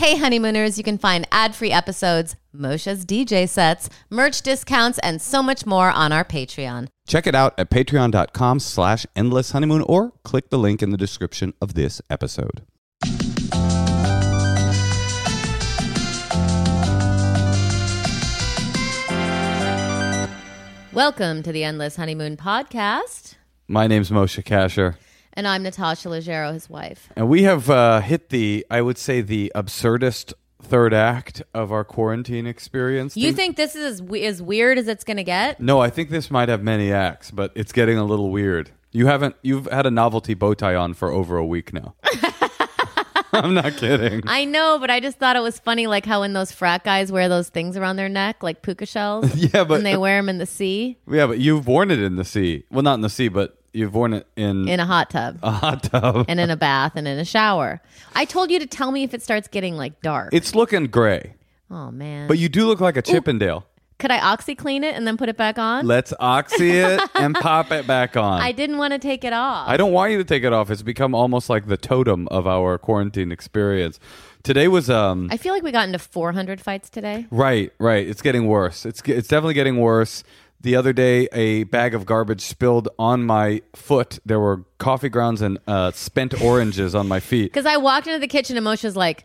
Hey, 0.00 0.16
honeymooners, 0.16 0.78
you 0.78 0.82
can 0.82 0.96
find 0.96 1.28
ad 1.30 1.54
free 1.54 1.70
episodes, 1.70 2.34
Moshe's 2.56 3.04
DJ 3.04 3.46
sets, 3.46 3.90
merch 4.08 4.40
discounts, 4.40 4.98
and 5.00 5.20
so 5.20 5.42
much 5.42 5.66
more 5.66 5.90
on 5.90 6.10
our 6.10 6.24
Patreon. 6.24 6.88
Check 7.06 7.26
it 7.26 7.34
out 7.34 7.52
at 7.58 7.68
patreon.com 7.68 8.60
slash 8.60 9.04
endless 9.14 9.50
honeymoon 9.50 9.82
or 9.82 10.14
click 10.24 10.48
the 10.48 10.58
link 10.58 10.82
in 10.82 10.88
the 10.88 10.96
description 10.96 11.52
of 11.60 11.74
this 11.74 12.00
episode. 12.08 12.62
Welcome 20.94 21.42
to 21.42 21.52
the 21.52 21.62
Endless 21.62 21.96
Honeymoon 21.96 22.38
Podcast. 22.38 23.34
My 23.68 23.86
name's 23.86 24.08
Moshe 24.08 24.42
Kasher. 24.42 24.96
And 25.34 25.46
I'm 25.46 25.62
Natasha 25.62 26.08
Leggero, 26.08 26.52
his 26.52 26.68
wife. 26.68 27.08
And 27.16 27.28
we 27.28 27.44
have 27.44 27.70
uh, 27.70 28.00
hit 28.00 28.30
the, 28.30 28.66
I 28.70 28.82
would 28.82 28.98
say, 28.98 29.20
the 29.20 29.52
absurdist 29.54 30.32
third 30.62 30.92
act 30.92 31.42
of 31.54 31.72
our 31.72 31.84
quarantine 31.84 32.46
experience. 32.46 33.16
You 33.16 33.32
think 33.32 33.56
this 33.56 33.74
is 33.76 33.84
as, 33.94 34.02
we- 34.02 34.24
as 34.24 34.42
weird 34.42 34.76
as 34.78 34.88
it's 34.88 35.04
going 35.04 35.16
to 35.16 35.24
get? 35.24 35.60
No, 35.60 35.80
I 35.80 35.88
think 35.90 36.10
this 36.10 36.30
might 36.30 36.48
have 36.48 36.62
many 36.62 36.92
acts, 36.92 37.30
but 37.30 37.52
it's 37.54 37.72
getting 37.72 37.96
a 37.96 38.04
little 38.04 38.30
weird. 38.30 38.70
You 38.92 39.06
haven't, 39.06 39.36
you've 39.42 39.66
had 39.66 39.86
a 39.86 39.90
novelty 39.90 40.34
bow 40.34 40.54
tie 40.54 40.74
on 40.74 40.94
for 40.94 41.10
over 41.12 41.36
a 41.36 41.46
week 41.46 41.72
now. 41.72 41.94
I'm 43.32 43.54
not 43.54 43.76
kidding. 43.76 44.22
I 44.26 44.44
know, 44.44 44.78
but 44.80 44.90
I 44.90 44.98
just 44.98 45.18
thought 45.18 45.36
it 45.36 45.40
was 45.40 45.60
funny, 45.60 45.86
like 45.86 46.04
how 46.04 46.20
when 46.22 46.32
those 46.32 46.50
frat 46.50 46.82
guys 46.82 47.12
wear 47.12 47.28
those 47.28 47.48
things 47.48 47.76
around 47.76 47.94
their 47.96 48.08
neck, 48.08 48.42
like 48.42 48.62
puka 48.62 48.86
shells. 48.86 49.32
Yeah, 49.36 49.62
but- 49.62 49.76
and 49.76 49.86
they 49.86 49.96
wear 49.96 50.18
them 50.18 50.28
in 50.28 50.38
the 50.38 50.46
sea 50.46 50.98
yeah, 51.08 51.26
but 51.28 51.38
you've 51.38 51.68
worn 51.68 51.92
it 51.92 52.00
in 52.00 52.16
the 52.16 52.24
sea. 52.24 52.64
Well, 52.70 52.82
not 52.82 52.94
in 52.94 53.00
the 53.02 53.08
sea, 53.08 53.28
but 53.28 53.56
you've 53.72 53.94
worn 53.94 54.12
it 54.14 54.26
in, 54.36 54.68
in 54.68 54.80
a 54.80 54.86
hot 54.86 55.10
tub 55.10 55.38
a 55.42 55.50
hot 55.50 55.82
tub. 55.84 56.24
and 56.28 56.40
in 56.40 56.50
a 56.50 56.56
bath 56.56 56.92
and 56.96 57.06
in 57.08 57.18
a 57.18 57.24
shower. 57.24 57.80
I 58.14 58.24
told 58.24 58.50
you 58.50 58.58
to 58.58 58.66
tell 58.66 58.90
me 58.90 59.02
if 59.04 59.14
it 59.14 59.22
starts 59.22 59.48
getting 59.48 59.76
like 59.76 60.00
dark. 60.02 60.30
It's 60.32 60.54
looking 60.54 60.86
gray, 60.86 61.34
oh 61.70 61.90
man! 61.90 62.28
but 62.28 62.38
you 62.38 62.48
do 62.48 62.66
look 62.66 62.80
like 62.80 62.96
a 62.96 63.02
Chippendale. 63.02 63.66
could 63.98 64.10
I 64.10 64.18
oxy 64.18 64.54
clean 64.54 64.82
it 64.82 64.94
and 64.94 65.06
then 65.06 65.16
put 65.16 65.28
it 65.28 65.36
back 65.36 65.58
on? 65.58 65.86
Let's 65.86 66.12
oxy 66.18 66.70
it 66.78 67.00
and 67.14 67.34
pop 67.34 67.70
it 67.70 67.86
back 67.86 68.16
on. 68.16 68.40
I 68.40 68.52
didn't 68.52 68.78
want 68.78 68.92
to 68.94 68.98
take 68.98 69.24
it 69.24 69.32
off. 69.32 69.68
I 69.68 69.76
don't 69.76 69.92
want 69.92 70.10
you 70.12 70.18
to 70.18 70.24
take 70.24 70.42
it 70.42 70.52
off. 70.52 70.70
It's 70.70 70.82
become 70.82 71.14
almost 71.14 71.48
like 71.50 71.66
the 71.66 71.76
totem 71.76 72.26
of 72.28 72.46
our 72.46 72.78
quarantine 72.78 73.30
experience. 73.30 74.00
Today 74.42 74.68
was 74.68 74.88
um 74.88 75.28
I 75.30 75.36
feel 75.36 75.52
like 75.52 75.62
we 75.62 75.70
got 75.70 75.86
into 75.86 75.98
400 75.98 76.62
fights 76.62 76.88
today. 76.88 77.26
right, 77.30 77.70
right. 77.78 78.08
It's 78.08 78.22
getting 78.22 78.46
worse. 78.46 78.86
It's 78.86 79.02
it's 79.04 79.28
definitely 79.28 79.52
getting 79.54 79.76
worse. 79.78 80.24
The 80.62 80.76
other 80.76 80.92
day, 80.92 81.26
a 81.32 81.64
bag 81.64 81.94
of 81.94 82.04
garbage 82.04 82.42
spilled 82.42 82.88
on 82.98 83.24
my 83.24 83.62
foot. 83.74 84.18
There 84.26 84.38
were 84.38 84.64
coffee 84.78 85.08
grounds 85.08 85.40
and 85.40 85.58
uh, 85.66 85.90
spent 85.92 86.40
oranges 86.42 86.94
on 86.94 87.08
my 87.08 87.18
feet. 87.20 87.44
Because 87.52 87.64
I 87.66 87.78
walked 87.78 88.06
into 88.06 88.18
the 88.18 88.28
kitchen 88.28 88.56
and 88.58 88.64
Moshe's 88.64 88.94
like, 88.94 89.24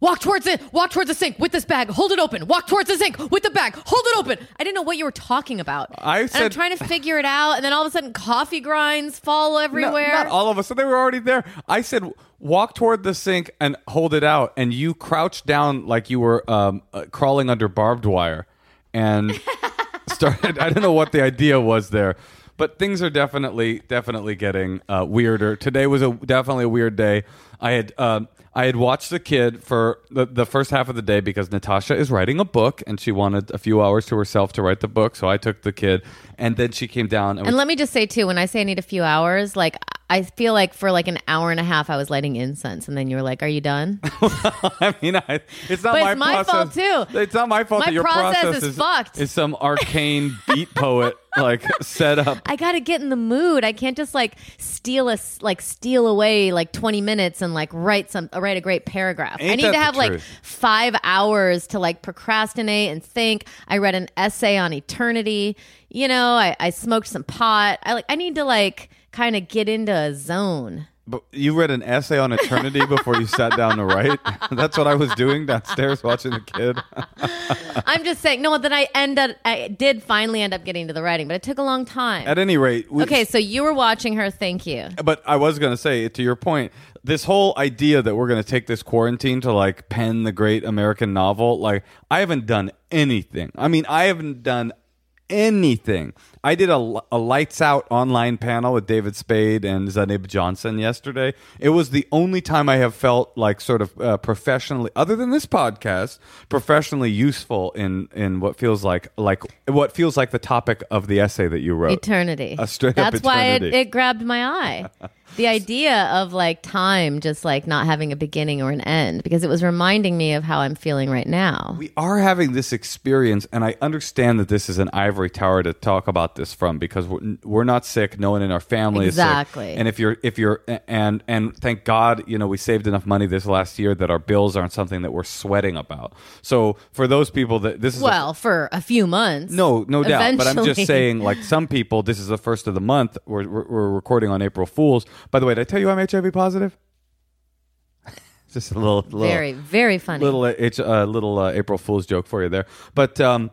walk 0.00 0.18
towards 0.20 0.44
it, 0.46 0.60
walk 0.72 0.90
towards 0.90 1.08
the 1.08 1.14
sink 1.14 1.38
with 1.38 1.52
this 1.52 1.64
bag, 1.64 1.88
hold 1.90 2.10
it 2.10 2.18
open, 2.18 2.48
walk 2.48 2.66
towards 2.66 2.88
the 2.90 2.96
sink 2.96 3.16
with 3.30 3.44
the 3.44 3.50
bag, 3.50 3.74
hold 3.76 4.02
it 4.06 4.16
open. 4.18 4.38
I 4.58 4.64
didn't 4.64 4.74
know 4.74 4.82
what 4.82 4.96
you 4.96 5.04
were 5.04 5.12
talking 5.12 5.60
about. 5.60 5.94
I 5.98 6.18
and 6.20 6.22
I'm 6.22 6.28
said- 6.42 6.52
trying 6.52 6.76
to 6.76 6.84
figure 6.84 7.16
it 7.18 7.24
out, 7.24 7.52
and 7.52 7.64
then 7.64 7.72
all 7.72 7.82
of 7.82 7.88
a 7.88 7.90
sudden 7.92 8.12
coffee 8.12 8.60
grinds 8.60 9.20
fall 9.20 9.52
No, 9.52 9.58
everywhere. 9.58 10.12
not 10.14 10.26
all 10.26 10.50
of 10.50 10.58
us. 10.58 10.66
So 10.66 10.74
they 10.74 10.84
were 10.84 10.98
already 10.98 11.20
there. 11.20 11.44
I 11.68 11.80
said, 11.80 12.12
walk 12.40 12.74
toward 12.74 13.04
the 13.04 13.14
sink 13.14 13.52
and 13.60 13.76
hold 13.86 14.14
it 14.14 14.24
out. 14.24 14.52
And 14.56 14.74
you 14.74 14.94
crouched 14.94 15.46
down 15.46 15.86
like 15.86 16.10
you 16.10 16.18
were 16.18 16.48
um, 16.50 16.82
uh, 16.92 17.04
crawling 17.12 17.48
under 17.50 17.68
barbed 17.68 18.04
wire 18.04 18.46
and 18.92 19.40
started. 20.08 20.58
I 20.58 20.70
don't 20.70 20.82
know 20.82 20.92
what 20.92 21.12
the 21.12 21.22
idea 21.22 21.60
was 21.60 21.90
there. 21.90 22.16
But 22.56 22.78
things 22.78 23.02
are 23.02 23.10
definitely, 23.10 23.80
definitely 23.80 24.34
getting 24.34 24.80
uh, 24.88 25.04
weirder. 25.06 25.56
Today 25.56 25.86
was 25.86 26.00
a 26.00 26.12
definitely 26.12 26.64
a 26.64 26.68
weird 26.68 26.96
day. 26.96 27.24
I 27.60 27.72
had, 27.72 27.92
um, 27.98 28.28
I 28.54 28.64
had 28.64 28.76
watched 28.76 29.10
the 29.10 29.20
kid 29.20 29.62
for 29.62 30.00
the, 30.10 30.24
the 30.24 30.46
first 30.46 30.70
half 30.70 30.88
of 30.88 30.96
the 30.96 31.02
day 31.02 31.20
because 31.20 31.52
Natasha 31.52 31.94
is 31.94 32.10
writing 32.10 32.40
a 32.40 32.44
book 32.44 32.82
and 32.86 32.98
she 32.98 33.12
wanted 33.12 33.50
a 33.50 33.58
few 33.58 33.82
hours 33.82 34.06
to 34.06 34.16
herself 34.16 34.52
to 34.54 34.62
write 34.62 34.80
the 34.80 34.88
book. 34.88 35.14
So 35.14 35.28
I 35.28 35.36
took 35.36 35.60
the 35.60 35.72
kid, 35.72 36.02
and 36.38 36.56
then 36.56 36.72
she 36.72 36.88
came 36.88 37.06
down 37.06 37.38
and, 37.38 37.46
and 37.46 37.56
let 37.56 37.66
me 37.66 37.76
just 37.76 37.92
say 37.92 38.06
too, 38.06 38.26
when 38.26 38.38
I 38.38 38.46
say 38.46 38.62
I 38.62 38.64
need 38.64 38.78
a 38.78 38.82
few 38.82 39.02
hours, 39.02 39.56
like 39.56 39.76
I 40.08 40.22
feel 40.22 40.52
like 40.52 40.72
for 40.72 40.92
like 40.92 41.08
an 41.08 41.18
hour 41.26 41.50
and 41.50 41.58
a 41.58 41.64
half 41.64 41.90
I 41.90 41.96
was 41.96 42.10
lighting 42.10 42.36
incense, 42.36 42.86
and 42.86 42.96
then 42.96 43.10
you 43.10 43.16
were 43.16 43.22
like, 43.22 43.42
"Are 43.42 43.48
you 43.48 43.60
done?" 43.60 43.98
I 44.04 44.94
mean, 45.02 45.16
I, 45.16 45.40
it's 45.68 45.82
not 45.82 45.94
But 45.94 46.02
my 46.02 46.12
it's 46.12 46.18
my 46.18 46.44
fault, 46.44 46.72
too. 46.72 47.18
It's 47.18 47.34
not 47.34 47.48
my 47.48 47.64
fault 47.64 47.80
My 47.80 47.86
that 47.86 47.92
your 47.92 48.04
process 48.04 48.42
process, 48.42 48.62
is 48.62 48.76
fucked. 48.76 49.18
Is 49.18 49.32
some 49.32 49.56
arcane 49.56 50.38
beat 50.46 50.72
poet 50.74 51.16
like 51.36 51.64
set 51.82 52.20
up? 52.20 52.38
I 52.46 52.54
got 52.54 52.72
to 52.72 52.80
get 52.80 53.00
in 53.00 53.08
the 53.08 53.16
mood. 53.16 53.64
I 53.64 53.72
can't 53.72 53.96
just 53.96 54.14
like 54.14 54.36
steal 54.58 55.08
a 55.08 55.18
like 55.40 55.60
steal 55.60 56.06
away 56.06 56.52
like 56.52 56.70
20 56.70 57.00
minutes 57.00 57.42
and 57.42 57.45
like 57.54 57.70
write 57.72 58.10
some 58.10 58.28
uh, 58.34 58.40
write 58.40 58.56
a 58.56 58.60
great 58.60 58.86
paragraph. 58.86 59.38
I 59.40 59.56
need 59.56 59.62
to 59.62 59.78
have 59.78 59.96
like 59.96 60.20
5 60.42 60.96
hours 61.02 61.66
to 61.68 61.78
like 61.78 62.02
procrastinate 62.02 62.90
and 62.90 63.02
think. 63.04 63.46
I 63.68 63.78
read 63.78 63.94
an 63.94 64.08
essay 64.16 64.56
on 64.56 64.72
eternity. 64.72 65.56
You 65.88 66.08
know, 66.08 66.34
I 66.34 66.56
I 66.60 66.70
smoked 66.70 67.08
some 67.08 67.24
pot. 67.24 67.78
I 67.82 67.94
like 67.94 68.04
I 68.08 68.16
need 68.16 68.34
to 68.36 68.44
like 68.44 68.90
kind 69.12 69.36
of 69.36 69.48
get 69.48 69.68
into 69.68 69.92
a 69.92 70.14
zone. 70.14 70.86
But 71.08 71.22
you 71.30 71.54
read 71.54 71.70
an 71.70 71.82
essay 71.82 72.18
on 72.18 72.32
eternity 72.32 72.84
before 72.84 73.16
you 73.16 73.26
sat 73.26 73.56
down 73.56 73.76
to 73.76 73.84
write. 73.84 74.18
That's 74.50 74.76
what 74.76 74.88
I 74.88 74.94
was 74.96 75.14
doing 75.14 75.46
downstairs 75.46 76.02
watching 76.02 76.32
the 76.32 76.40
kid. 76.40 76.78
I'm 77.86 78.04
just 78.04 78.20
saying 78.20 78.42
no 78.42 78.58
then 78.58 78.72
I 78.72 78.88
ended 78.94 79.36
I 79.44 79.68
did 79.68 80.02
finally 80.02 80.42
end 80.42 80.52
up 80.52 80.64
getting 80.64 80.88
to 80.88 80.92
the 80.92 81.02
writing, 81.02 81.28
but 81.28 81.34
it 81.34 81.42
took 81.42 81.58
a 81.58 81.62
long 81.62 81.84
time. 81.84 82.26
At 82.26 82.38
any 82.38 82.56
rate, 82.56 82.90
we, 82.90 83.04
Okay, 83.04 83.24
so 83.24 83.38
you 83.38 83.62
were 83.62 83.72
watching 83.72 84.16
her. 84.16 84.30
Thank 84.30 84.66
you. 84.66 84.88
But 85.04 85.22
I 85.26 85.36
was 85.36 85.58
going 85.58 85.72
to 85.72 85.76
say, 85.76 86.08
to 86.08 86.22
your 86.22 86.36
point, 86.36 86.72
this 87.04 87.24
whole 87.24 87.54
idea 87.56 88.02
that 88.02 88.16
we're 88.16 88.26
going 88.28 88.42
to 88.42 88.48
take 88.48 88.66
this 88.66 88.82
quarantine 88.82 89.40
to 89.42 89.52
like 89.52 89.88
pen 89.88 90.24
the 90.24 90.32
great 90.32 90.64
American 90.64 91.12
novel, 91.12 91.60
like 91.60 91.84
I 92.10 92.18
haven't 92.20 92.46
done 92.46 92.72
anything. 92.90 93.52
I 93.56 93.68
mean, 93.68 93.86
I 93.88 94.04
haven't 94.04 94.42
done 94.42 94.72
anything. 95.30 96.14
I 96.46 96.54
did 96.54 96.70
a, 96.70 96.76
a 97.10 97.18
lights 97.18 97.60
out 97.60 97.88
online 97.90 98.38
panel 98.38 98.72
with 98.72 98.86
David 98.86 99.16
Spade 99.16 99.64
and 99.64 99.90
Zainab 99.90 100.28
Johnson 100.28 100.78
yesterday. 100.78 101.34
It 101.58 101.70
was 101.70 101.90
the 101.90 102.06
only 102.12 102.40
time 102.40 102.68
I 102.68 102.76
have 102.76 102.94
felt 102.94 103.36
like 103.36 103.60
sort 103.60 103.82
of 103.82 104.00
uh, 104.00 104.16
professionally, 104.18 104.92
other 104.94 105.16
than 105.16 105.30
this 105.30 105.44
podcast, 105.44 106.20
professionally 106.48 107.10
useful 107.10 107.72
in 107.72 108.08
in 108.14 108.38
what 108.38 108.54
feels 108.54 108.84
like 108.84 109.08
like 109.16 109.42
what 109.66 109.90
feels 109.90 110.16
like 110.16 110.30
the 110.30 110.38
topic 110.38 110.84
of 110.88 111.08
the 111.08 111.18
essay 111.18 111.48
that 111.48 111.62
you 111.62 111.74
wrote. 111.74 111.90
eternity. 111.90 112.54
A 112.60 112.68
straight 112.68 112.94
That's 112.94 113.22
why 113.22 113.46
it, 113.46 113.64
it 113.64 113.90
grabbed 113.90 114.22
my 114.22 114.46
eye. 114.46 114.88
the 115.36 115.46
idea 115.48 116.04
of 116.12 116.32
like 116.32 116.62
time 116.62 117.20
just 117.20 117.44
like 117.44 117.66
not 117.66 117.86
having 117.86 118.12
a 118.12 118.16
beginning 118.16 118.62
or 118.62 118.70
an 118.70 118.80
end 118.82 119.22
because 119.22 119.42
it 119.44 119.48
was 119.48 119.62
reminding 119.62 120.16
me 120.16 120.32
of 120.34 120.44
how 120.44 120.60
I'm 120.60 120.74
feeling 120.74 121.10
right 121.10 121.26
now. 121.26 121.76
we 121.78 121.90
are 121.96 122.18
having 122.18 122.52
this 122.52 122.72
experience, 122.72 123.46
and 123.52 123.64
I 123.64 123.76
understand 123.82 124.38
that 124.40 124.48
this 124.48 124.68
is 124.68 124.78
an 124.78 124.88
ivory 124.92 125.28
tower 125.30 125.62
to 125.62 125.72
talk 125.72 126.08
about 126.08 126.36
this 126.36 126.54
from 126.54 126.78
because 126.78 127.06
we're, 127.06 127.36
we're 127.44 127.64
not 127.64 127.84
sick. 127.84 128.18
No 128.18 128.30
one 128.30 128.42
in 128.42 128.50
our 128.50 128.60
family 128.60 129.06
Exactly. 129.06 129.66
is 129.66 129.72
sick. 129.72 129.78
And 129.80 129.88
if 129.88 129.98
you're, 129.98 130.16
if 130.22 130.38
you're, 130.38 130.62
and 130.86 131.22
and 131.28 131.54
thank 131.56 131.84
God, 131.84 132.22
you 132.26 132.38
know, 132.38 132.46
we 132.46 132.56
saved 132.56 132.86
enough 132.86 133.04
money 133.06 133.26
this 133.26 133.44
last 133.46 133.78
year 133.78 133.94
that 133.94 134.10
our 134.10 134.18
bills 134.18 134.56
aren't 134.56 134.72
something 134.72 135.02
that 135.02 135.12
we're 135.12 135.24
sweating 135.24 135.76
about. 135.76 136.14
So 136.42 136.76
for 136.92 137.06
those 137.06 137.30
people 137.30 137.58
that 137.60 137.80
this 137.80 137.96
is 137.96 138.00
a- 138.00 138.04
Well, 138.04 138.32
for 138.34 138.68
a 138.72 138.80
few 138.80 139.06
months. 139.06 139.52
no, 139.52 139.84
no 139.88 140.02
doubt. 140.02 140.36
But 140.36 140.46
I'm 140.46 140.64
just 140.64 140.86
saying, 140.86 141.20
like 141.20 141.38
some 141.42 141.66
people, 141.68 142.02
this 142.02 142.18
is 142.18 142.28
the 142.28 142.38
first 142.38 142.66
of 142.66 142.74
the 142.74 142.80
month. 142.80 143.18
We're, 143.26 143.46
we're, 143.48 143.64
we're 143.68 143.90
recording 143.90 144.30
on 144.30 144.42
April 144.42 144.66
Fools. 144.66 145.04
By 145.30 145.38
the 145.38 145.46
way, 145.46 145.54
did 145.54 145.62
I 145.62 145.64
tell 145.64 145.80
you 145.80 145.90
I'm 145.90 145.98
HIV 145.98 146.32
positive? 146.32 146.76
just 148.52 148.72
a 148.72 148.74
little, 148.74 149.02
little 149.02 149.20
Very, 149.20 149.52
very 149.52 149.98
funny. 149.98 150.24
little 150.24 150.44
uh, 150.44 150.54
it's 150.58 150.78
a 150.78 151.06
little 151.06 151.38
uh, 151.38 151.52
April 151.52 151.78
Fool's 151.78 152.06
joke 152.06 152.26
for 152.26 152.42
you 152.42 152.48
there. 152.48 152.66
But 152.94 153.20
um, 153.20 153.50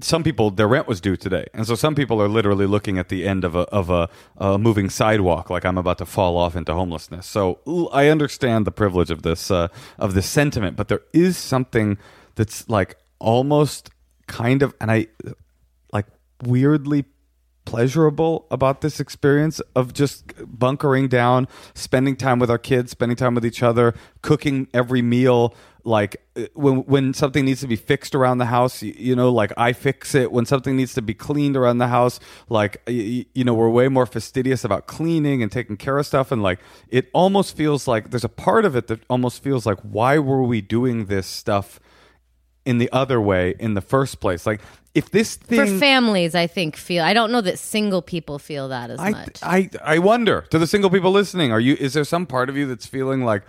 some 0.00 0.22
people 0.22 0.50
their 0.50 0.68
rent 0.68 0.88
was 0.88 1.00
due 1.00 1.16
today, 1.16 1.46
and 1.52 1.66
so 1.66 1.74
some 1.74 1.94
people 1.94 2.20
are 2.22 2.28
literally 2.28 2.66
looking 2.66 2.98
at 2.98 3.08
the 3.08 3.26
end 3.26 3.44
of 3.44 3.54
a 3.54 3.60
of 3.70 3.90
a, 3.90 4.08
a 4.38 4.58
moving 4.58 4.88
sidewalk, 4.88 5.50
like 5.50 5.64
I'm 5.64 5.78
about 5.78 5.98
to 5.98 6.06
fall 6.06 6.36
off 6.36 6.56
into 6.56 6.72
homelessness. 6.72 7.26
So 7.26 7.60
I 7.92 8.08
understand 8.08 8.66
the 8.66 8.72
privilege 8.72 9.10
of 9.10 9.22
this 9.22 9.50
uh, 9.50 9.68
of 9.98 10.14
this 10.14 10.26
sentiment, 10.26 10.76
but 10.76 10.88
there 10.88 11.02
is 11.12 11.36
something 11.36 11.98
that's 12.34 12.68
like 12.68 12.96
almost 13.18 13.90
kind 14.26 14.62
of, 14.62 14.74
and 14.80 14.90
I 14.90 15.08
like 15.92 16.06
weirdly 16.42 17.04
pleasurable 17.64 18.46
about 18.50 18.80
this 18.80 19.00
experience 19.00 19.60
of 19.74 19.92
just 19.92 20.32
bunkering 20.46 21.08
down, 21.08 21.48
spending 21.74 22.16
time 22.16 22.38
with 22.38 22.50
our 22.50 22.58
kids, 22.58 22.90
spending 22.90 23.16
time 23.16 23.34
with 23.34 23.46
each 23.46 23.62
other, 23.62 23.94
cooking 24.20 24.68
every 24.74 25.02
meal. 25.02 25.54
Like 25.84 26.16
uh, 26.36 26.44
when 26.54 26.78
when 26.84 27.14
something 27.14 27.44
needs 27.44 27.60
to 27.62 27.66
be 27.66 27.76
fixed 27.76 28.14
around 28.14 28.38
the 28.38 28.46
house, 28.46 28.82
you, 28.82 28.94
you 28.96 29.16
know, 29.16 29.30
like 29.30 29.52
I 29.56 29.72
fix 29.72 30.14
it. 30.14 30.30
When 30.30 30.46
something 30.46 30.76
needs 30.76 30.94
to 30.94 31.02
be 31.02 31.14
cleaned 31.14 31.56
around 31.56 31.78
the 31.78 31.88
house, 31.88 32.20
like 32.48 32.80
you, 32.86 33.24
you 33.34 33.42
know, 33.42 33.54
we're 33.54 33.68
way 33.68 33.88
more 33.88 34.06
fastidious 34.06 34.64
about 34.64 34.86
cleaning 34.86 35.42
and 35.42 35.50
taking 35.50 35.76
care 35.76 35.98
of 35.98 36.06
stuff. 36.06 36.30
And 36.30 36.42
like 36.42 36.60
it 36.88 37.10
almost 37.12 37.56
feels 37.56 37.88
like 37.88 38.10
there's 38.10 38.24
a 38.24 38.28
part 38.28 38.64
of 38.64 38.76
it 38.76 38.86
that 38.86 39.00
almost 39.10 39.42
feels 39.42 39.66
like 39.66 39.78
why 39.80 40.18
were 40.18 40.42
we 40.44 40.60
doing 40.60 41.06
this 41.06 41.26
stuff? 41.26 41.80
in 42.64 42.78
the 42.78 42.88
other 42.92 43.20
way 43.20 43.54
in 43.58 43.74
the 43.74 43.80
first 43.80 44.20
place. 44.20 44.46
Like 44.46 44.60
if 44.94 45.10
this 45.10 45.36
thing 45.36 45.58
For 45.66 45.78
families, 45.78 46.34
I 46.34 46.46
think 46.46 46.76
feel. 46.76 47.02
I 47.02 47.14
don't 47.14 47.32
know 47.32 47.40
that 47.40 47.58
single 47.58 48.02
people 48.02 48.38
feel 48.38 48.68
that 48.68 48.90
as 48.90 49.00
I, 49.00 49.10
much. 49.10 49.38
I 49.42 49.70
I 49.82 49.98
wonder 49.98 50.42
to 50.50 50.58
the 50.58 50.66
single 50.66 50.90
people 50.90 51.10
listening, 51.10 51.50
are 51.50 51.60
you 51.60 51.76
is 51.80 51.94
there 51.94 52.04
some 52.04 52.26
part 52.26 52.48
of 52.48 52.56
you 52.56 52.66
that's 52.66 52.86
feeling 52.86 53.24
like 53.24 53.42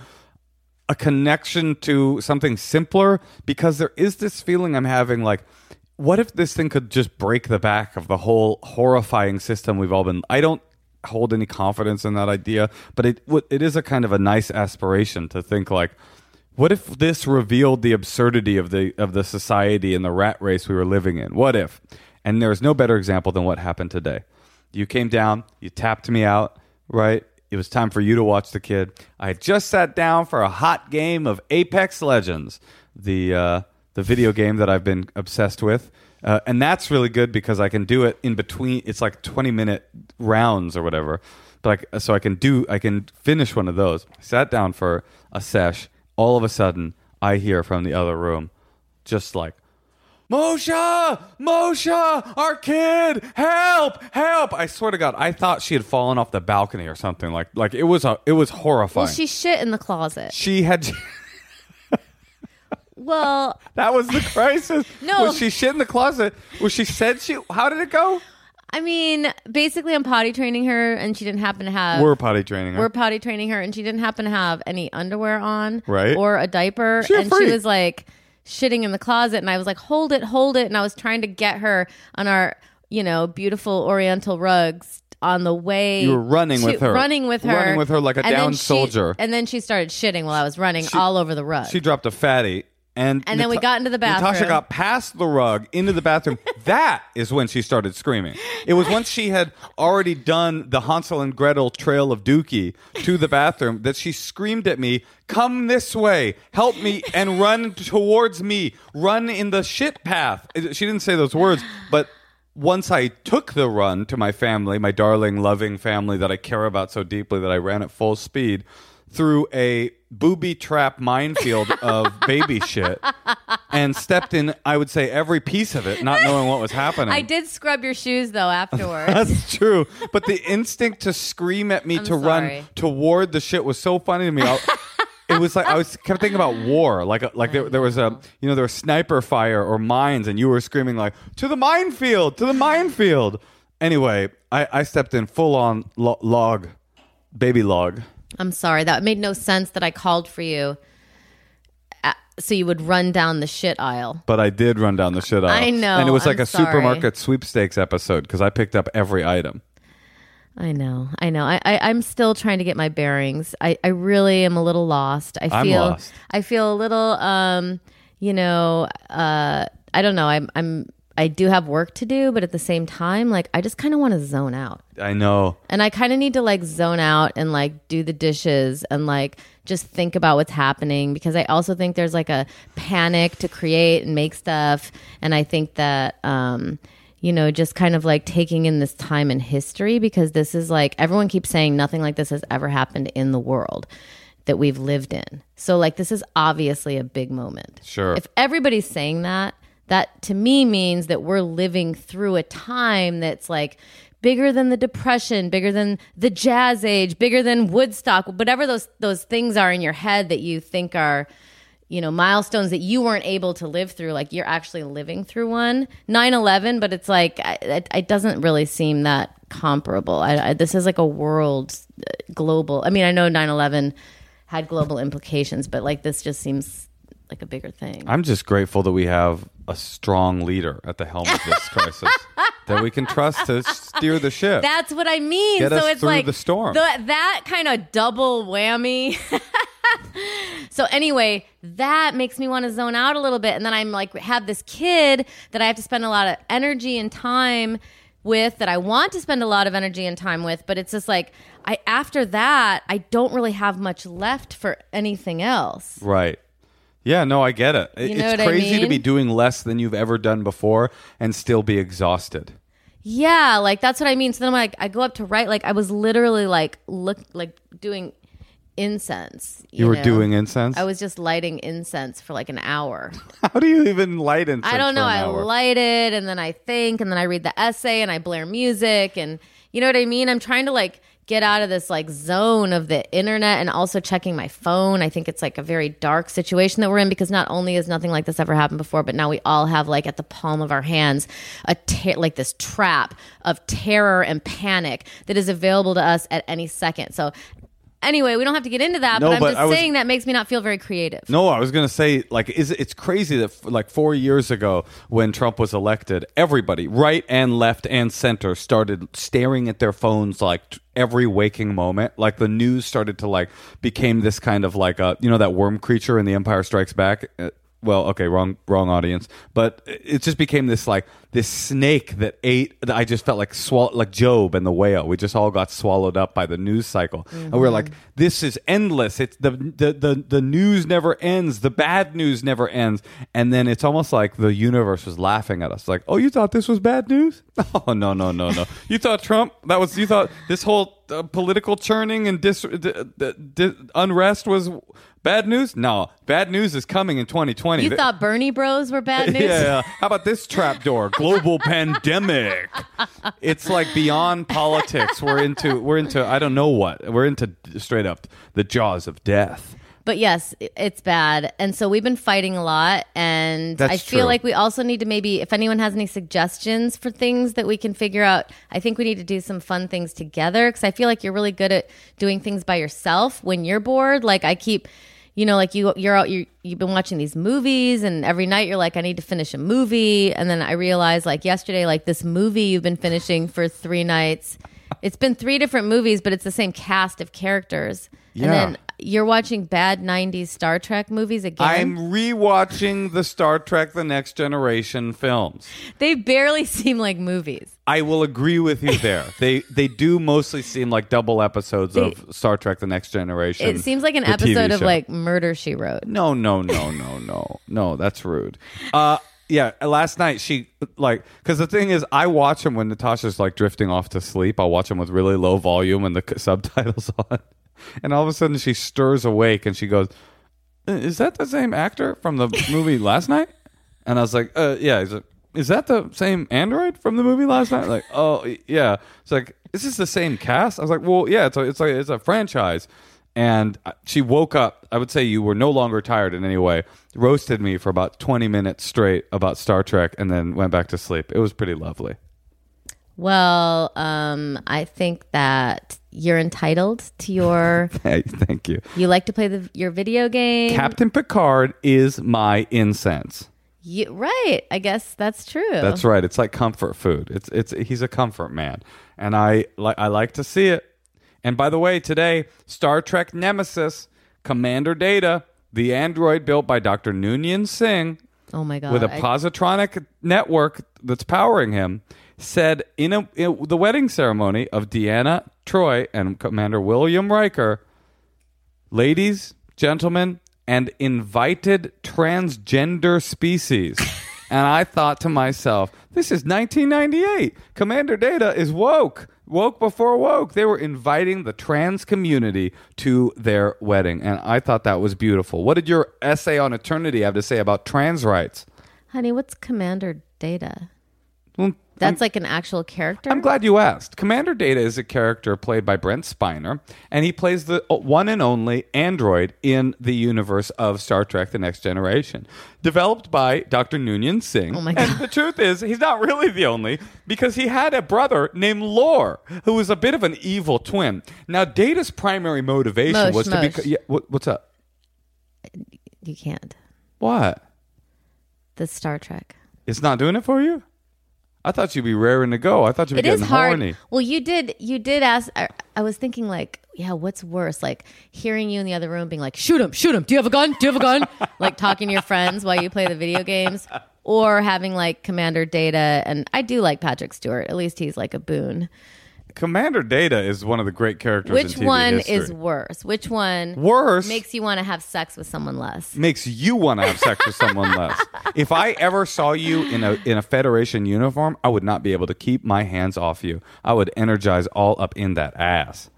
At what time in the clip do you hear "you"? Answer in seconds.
24.72-24.86, 25.60-25.70, 28.02-28.16, 82.90-83.04, 86.04-86.12, 138.42-138.48, 140.38-140.48, 150.41-150.77, 152.53-152.65, 168.19-168.33, 187.21-187.31, 210.40-210.60, 211.90-212.01, 212.80-213.04, 257.98-258.16, 269.72-269.88, 273.68-273.83, 279.74-279.81, 315.19-315.30, 336.18-336.30, 338.87-338.97, 339.97-340.07, 347.83-347.89, 375.35-375.45, 375.73-375.94, 376.30-376.45, 398.81-398.97, 435.24-435.42, 448.68-448.81, 448.95-449.07, 503.64-503.78, 526.23-526.36, 530.62-530.84, 534.22-534.41, 534.80-535.00, 538.70-538.80, 540.34-540.39, 540.86-540.91, 542.82-542.89, 554.54-554.62, 556.48-556.76, 559.54-559.84, 563.43-563.62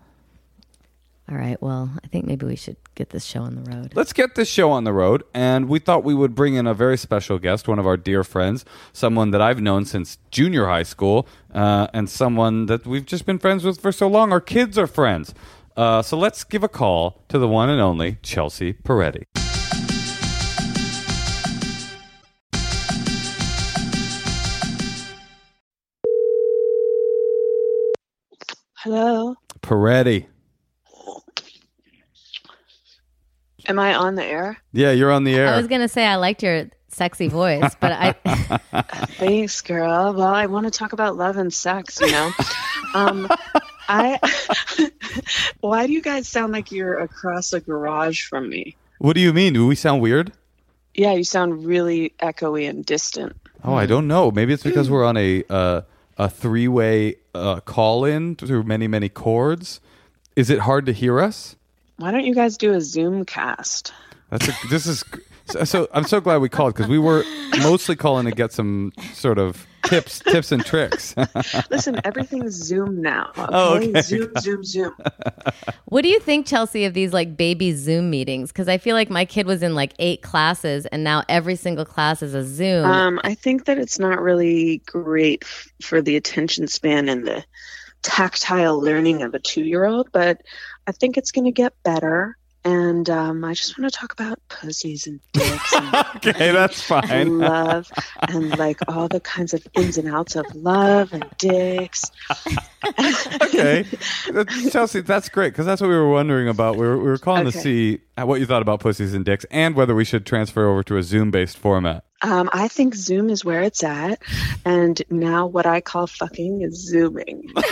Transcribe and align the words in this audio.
All 1.27 1.37
right. 1.37 1.59
Well, 1.59 1.89
I 2.03 2.07
think 2.07 2.25
maybe 2.25 2.45
we 2.45 2.55
should 2.55 2.77
get 2.93 3.09
this 3.09 3.25
show 3.25 3.41
on 3.41 3.55
the 3.55 3.71
road. 3.71 3.93
Let's 3.95 4.13
get 4.13 4.35
this 4.35 4.47
show 4.47 4.69
on 4.71 4.83
the 4.83 4.93
road, 4.93 5.23
and 5.33 5.67
we 5.67 5.79
thought 5.79 6.03
we 6.03 6.13
would 6.13 6.35
bring 6.35 6.53
in 6.53 6.67
a 6.67 6.73
very 6.75 6.97
special 6.97 7.39
guest, 7.39 7.67
one 7.67 7.79
of 7.79 7.87
our 7.87 7.97
dear 7.97 8.23
friends, 8.23 8.63
someone 8.93 9.31
that 9.31 9.41
I've 9.41 9.59
known 9.59 9.85
since 9.85 10.19
junior 10.29 10.67
high 10.67 10.83
school, 10.83 11.27
uh, 11.51 11.87
and 11.93 12.07
someone 12.07 12.67
that 12.67 12.85
we've 12.85 13.07
just 13.07 13.25
been 13.25 13.39
friends 13.39 13.63
with 13.63 13.81
for 13.81 13.91
so 13.91 14.07
long. 14.07 14.31
Our 14.31 14.41
kids 14.41 14.77
are 14.77 14.85
friends. 14.85 15.33
Uh, 15.75 16.03
so 16.03 16.15
let's 16.15 16.43
give 16.43 16.63
a 16.63 16.69
call 16.69 17.23
to 17.29 17.39
the 17.39 17.47
one 17.47 17.69
and 17.71 17.81
only 17.81 18.17
Chelsea 18.21 18.73
Peretti. 18.73 19.23
Hello. 28.77 29.35
Peretti. 29.63 30.27
Am 33.67 33.79
I 33.79 33.95
on 33.95 34.15
the 34.15 34.23
air? 34.23 34.57
Yeah, 34.71 34.91
you're 34.91 35.11
on 35.11 35.23
the 35.23 35.35
air. 35.35 35.47
I 35.47 35.57
was 35.57 35.67
gonna 35.67 35.87
say 35.87 36.05
I 36.05 36.15
liked 36.15 36.43
your 36.43 36.69
sexy 36.89 37.27
voice, 37.27 37.75
but 37.79 37.91
I 37.91 38.11
Thanks, 39.17 39.61
girl. 39.61 40.13
Well, 40.13 40.21
I 40.21 40.45
want 40.45 40.65
to 40.65 40.71
talk 40.71 40.93
about 40.93 41.17
love 41.17 41.37
and 41.37 41.53
sex, 41.53 41.99
you 41.99 42.11
know. 42.11 42.31
um, 42.93 43.27
I. 43.87 44.19
Why 45.59 45.87
do 45.87 45.93
you 45.93 46.01
guys 46.01 46.27
sound 46.27 46.53
like 46.53 46.71
you're 46.71 46.99
across 46.99 47.53
a 47.53 47.59
garage 47.59 48.23
from 48.23 48.49
me? 48.49 48.75
what 48.99 49.13
do 49.13 49.21
you 49.21 49.33
mean? 49.33 49.53
Do 49.53 49.67
we 49.67 49.75
sound 49.75 50.01
weird? 50.01 50.31
Yeah, 50.93 51.13
you 51.13 51.23
sound 51.25 51.65
really 51.65 52.13
echoey 52.21 52.69
and 52.69 52.85
distant. 52.85 53.35
Oh, 53.63 53.73
I 53.73 53.85
don't 53.85 54.07
know. 54.07 54.31
Maybe 54.31 54.53
it's 54.53 54.63
because 54.63 54.89
we're 54.89 55.03
on 55.05 55.17
a 55.17 55.43
uh, 55.49 55.81
a 56.17 56.29
three 56.29 56.67
way 56.67 57.15
uh, 57.33 57.59
call 57.61 58.05
in 58.05 58.35
through 58.35 58.63
many 58.63 58.87
many 58.87 59.09
cords. 59.09 59.81
Is 60.35 60.49
it 60.49 60.59
hard 60.59 60.85
to 60.85 60.93
hear 60.93 61.19
us? 61.19 61.55
Why 61.97 62.11
don't 62.11 62.25
you 62.25 62.35
guys 62.35 62.57
do 62.57 62.73
a 62.73 62.81
Zoom 62.81 63.25
cast? 63.25 63.93
That's 64.29 64.47
a, 64.47 64.53
this 64.69 64.85
is 64.85 65.03
so, 65.45 65.63
so. 65.63 65.87
I'm 65.93 66.03
so 66.05 66.19
glad 66.19 66.37
we 66.37 66.49
called 66.49 66.73
because 66.73 66.89
we 66.89 66.97
were 66.97 67.23
mostly 67.59 67.95
calling 67.95 68.25
to 68.25 68.31
get 68.31 68.51
some 68.51 68.91
sort 69.13 69.37
of 69.37 69.65
tips 69.83 70.19
tips 70.19 70.51
and 70.51 70.65
tricks. 70.65 71.15
Listen, 71.69 72.01
everything's 72.03 72.53
Zoom 72.53 73.01
now. 73.01 73.29
Okay? 73.37 73.45
Oh, 73.49 73.75
okay. 73.75 74.01
Zoom, 74.01 74.31
Zoom, 74.39 74.63
Zoom. 74.63 74.95
What 75.85 76.01
do 76.01 76.09
you 76.09 76.19
think, 76.19 76.47
Chelsea, 76.47 76.85
of 76.85 76.93
these 76.93 77.13
like 77.13 77.37
baby 77.37 77.73
Zoom 77.73 78.09
meetings? 78.09 78.51
Because 78.51 78.67
I 78.67 78.77
feel 78.77 78.95
like 78.95 79.09
my 79.09 79.23
kid 79.23 79.45
was 79.45 79.61
in 79.61 79.75
like 79.75 79.93
eight 79.99 80.21
classes, 80.23 80.87
and 80.87 81.03
now 81.03 81.23
every 81.29 81.55
single 81.55 81.85
class 81.85 82.21
is 82.23 82.33
a 82.33 82.43
Zoom. 82.43 82.85
Um, 82.85 83.21
I 83.23 83.35
think 83.35 83.65
that 83.65 83.77
it's 83.77 83.99
not 83.99 84.21
really 84.21 84.79
great 84.87 85.43
f- 85.43 85.71
for 85.81 86.01
the 86.01 86.17
attention 86.17 86.67
span 86.67 87.07
and 87.07 87.25
the 87.25 87.45
tactile 88.01 88.81
learning 88.81 89.21
of 89.21 89.33
a 89.33 89.39
two-year-old, 89.39 90.11
but 90.11 90.41
I 90.87 90.91
think 90.91 91.17
it's 91.17 91.31
going 91.31 91.45
to 91.45 91.51
get 91.51 91.73
better. 91.83 92.37
And 92.63 93.07
um, 93.11 93.43
I 93.43 93.53
just 93.53 93.77
want 93.77 93.91
to 93.93 93.99
talk 93.99 94.11
about 94.13 94.39
pussies 94.49 95.05
and 95.05 95.19
dicks 95.33 95.71
and 95.79 95.93
okay, 96.15 96.51
that's 96.51 96.81
fine. 96.81 97.03
And 97.09 97.39
love 97.39 97.91
and 98.27 98.57
like 98.57 98.81
all 98.87 99.07
the 99.07 99.19
kinds 99.19 99.53
of 99.53 99.65
ins 99.75 99.97
and 99.97 100.07
outs 100.07 100.35
of 100.35 100.47
love 100.55 101.13
and 101.13 101.29
dicks. 101.37 102.11
okay, 103.43 103.85
Chelsea, 104.71 105.01
that's 105.01 105.29
great 105.29 105.53
because 105.53 105.67
that's 105.67 105.81
what 105.81 105.89
we 105.89 105.95
were 105.95 106.09
wondering 106.09 106.47
about. 106.47 106.77
We 106.77 106.87
were, 106.87 106.97
we 106.97 107.05
were 107.05 107.17
calling 107.19 107.43
to 107.45 107.49
Okay. 107.49 107.59
see 107.59 107.99
what 108.17 108.39
you 108.39 108.47
thought 108.47 108.63
about 108.63 108.79
pussies 108.79 109.13
and 109.13 109.23
dicks, 109.23 109.45
and 109.51 109.75
whether 109.75 109.93
we 109.93 110.05
should 110.05 110.25
transfer 110.25 110.67
over 110.67 110.81
to 110.83 110.97
a 110.97 111.03
Zoom 111.03 111.29
based 111.31 111.57
format. 111.57 112.05
Um, 112.25 112.49
I 112.51 112.67
think 112.67 112.95
Zoom 112.95 113.29
is 113.29 113.45
where 113.45 113.61
it's 113.61 113.83
at, 113.83 114.19
and 114.65 114.99
now 115.11 115.45
what 115.45 115.65
I 115.67 115.79
call 115.79 116.07
fucking 116.07 116.63
is 116.63 116.73
zooming. 116.87 117.53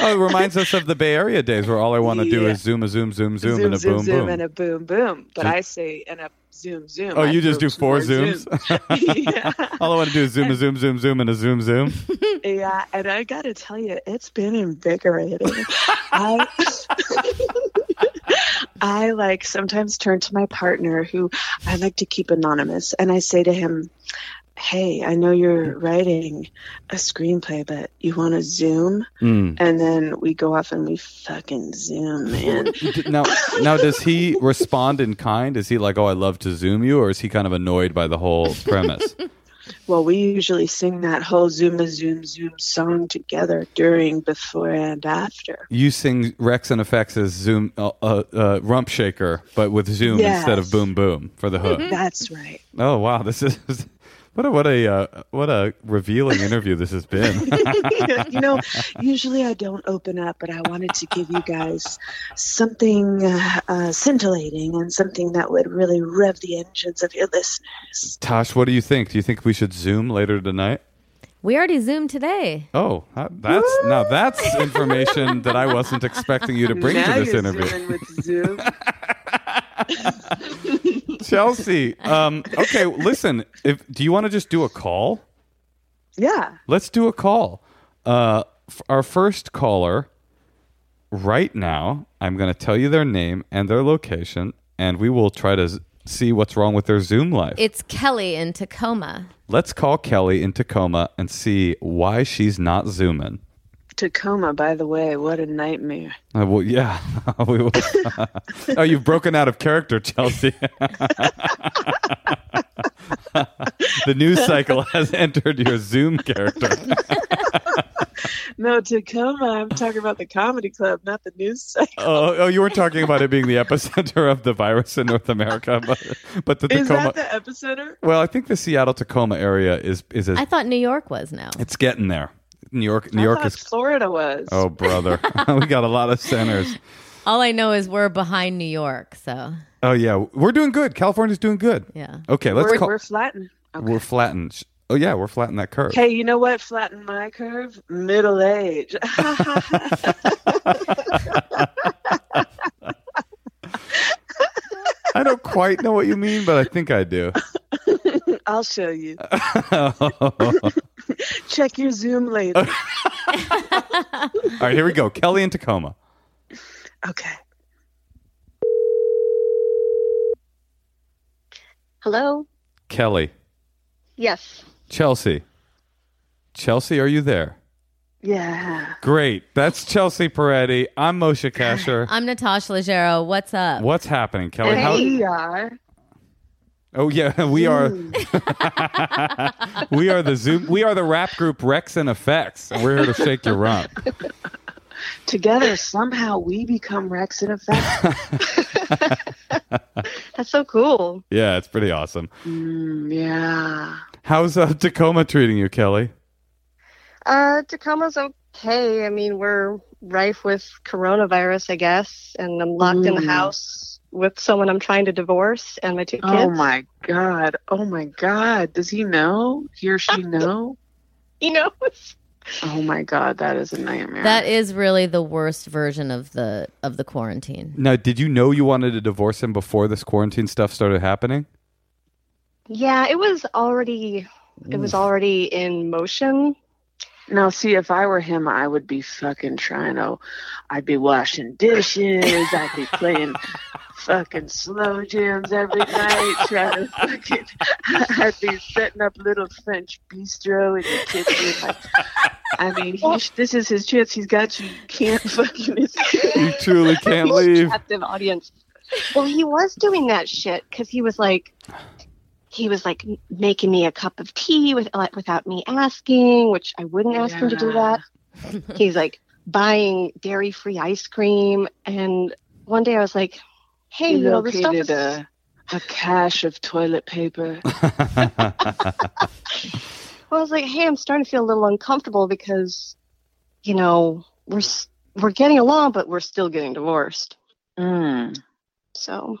Oh, 0.00 0.12
it 0.12 0.24
reminds 0.24 0.56
us 0.56 0.72
of 0.74 0.86
the 0.86 0.94
Bay 0.94 1.14
Area 1.16 1.42
days 1.42 1.66
where 1.66 1.78
all 1.78 1.92
I 1.92 1.98
want 1.98 2.20
to 2.20 2.30
do 2.30 2.42
Yeah. 2.42 2.50
is 2.50 2.60
zoom 2.62 2.84
a 2.84 2.88
zoom 2.88 3.12
zoom 3.12 3.36
zoom, 3.36 3.56
zoom, 3.56 3.64
and 3.64 3.74
a 3.74 3.78
zoom, 3.78 3.96
boom 3.96 4.04
zoom, 4.04 4.16
boom. 4.20 4.28
and 4.28 4.42
a 4.42 4.48
boom, 4.48 4.84
boom. 4.84 5.26
But 5.34 5.42
Zoom. 5.42 5.52
I 5.52 5.60
say 5.62 6.04
and 6.06 6.20
a 6.20 6.30
zoom, 6.54 6.86
zoom. 6.88 7.14
Oh, 7.16 7.22
I 7.22 7.30
you 7.32 7.40
just 7.40 7.58
do 7.58 7.68
four 7.68 7.98
zooms? 7.98 8.46
zoom. 8.68 9.64
all 9.80 9.92
I 9.92 9.96
want 9.96 10.08
to 10.08 10.14
do 10.14 10.22
is 10.22 10.30
zoom 10.32 10.52
a 10.52 10.54
zoom 10.54 10.76
zoom 10.76 10.98
zoom 11.00 11.20
and 11.20 11.28
a 11.28 11.34
zoom 11.34 11.60
zoom. 11.62 11.92
yeah, 12.44 12.84
and 12.92 13.08
I 13.08 13.24
got 13.24 13.42
to 13.42 13.54
tell 13.54 13.76
you, 13.78 13.98
it's 14.06 14.30
been 14.30 14.54
invigorating. 14.54 15.40
I, 16.12 16.46
I 18.80 19.12
like 19.12 19.44
sometimes 19.44 19.98
turn 19.98 20.20
to 20.20 20.34
my 20.34 20.46
partner, 20.46 21.04
who 21.04 21.30
I 21.66 21.76
like 21.76 21.96
to 21.96 22.06
keep 22.06 22.30
anonymous, 22.30 22.92
and 22.94 23.10
I 23.10 23.18
say 23.18 23.42
to 23.42 23.52
him, 23.52 23.90
"Hey, 24.56 25.04
I 25.04 25.14
know 25.14 25.30
you're 25.30 25.78
writing 25.78 26.48
a 26.90 26.96
screenplay, 26.96 27.66
but 27.66 27.90
you 28.00 28.14
want 28.14 28.34
to 28.34 28.42
Zoom?" 28.42 29.06
Mm. 29.20 29.56
And 29.58 29.80
then 29.80 30.20
we 30.20 30.34
go 30.34 30.54
off 30.54 30.72
and 30.72 30.86
we 30.86 30.96
fucking 30.96 31.74
Zoom, 31.74 32.30
man. 32.32 32.72
Now, 33.08 33.24
now, 33.60 33.76
does 33.76 33.98
he 33.98 34.36
respond 34.40 35.00
in 35.00 35.14
kind? 35.14 35.56
Is 35.56 35.68
he 35.68 35.78
like, 35.78 35.98
"Oh, 35.98 36.06
I 36.06 36.12
love 36.12 36.38
to 36.40 36.54
zoom 36.54 36.84
you," 36.84 37.00
or 37.00 37.10
is 37.10 37.20
he 37.20 37.28
kind 37.28 37.46
of 37.46 37.52
annoyed 37.52 37.94
by 37.94 38.06
the 38.06 38.18
whole 38.18 38.54
premise? 38.54 39.14
Well, 39.86 40.04
we 40.04 40.16
usually 40.16 40.66
sing 40.66 41.00
that 41.02 41.22
whole 41.22 41.50
Zoom 41.50 41.80
a 41.80 41.86
Zoom 41.88 42.24
Zoom 42.24 42.52
song 42.58 43.08
together 43.08 43.66
during, 43.74 44.20
before, 44.20 44.70
and 44.70 45.04
after. 45.06 45.66
you 45.70 45.90
sing 45.90 46.32
Wreckx-n-Effects 46.32 47.16
as 47.16 47.32
Zoom 47.32 47.72
uh, 47.76 47.90
uh, 48.02 48.22
uh, 48.32 48.60
Rump 48.62 48.88
Shaker, 48.88 49.42
but 49.54 49.70
with 49.70 49.88
Zoom 49.88 50.18
Yes. 50.18 50.38
instead 50.38 50.58
of 50.58 50.70
Boom 50.70 50.94
Boom 50.94 51.30
for 51.36 51.50
the 51.50 51.58
hook. 51.58 51.80
That's 51.90 52.30
right. 52.30 52.60
Oh 52.78 52.98
wow, 52.98 53.22
this 53.22 53.42
is 53.42 53.58
what 54.38 54.46
a 54.46 54.50
what 54.52 54.66
a 54.68 54.86
uh, 54.86 55.22
what 55.32 55.50
a 55.50 55.74
revealing 55.82 56.38
interview 56.38 56.76
this 56.76 56.92
has 56.92 57.04
been. 57.04 57.40
you 58.30 58.40
know, 58.40 58.60
usually 59.00 59.44
I 59.44 59.52
don't 59.52 59.82
open 59.88 60.16
up, 60.16 60.36
but 60.38 60.48
I 60.48 60.60
wanted 60.68 60.94
to 60.94 61.06
give 61.06 61.28
you 61.28 61.40
guys 61.40 61.98
something 62.36 63.24
uh, 63.24 63.60
uh, 63.66 63.90
scintillating 63.90 64.76
and 64.76 64.92
something 64.92 65.32
that 65.32 65.50
would 65.50 65.66
really 65.66 66.00
rev 66.00 66.38
the 66.38 66.60
engines 66.60 67.02
of 67.02 67.12
your 67.14 67.26
listeners. 67.32 68.16
Tosh, 68.20 68.54
what 68.54 68.66
do 68.66 68.72
you 68.72 68.80
think? 68.80 69.10
Do 69.10 69.18
you 69.18 69.22
think 69.22 69.44
we 69.44 69.52
should 69.52 69.72
Zoom 69.72 70.08
later 70.08 70.40
tonight? 70.40 70.82
we 71.42 71.56
already 71.56 71.80
Zoomed 71.80 72.10
today. 72.10 72.68
Oh, 72.74 73.04
that- 73.16 73.42
that's 73.42 73.78
now 73.86 74.04
that's 74.04 74.54
information 74.60 75.42
that 75.42 75.56
I 75.56 75.72
wasn't 75.72 76.04
expecting 76.04 76.56
you 76.56 76.68
to 76.68 76.76
bring 76.76 76.94
now 76.94 77.14
to 77.14 77.24
this 77.24 77.32
you're 77.32 77.38
interview. 77.38 78.56
Zooming 79.90 80.14
with 80.64 81.06
Zoom. 81.06 81.18
Chelsea, 81.22 81.98
um, 82.00 82.42
okay, 82.58 82.84
listen. 82.84 83.44
If 83.64 83.86
do 83.88 84.02
you 84.04 84.12
want 84.12 84.24
to 84.24 84.30
just 84.30 84.50
do 84.50 84.64
a 84.64 84.68
call? 84.68 85.20
yeah. 86.16 86.56
Let's 86.66 86.88
do 86.88 87.06
a 87.08 87.12
call. 87.12 87.62
Uh, 88.04 88.42
f- 88.68 88.82
our 88.88 89.02
first 89.02 89.52
caller, 89.52 90.08
right 91.10 91.54
now, 91.54 92.06
I'm 92.20 92.36
going 92.36 92.52
to 92.52 92.58
tell 92.58 92.76
you 92.76 92.88
their 92.88 93.04
name 93.04 93.44
and 93.50 93.68
their 93.68 93.82
location, 93.82 94.52
and 94.78 94.98
we 94.98 95.08
will 95.10 95.30
try 95.30 95.54
to 95.56 95.68
z- 95.68 95.78
see 96.06 96.32
what's 96.32 96.56
wrong 96.56 96.74
with 96.74 96.86
their 96.86 97.00
Zoom 97.00 97.30
life. 97.30 97.54
It's 97.56 97.82
Kelly 97.82 98.34
in 98.34 98.52
Tacoma. 98.52 99.28
Let's 99.48 99.72
call 99.72 99.96
Kelly 99.98 100.42
in 100.42 100.52
Tacoma 100.52 101.10
and 101.18 101.30
see 101.30 101.76
why 101.80 102.22
she's 102.22 102.58
not 102.58 102.86
Zooming. 102.88 103.40
Tacoma, 103.98 104.54
by 104.54 104.76
the 104.76 104.86
way, 104.86 105.16
what 105.16 105.40
a 105.40 105.46
nightmare. 105.46 106.14
Uh, 106.32 106.46
well, 106.46 106.62
yeah, 106.62 107.00
we 107.48 107.58
will. 107.58 107.72
oh, 108.76 108.82
you've 108.82 109.02
broken 109.02 109.34
out 109.34 109.48
of 109.48 109.58
character, 109.58 109.98
Chelsea. 109.98 110.54
the 113.34 114.14
news 114.16 114.44
cycle 114.46 114.82
has 114.82 115.12
entered 115.12 115.58
your 115.58 115.78
Zoom 115.78 116.18
character. 116.18 116.70
No, 118.60 118.80
Tacoma, 118.80 119.50
I'm 119.60 119.68
talking 119.68 119.98
about 119.98 120.18
the 120.18 120.26
comedy 120.26 120.70
club, 120.70 121.02
not 121.04 121.22
the 121.22 121.30
news 121.36 121.62
cycle. 121.62 121.92
Oh, 121.98 122.34
oh, 122.38 122.46
you 122.48 122.60
were 122.60 122.70
talking 122.70 123.04
about 123.04 123.22
it 123.22 123.30
being 123.30 123.46
the 123.46 123.54
epicenter 123.54 124.28
of 124.28 124.42
the 124.42 124.52
virus 124.52 124.98
in 124.98 125.06
North 125.06 125.28
America, 125.28 125.80
but 125.86 126.02
but 126.44 126.58
the 126.58 126.66
Is 126.74 126.88
Tacoma. 126.88 127.12
that 127.12 127.44
the 127.44 127.52
epicenter? 127.52 127.96
well, 128.02 128.20
I 128.20 128.26
think 128.26 128.48
the 128.48 128.56
Seattle 128.56 128.94
Tacoma 128.94 129.36
area 129.36 129.78
is 129.78 130.02
is 130.10 130.28
a, 130.28 130.32
I 130.36 130.44
thought 130.44 130.66
New 130.66 130.74
York 130.76 131.08
was 131.08 131.30
now. 131.30 131.50
it's 131.60 131.76
getting 131.76 132.08
there. 132.08 132.32
New 132.72 132.84
York, 132.84 133.12
New 133.14 133.20
I 133.22 133.24
York 133.24 133.44
is. 133.46 133.56
Florida 133.56 134.10
was. 134.10 134.48
Oh, 134.52 134.68
brother, 134.68 135.20
we 135.48 135.66
got 135.66 135.84
a 135.84 135.88
lot 135.88 136.10
of 136.10 136.20
centers. 136.20 136.76
All 137.26 137.40
I 137.40 137.52
know 137.52 137.72
is 137.72 137.88
we're 137.88 138.08
behind 138.08 138.58
New 138.58 138.64
York, 138.64 139.14
so 139.14 139.52
Oh 139.82 139.92
yeah, 139.92 140.16
we're 140.16 140.52
doing 140.52 140.72
good. 140.72 140.94
California's 140.94 141.38
doing 141.38 141.56
good. 141.58 141.84
yeah. 141.94 142.18
Okay, 142.28 142.52
let's 142.52 142.70
we're, 142.70 142.78
call. 142.78 142.88
we're 142.88 142.98
flattened. 142.98 143.50
Okay. 143.74 143.92
We're 143.92 144.00
flattened. 144.00 144.62
Oh 144.90 144.94
yeah, 144.94 145.12
we're 145.14 145.28
flattening 145.28 145.58
that 145.58 145.70
curve. 145.70 145.92
Hey, 145.94 146.08
you 146.08 146.24
know 146.24 146.38
what 146.38 146.60
flattened 146.62 147.04
my 147.04 147.28
curve? 147.30 147.80
Middle 147.90 148.40
age. 148.40 148.96
I 155.18 155.24
don't 155.24 155.42
quite 155.42 155.82
know 155.82 155.90
what 155.90 156.06
you 156.06 156.16
mean, 156.16 156.44
but 156.44 156.58
I 156.58 156.62
think 156.62 156.92
I 156.92 157.02
do. 157.02 157.32
I'll 158.46 158.62
show 158.62 158.88
you. 158.88 159.16
Check 161.48 161.76
your 161.76 161.90
Zoom 161.90 162.26
later. 162.26 162.60
All 163.26 164.30
right, 164.60 164.74
here 164.74 164.84
we 164.84 164.92
go. 164.92 165.10
Kelly 165.10 165.42
in 165.42 165.50
Tacoma. 165.50 165.96
Okay. 167.04 167.34
Hello? 171.98 172.46
Kelly. 172.88 173.32
Yes. 174.14 174.64
Chelsea. 174.88 175.42
Chelsea, 176.54 177.00
are 177.00 177.08
you 177.08 177.22
there? 177.22 177.56
Yeah. 178.20 178.94
Great. 179.00 179.44
That's 179.54 179.84
Chelsea 179.84 180.28
Peretti. 180.28 180.88
I'm 180.96 181.20
Moshe 181.20 181.50
Kasher. 181.52 182.06
I'm 182.10 182.26
Natasha 182.26 182.72
Leggero. 182.72 183.24
What's 183.24 183.54
up? 183.54 183.82
What's 183.82 184.06
happening, 184.06 184.50
Kelly? 184.50 184.74
Hey. 184.74 184.82
How- 184.82 184.94
We 184.96 185.22
are. 185.22 185.78
oh 186.96 187.10
yeah, 187.10 187.44
we 187.48 187.66
are. 187.66 187.90
we 189.90 190.10
are 190.10 190.22
the 190.22 190.34
Zoom. 190.36 190.66
We 190.66 190.82
are 190.82 190.94
the 190.96 191.04
rap 191.04 191.36
group 191.36 191.62
Wreckx-n-Effects, 191.62 192.72
and 192.72 192.82
we're 192.82 192.96
here 192.96 193.06
to 193.06 193.14
shake 193.14 193.44
your 193.46 193.56
rump. 193.56 193.90
Together, 195.26 195.76
somehow 195.76 196.38
we 196.38 196.64
become 196.64 197.08
Wreckx-n-Effects. 197.08 198.66
That's 200.36 200.50
so 200.50 200.64
cool. 200.64 201.22
Yeah, 201.30 201.56
it's 201.56 201.68
pretty 201.68 201.92
awesome. 201.92 202.28
Mm, 202.44 203.14
yeah. 203.14 203.96
How's 204.22 204.56
uh, 204.56 204.72
Tacoma 204.74 205.24
treating 205.24 205.56
you, 205.56 205.68
Kelly? 205.68 206.10
Uh, 207.28 207.62
Tacoma's 207.68 208.16
okay. 208.16 209.04
I 209.04 209.10
mean, 209.10 209.38
we're 209.38 209.76
rife 210.00 210.44
with 210.44 210.68
coronavirus, 210.86 211.70
I 211.70 211.76
guess, 211.76 212.34
and 212.38 212.60
I'm 212.62 212.70
locked 212.70 213.04
in 213.06 213.14
the 213.14 213.20
Mm. 213.20 213.26
house 213.26 214.00
with 214.10 214.40
someone 214.40 214.70
I'm 214.70 214.80
trying 214.80 215.04
to 215.04 215.12
divorce 215.12 215.78
and 215.82 215.96
my 215.96 216.04
two 216.04 216.16
kids. 216.16 216.24
Oh 216.26 216.48
my 216.48 216.86
god. 217.02 217.56
Oh 217.68 217.84
my 217.84 218.06
god. 218.06 218.72
Does 218.72 218.88
he 218.88 219.04
know? 219.04 219.66
He 219.78 219.90
or 219.90 219.98
she 219.98 220.22
know? 220.22 220.78
You 221.40 221.52
know, 221.52 221.70
Oh 222.62 222.80
my 222.80 223.02
god, 223.02 223.36
that 223.38 223.58
is 223.58 223.74
a 223.74 223.78
nightmare. 223.78 224.22
That 224.22 224.46
is 224.46 224.72
really 224.72 225.04
the 225.04 225.22
worst 225.22 225.66
version 225.66 226.10
of 226.10 226.32
the 226.32 226.68
of 226.82 226.96
the 226.96 227.04
quarantine. 227.04 227.74
Now, 227.76 227.96
did 227.96 228.18
you 228.18 228.26
know 228.26 228.52
you 228.52 228.64
wanted 228.64 228.92
to 228.92 229.02
divorce 229.02 229.42
him 229.42 229.52
before 229.52 229.86
this 229.86 230.02
quarantine 230.02 230.46
stuff 230.46 230.72
started 230.72 231.02
happening? 231.02 231.44
yeah, 232.68 233.06
it 233.06 233.18
was 233.18 233.44
already 233.54 234.26
it 234.70 234.78
was 234.78 234.94
already 234.94 235.44
in 235.44 235.90
motion. 235.90 236.56
Now, 237.30 237.50
see, 237.50 237.74
if 237.74 237.90
I 237.90 238.06
were 238.06 238.20
him, 238.20 238.48
I 238.48 238.66
would 238.66 238.86
be 238.86 239.02
fucking 239.02 239.56
trying 239.58 239.96
to. 239.96 240.18
I'd 240.70 240.84
be 240.84 240.96
washing 240.96 241.54
dishes. 241.54 242.24
I'd 242.24 242.70
be 242.76 242.86
playing 242.86 243.34
fucking 243.96 244.48
slow 244.48 245.04
jams 245.04 245.52
every 245.52 245.80
night. 245.80 246.34
Trying 246.46 246.86
to 246.86 246.88
fucking. 246.88 247.46
I'd 247.86 248.34
be 248.40 248.58
setting 248.58 249.02
up 249.02 249.16
little 249.18 249.46
French 249.64 250.00
bistro 250.08 250.76
in 250.76 250.82
the 250.82 251.04
kitchen. 251.06 251.68
Like, 251.68 251.76
I 252.58 252.72
mean, 252.72 252.96
he, 252.96 253.30
this 253.36 253.54
is 253.54 253.68
his 253.68 253.84
chance. 253.86 254.12
He's 254.12 254.26
got 254.26 254.58
you. 254.58 254.66
You 254.66 254.72
Can't 254.88 255.22
fucking. 255.30 255.76
You 256.36 256.52
truly 256.60 256.96
can't 256.96 257.30
leave. 257.30 257.68
captive 257.68 258.02
audience. 258.02 258.52
Well, 259.14 259.26
he 259.26 259.44
was 259.44 259.74
doing 259.74 260.06
that 260.06 260.28
shit 260.30 260.64
because 260.70 260.88
he 260.88 261.02
was 261.02 261.18
like, 261.18 261.52
he 262.48 262.68
was 262.68 262.84
like 262.84 263.04
making 263.30 263.70
me 263.70 263.86
a 263.86 263.92
cup 263.92 264.20
of 264.20 264.32
tea 264.34 264.74
with, 264.74 264.88
like, 264.94 265.14
without 265.16 265.46
me 265.46 265.64
asking, 265.66 266.50
which 266.50 266.72
I 266.78 266.84
wouldn't 266.84 267.16
ask 267.16 267.34
him 267.36 267.50
to 267.50 267.56
do 267.56 267.72
that. 267.72 268.00
He's 268.76 268.96
like 268.96 269.20
buying 269.46 270.12
dairy 270.20 270.50
free 270.50 270.78
ice 270.78 271.06
cream. 271.06 271.68
And 271.84 272.34
one 272.64 272.82
day 272.82 272.96
I 272.96 273.00
was 273.00 273.14
like, 273.14 273.38
hey, 273.88 274.12
He 274.12 274.18
you 274.18 274.30
know, 274.30 274.42
this 274.42 274.56
stuff 274.56 274.72
located 274.72 274.90
is. 274.90 274.90
a, 274.90 275.28
a 275.72 275.80
cache 275.80 276.44
of 276.44 276.60
toilet 276.60 277.06
paper. 277.06 277.60
Well, 280.30 280.40
I 280.40 280.42
was 280.42 280.50
like, 280.50 280.64
hey, 280.64 280.86
I'm 280.86 280.96
starting 280.96 281.24
to 281.24 281.30
feel 281.30 281.42
a 281.42 281.46
little 281.46 281.64
uncomfortable 281.64 282.28
because, 282.28 282.96
you 283.62 283.74
know, 283.74 284.24
we're 284.46 284.60
we're 285.14 285.30
getting 285.30 285.58
along, 285.58 285.92
but 285.92 286.06
we're 286.06 286.20
still 286.20 286.50
getting 286.50 286.74
divorced. 286.74 287.36
Mm. 287.78 288.38
So 288.94 289.38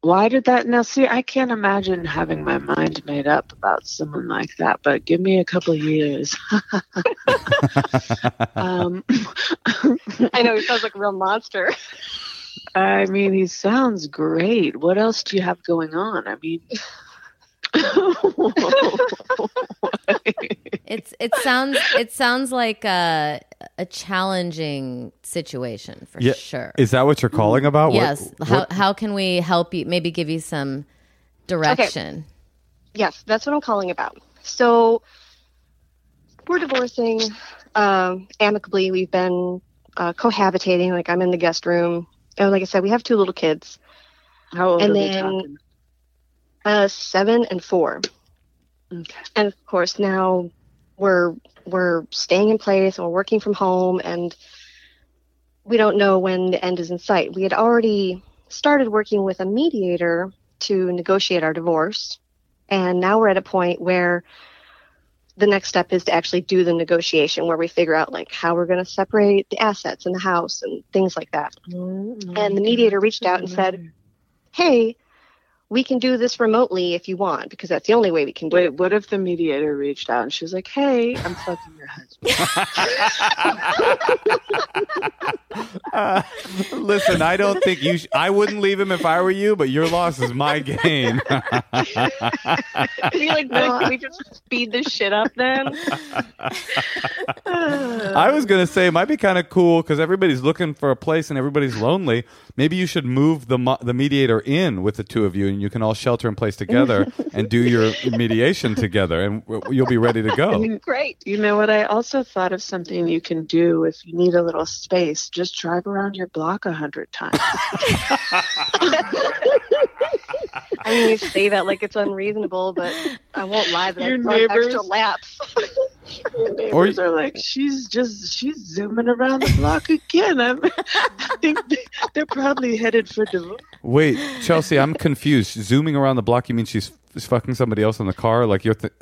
Why 0.00 0.28
did 0.28 0.44
that? 0.44 0.66
Now, 0.66 0.82
see, 0.82 1.08
I 1.08 1.22
can't 1.22 1.50
imagine 1.50 2.04
having 2.04 2.44
my 2.44 2.58
mind 2.58 3.04
made 3.04 3.26
up 3.26 3.52
about 3.52 3.86
someone 3.86 4.28
like 4.28 4.56
that, 4.58 4.80
but 4.84 5.04
give 5.04 5.20
me 5.20 5.40
a 5.40 5.44
couple 5.44 5.74
of 5.74 5.80
years. 5.80 6.36
um, 8.56 9.04
I 9.10 10.42
know 10.42 10.54
he 10.54 10.62
sounds 10.62 10.84
like 10.84 10.94
a 10.94 10.98
real 10.98 11.12
monster. 11.12 11.72
I 12.74 13.06
mean, 13.06 13.32
he 13.32 13.46
sounds 13.48 14.06
great. 14.06 14.76
What 14.76 14.98
else 14.98 15.24
do 15.24 15.36
you 15.36 15.42
have 15.42 15.62
going 15.64 15.94
on? 15.94 16.28
I 16.28 16.36
mean, 16.42 16.60
It's 20.90 21.12
it 21.20 21.34
sounds 21.42 21.76
it 21.98 22.12
sounds 22.12 22.50
like 22.50 22.82
a 22.84 23.40
a 23.76 23.84
challenging 23.84 25.12
situation 25.22 26.06
for 26.10 26.18
Yeah. 26.20 26.32
sure. 26.32 26.72
Is 26.78 26.92
that 26.92 27.02
what 27.04 27.20
you're 27.20 27.28
calling 27.28 27.66
about? 27.66 27.88
What- 27.88 27.94
yes. 27.96 28.32
how 28.42 28.58
what- 28.60 28.72
how 28.72 28.92
can 28.94 29.12
we 29.12 29.36
help 29.36 29.74
you? 29.74 29.84
Maybe 29.84 30.10
give 30.10 30.30
you 30.30 30.40
some 30.40 30.86
direction. 31.46 32.24
Yes, 32.94 33.22
that's 33.26 33.44
what 33.44 33.54
I'm 33.54 33.60
calling 33.60 33.90
about. 33.90 34.16
So 34.42 35.02
we're 36.46 36.58
divorcing 36.58 37.20
um, 37.74 38.26
amicably. 38.40 38.90
We've 38.90 39.10
been 39.10 39.60
uh, 39.98 40.14
cohabitating. 40.14 40.92
Like 40.92 41.10
I'm 41.10 41.20
in 41.20 41.30
the 41.30 41.36
guest 41.36 41.66
room. 41.66 42.06
And 42.38 42.50
like 42.50 42.62
I 42.62 42.64
said, 42.64 42.82
we 42.82 42.90
have 42.90 43.02
two 43.02 43.16
little 43.16 43.34
kids, 43.34 43.78
How 44.52 44.70
old 44.70 44.82
And 44.82 44.92
are 44.92 44.94
we 44.94 45.00
then- 45.00 45.22
talking? 45.22 45.58
Uh, 46.68 46.86
seven 46.86 47.46
and 47.46 47.64
four. 47.64 48.02
Okay. 48.92 49.14
And 49.34 49.48
of 49.48 49.66
course 49.66 49.98
now 49.98 50.50
we're 50.98 51.34
we're 51.64 52.04
staying 52.10 52.50
in 52.50 52.58
place 52.58 52.98
and 52.98 53.06
we're 53.06 53.12
working 53.12 53.40
from 53.40 53.54
home 53.54 54.00
and 54.04 54.36
we 55.64 55.78
don't 55.78 55.96
know 55.96 56.18
when 56.18 56.50
the 56.50 56.62
end 56.62 56.78
is 56.78 56.90
in 56.90 56.98
sight. 56.98 57.34
We 57.34 57.42
had 57.42 57.54
already 57.54 58.22
started 58.48 58.88
working 58.88 59.22
with 59.24 59.40
a 59.40 59.46
mediator 59.46 60.30
to 60.60 60.92
negotiate 60.92 61.42
our 61.42 61.54
divorce 61.54 62.18
and 62.68 63.00
now 63.00 63.18
we're 63.18 63.28
at 63.28 63.38
a 63.38 63.42
point 63.42 63.80
where 63.80 64.24
the 65.38 65.46
next 65.46 65.68
step 65.68 65.92
is 65.92 66.04
to 66.04 66.12
actually 66.12 66.42
do 66.42 66.64
the 66.64 66.74
negotiation 66.74 67.46
where 67.46 67.56
we 67.56 67.68
figure 67.68 67.94
out 67.94 68.12
like 68.12 68.30
how 68.30 68.54
we're 68.54 68.66
going 68.66 68.84
to 68.84 68.90
separate 68.90 69.48
the 69.48 69.58
assets 69.58 70.04
in 70.04 70.12
the 70.12 70.18
house 70.18 70.62
and 70.62 70.82
things 70.92 71.16
like 71.16 71.30
that. 71.30 71.54
And 72.36 72.56
the 72.56 72.60
mediator 72.60 73.00
reached 73.00 73.24
out 73.24 73.38
and 73.40 73.48
said, 73.48 73.92
"Hey, 74.52 74.96
we 75.70 75.84
can 75.84 75.98
do 75.98 76.16
this 76.16 76.40
remotely 76.40 76.94
if 76.94 77.08
you 77.08 77.16
want 77.16 77.50
because 77.50 77.68
that's 77.68 77.86
the 77.86 77.94
only 77.94 78.10
way 78.10 78.24
we 78.24 78.32
can 78.32 78.48
do 78.48 78.56
it." 78.56 78.60
Wait, 78.60 78.74
what 78.74 78.92
if 78.92 79.08
the 79.08 79.18
mediator 79.18 79.76
reached 79.76 80.10
out 80.10 80.22
and 80.22 80.32
she 80.32 80.44
was 80.44 80.52
like, 80.52 80.68
"Hey, 80.68 81.16
I'm 81.16 81.34
fucking 81.34 81.74
your 81.78 81.88
husband." 81.88 82.34
Uh, 85.92 86.22
listen, 86.72 87.22
I 87.22 87.36
don't 87.36 87.62
think 87.62 87.82
you. 87.82 87.98
Sh- 87.98 88.06
I 88.14 88.30
wouldn't 88.30 88.60
leave 88.60 88.78
him 88.78 88.92
if 88.92 89.04
I 89.04 89.20
were 89.20 89.30
you, 89.30 89.56
but 89.56 89.68
your 89.70 89.88
loss 89.88 90.20
is 90.20 90.32
my 90.34 90.58
gain. 90.60 91.20
be 93.12 93.28
like, 93.28 93.50
no, 93.50 93.78
can 93.78 93.88
we 93.88 93.98
just 93.98 94.34
speed 94.34 94.72
this 94.72 94.86
shit 94.86 95.12
up 95.12 95.32
then? 95.34 95.74
I 97.46 98.30
was 98.32 98.44
gonna 98.44 98.66
say 98.66 98.86
it 98.86 98.92
might 98.92 99.06
be 99.06 99.16
kind 99.16 99.38
of 99.38 99.48
cool 99.48 99.82
because 99.82 99.98
everybody's 99.98 100.42
looking 100.42 100.74
for 100.74 100.90
a 100.90 100.96
place 100.96 101.30
and 101.30 101.38
everybody's 101.38 101.76
lonely. 101.76 102.24
Maybe 102.56 102.76
you 102.76 102.86
should 102.86 103.04
move 103.04 103.48
the 103.48 103.58
mo- 103.58 103.78
the 103.80 103.94
mediator 103.94 104.40
in 104.40 104.82
with 104.82 104.96
the 104.96 105.04
two 105.04 105.24
of 105.24 105.34
you, 105.34 105.48
and 105.48 105.57
you 105.60 105.70
can 105.70 105.82
all 105.82 105.94
shelter 105.94 106.28
in 106.28 106.34
place 106.34 106.56
together 106.56 107.12
and 107.32 107.48
do 107.48 107.58
your 107.58 107.92
mediation 108.10 108.74
together, 108.74 109.22
and 109.22 109.42
you'll 109.70 109.86
be 109.86 109.98
ready 109.98 110.22
to 110.22 110.34
go. 110.36 110.78
Great. 110.82 111.18
You 111.26 111.38
know 111.38 111.56
what? 111.56 111.70
I 111.70 111.84
also 111.84 112.22
thought 112.22 112.52
of 112.52 112.62
something 112.62 113.08
you 113.08 113.20
can 113.20 113.44
do 113.44 113.84
if 113.84 114.06
you 114.06 114.14
need 114.16 114.34
a 114.34 114.42
little 114.42 114.66
space. 114.66 115.28
Just 115.28 115.56
drive 115.56 115.86
around 115.86 116.16
your 116.16 116.28
block 116.28 116.66
a 116.66 116.72
hundred 116.72 117.10
times. 117.12 117.38
I 120.80 120.90
mean, 120.90 121.08
you 121.10 121.16
say 121.18 121.48
that 121.50 121.66
like 121.66 121.82
it's 121.82 121.96
unreasonable, 121.96 122.72
but 122.72 122.92
I 123.34 123.44
won't 123.44 123.70
lie 123.70 123.92
that 123.92 124.02
Your 124.04 124.18
I've 124.18 124.24
run 124.24 124.36
neighbors- 124.36 124.66
extra 124.66 124.82
laps. 124.82 125.40
Your 126.36 126.54
neighbors 126.54 126.98
are 126.98 127.10
like, 127.10 127.36
she's 127.36 127.86
just 127.88 128.32
she's 128.32 128.56
zooming 128.56 129.08
around 129.08 129.42
the 129.42 129.52
block 129.56 129.88
again. 129.90 130.40
I'm, 130.40 130.60
I 130.64 131.36
think 131.40 131.58
they- 131.68 131.84
they're 132.14 132.26
probably 132.26 132.76
headed 132.76 133.08
for 133.08 133.24
divorce. 133.26 133.60
Wait, 133.82 134.18
Chelsea, 134.42 134.78
I'm 134.78 134.94
confused. 134.94 135.52
Zooming 135.62 135.96
around 135.96 136.16
the 136.16 136.22
block, 136.22 136.48
you 136.48 136.54
mean 136.54 136.66
she's, 136.66 136.90
she's 137.12 137.26
fucking 137.26 137.54
somebody 137.54 137.82
else 137.82 138.00
in 138.00 138.06
the 138.06 138.12
car? 138.14 138.46
Like 138.46 138.64
you're. 138.64 138.74
Th- 138.74 138.92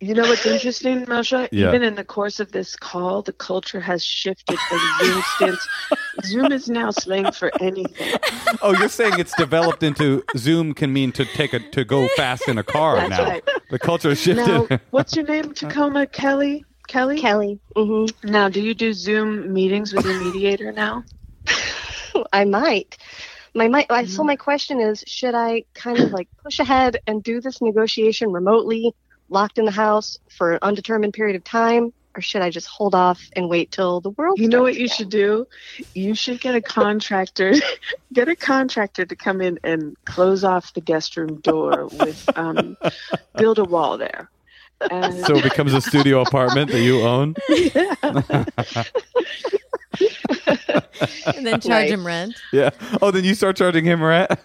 You 0.00 0.14
know 0.14 0.22
what's 0.22 0.44
interesting, 0.44 1.04
Masha? 1.08 1.48
Yeah. 1.52 1.68
Even 1.68 1.82
in 1.82 1.94
the 1.94 2.04
course 2.04 2.40
of 2.40 2.52
this 2.52 2.76
call, 2.76 3.22
the 3.22 3.32
culture 3.32 3.80
has 3.80 4.04
shifted 4.04 4.58
from 4.58 4.78
Zoom 5.00 5.22
stints. 5.36 5.68
Zoom 6.24 6.52
is 6.52 6.68
now 6.68 6.90
slang 6.90 7.32
for 7.32 7.50
anything. 7.60 8.18
oh, 8.62 8.74
you're 8.78 8.88
saying 8.88 9.18
it's 9.18 9.34
developed 9.36 9.82
into 9.82 10.22
Zoom 10.36 10.74
can 10.74 10.92
mean 10.92 11.12
to 11.12 11.24
take 11.24 11.52
a 11.52 11.58
to 11.70 11.84
go 11.84 12.08
fast 12.16 12.48
in 12.48 12.58
a 12.58 12.62
car 12.62 12.96
That's 12.96 13.10
now. 13.10 13.24
right. 13.24 13.44
The 13.70 13.78
culture 13.78 14.10
has 14.10 14.20
shifted. 14.20 14.46
Now, 14.46 14.78
what's 14.90 15.14
your 15.16 15.24
name? 15.26 15.54
Tacoma 15.54 16.06
Kelly? 16.06 16.64
Kelly? 16.86 17.18
Kelly. 17.20 17.58
hmm 17.76 18.06
Now, 18.24 18.48
do 18.48 18.60
you 18.60 18.74
do 18.74 18.92
Zoom 18.92 19.52
meetings 19.52 19.92
with 19.94 20.04
your 20.04 20.22
mediator 20.22 20.70
now? 20.72 21.04
I 22.32 22.44
might. 22.44 22.96
My, 23.54 23.68
my 23.68 23.86
I- 23.90 24.04
so 24.06 24.22
my 24.24 24.36
question 24.36 24.80
is, 24.80 25.02
should 25.06 25.34
I 25.34 25.64
kind 25.74 25.98
of 25.98 26.10
like 26.10 26.28
push 26.42 26.58
ahead 26.58 26.98
and 27.06 27.22
do 27.22 27.40
this 27.40 27.62
negotiation 27.62 28.32
remotely, 28.32 28.92
locked 29.28 29.58
in 29.58 29.64
the 29.64 29.70
house 29.70 30.18
for 30.30 30.52
an 30.52 30.58
undetermined 30.62 31.14
period 31.14 31.36
of 31.36 31.44
time, 31.44 31.92
or 32.16 32.20
should 32.20 32.42
I 32.42 32.50
just 32.50 32.68
hold 32.68 32.94
off 32.94 33.20
and 33.34 33.48
wait 33.48 33.70
till 33.70 34.00
the 34.00 34.10
world? 34.10 34.38
You 34.38 34.48
know 34.48 34.62
what 34.62 34.74
starts 34.74 34.80
you 34.80 34.88
should 34.88 35.10
do? 35.10 35.46
You 35.94 36.14
should 36.14 36.40
get 36.40 36.54
a 36.54 36.60
contractor, 36.60 37.54
get 38.12 38.28
a 38.28 38.36
contractor 38.36 39.04
to 39.04 39.16
come 39.16 39.40
in 39.40 39.58
and 39.64 39.96
close 40.04 40.44
off 40.44 40.72
the 40.74 40.80
guest 40.80 41.16
room 41.16 41.40
door 41.40 41.86
with, 41.86 42.28
um, 42.36 42.76
build 43.36 43.58
a 43.58 43.64
wall 43.64 43.98
there. 43.98 44.30
And 44.90 45.26
so 45.26 45.36
it 45.36 45.44
becomes 45.44 45.72
a 45.72 45.80
studio 45.80 46.20
apartment 46.20 46.70
that 46.70 46.80
you 46.80 47.02
own. 47.02 47.34
and 51.36 51.46
then 51.46 51.60
charge 51.60 51.68
Nice. 51.68 51.90
him 51.90 52.06
rent. 52.06 52.34
Yeah. 52.52 52.70
Oh, 53.02 53.10
then 53.10 53.24
you 53.24 53.34
start 53.34 53.56
charging 53.56 53.84
him 53.84 54.02
rent. 54.02 54.30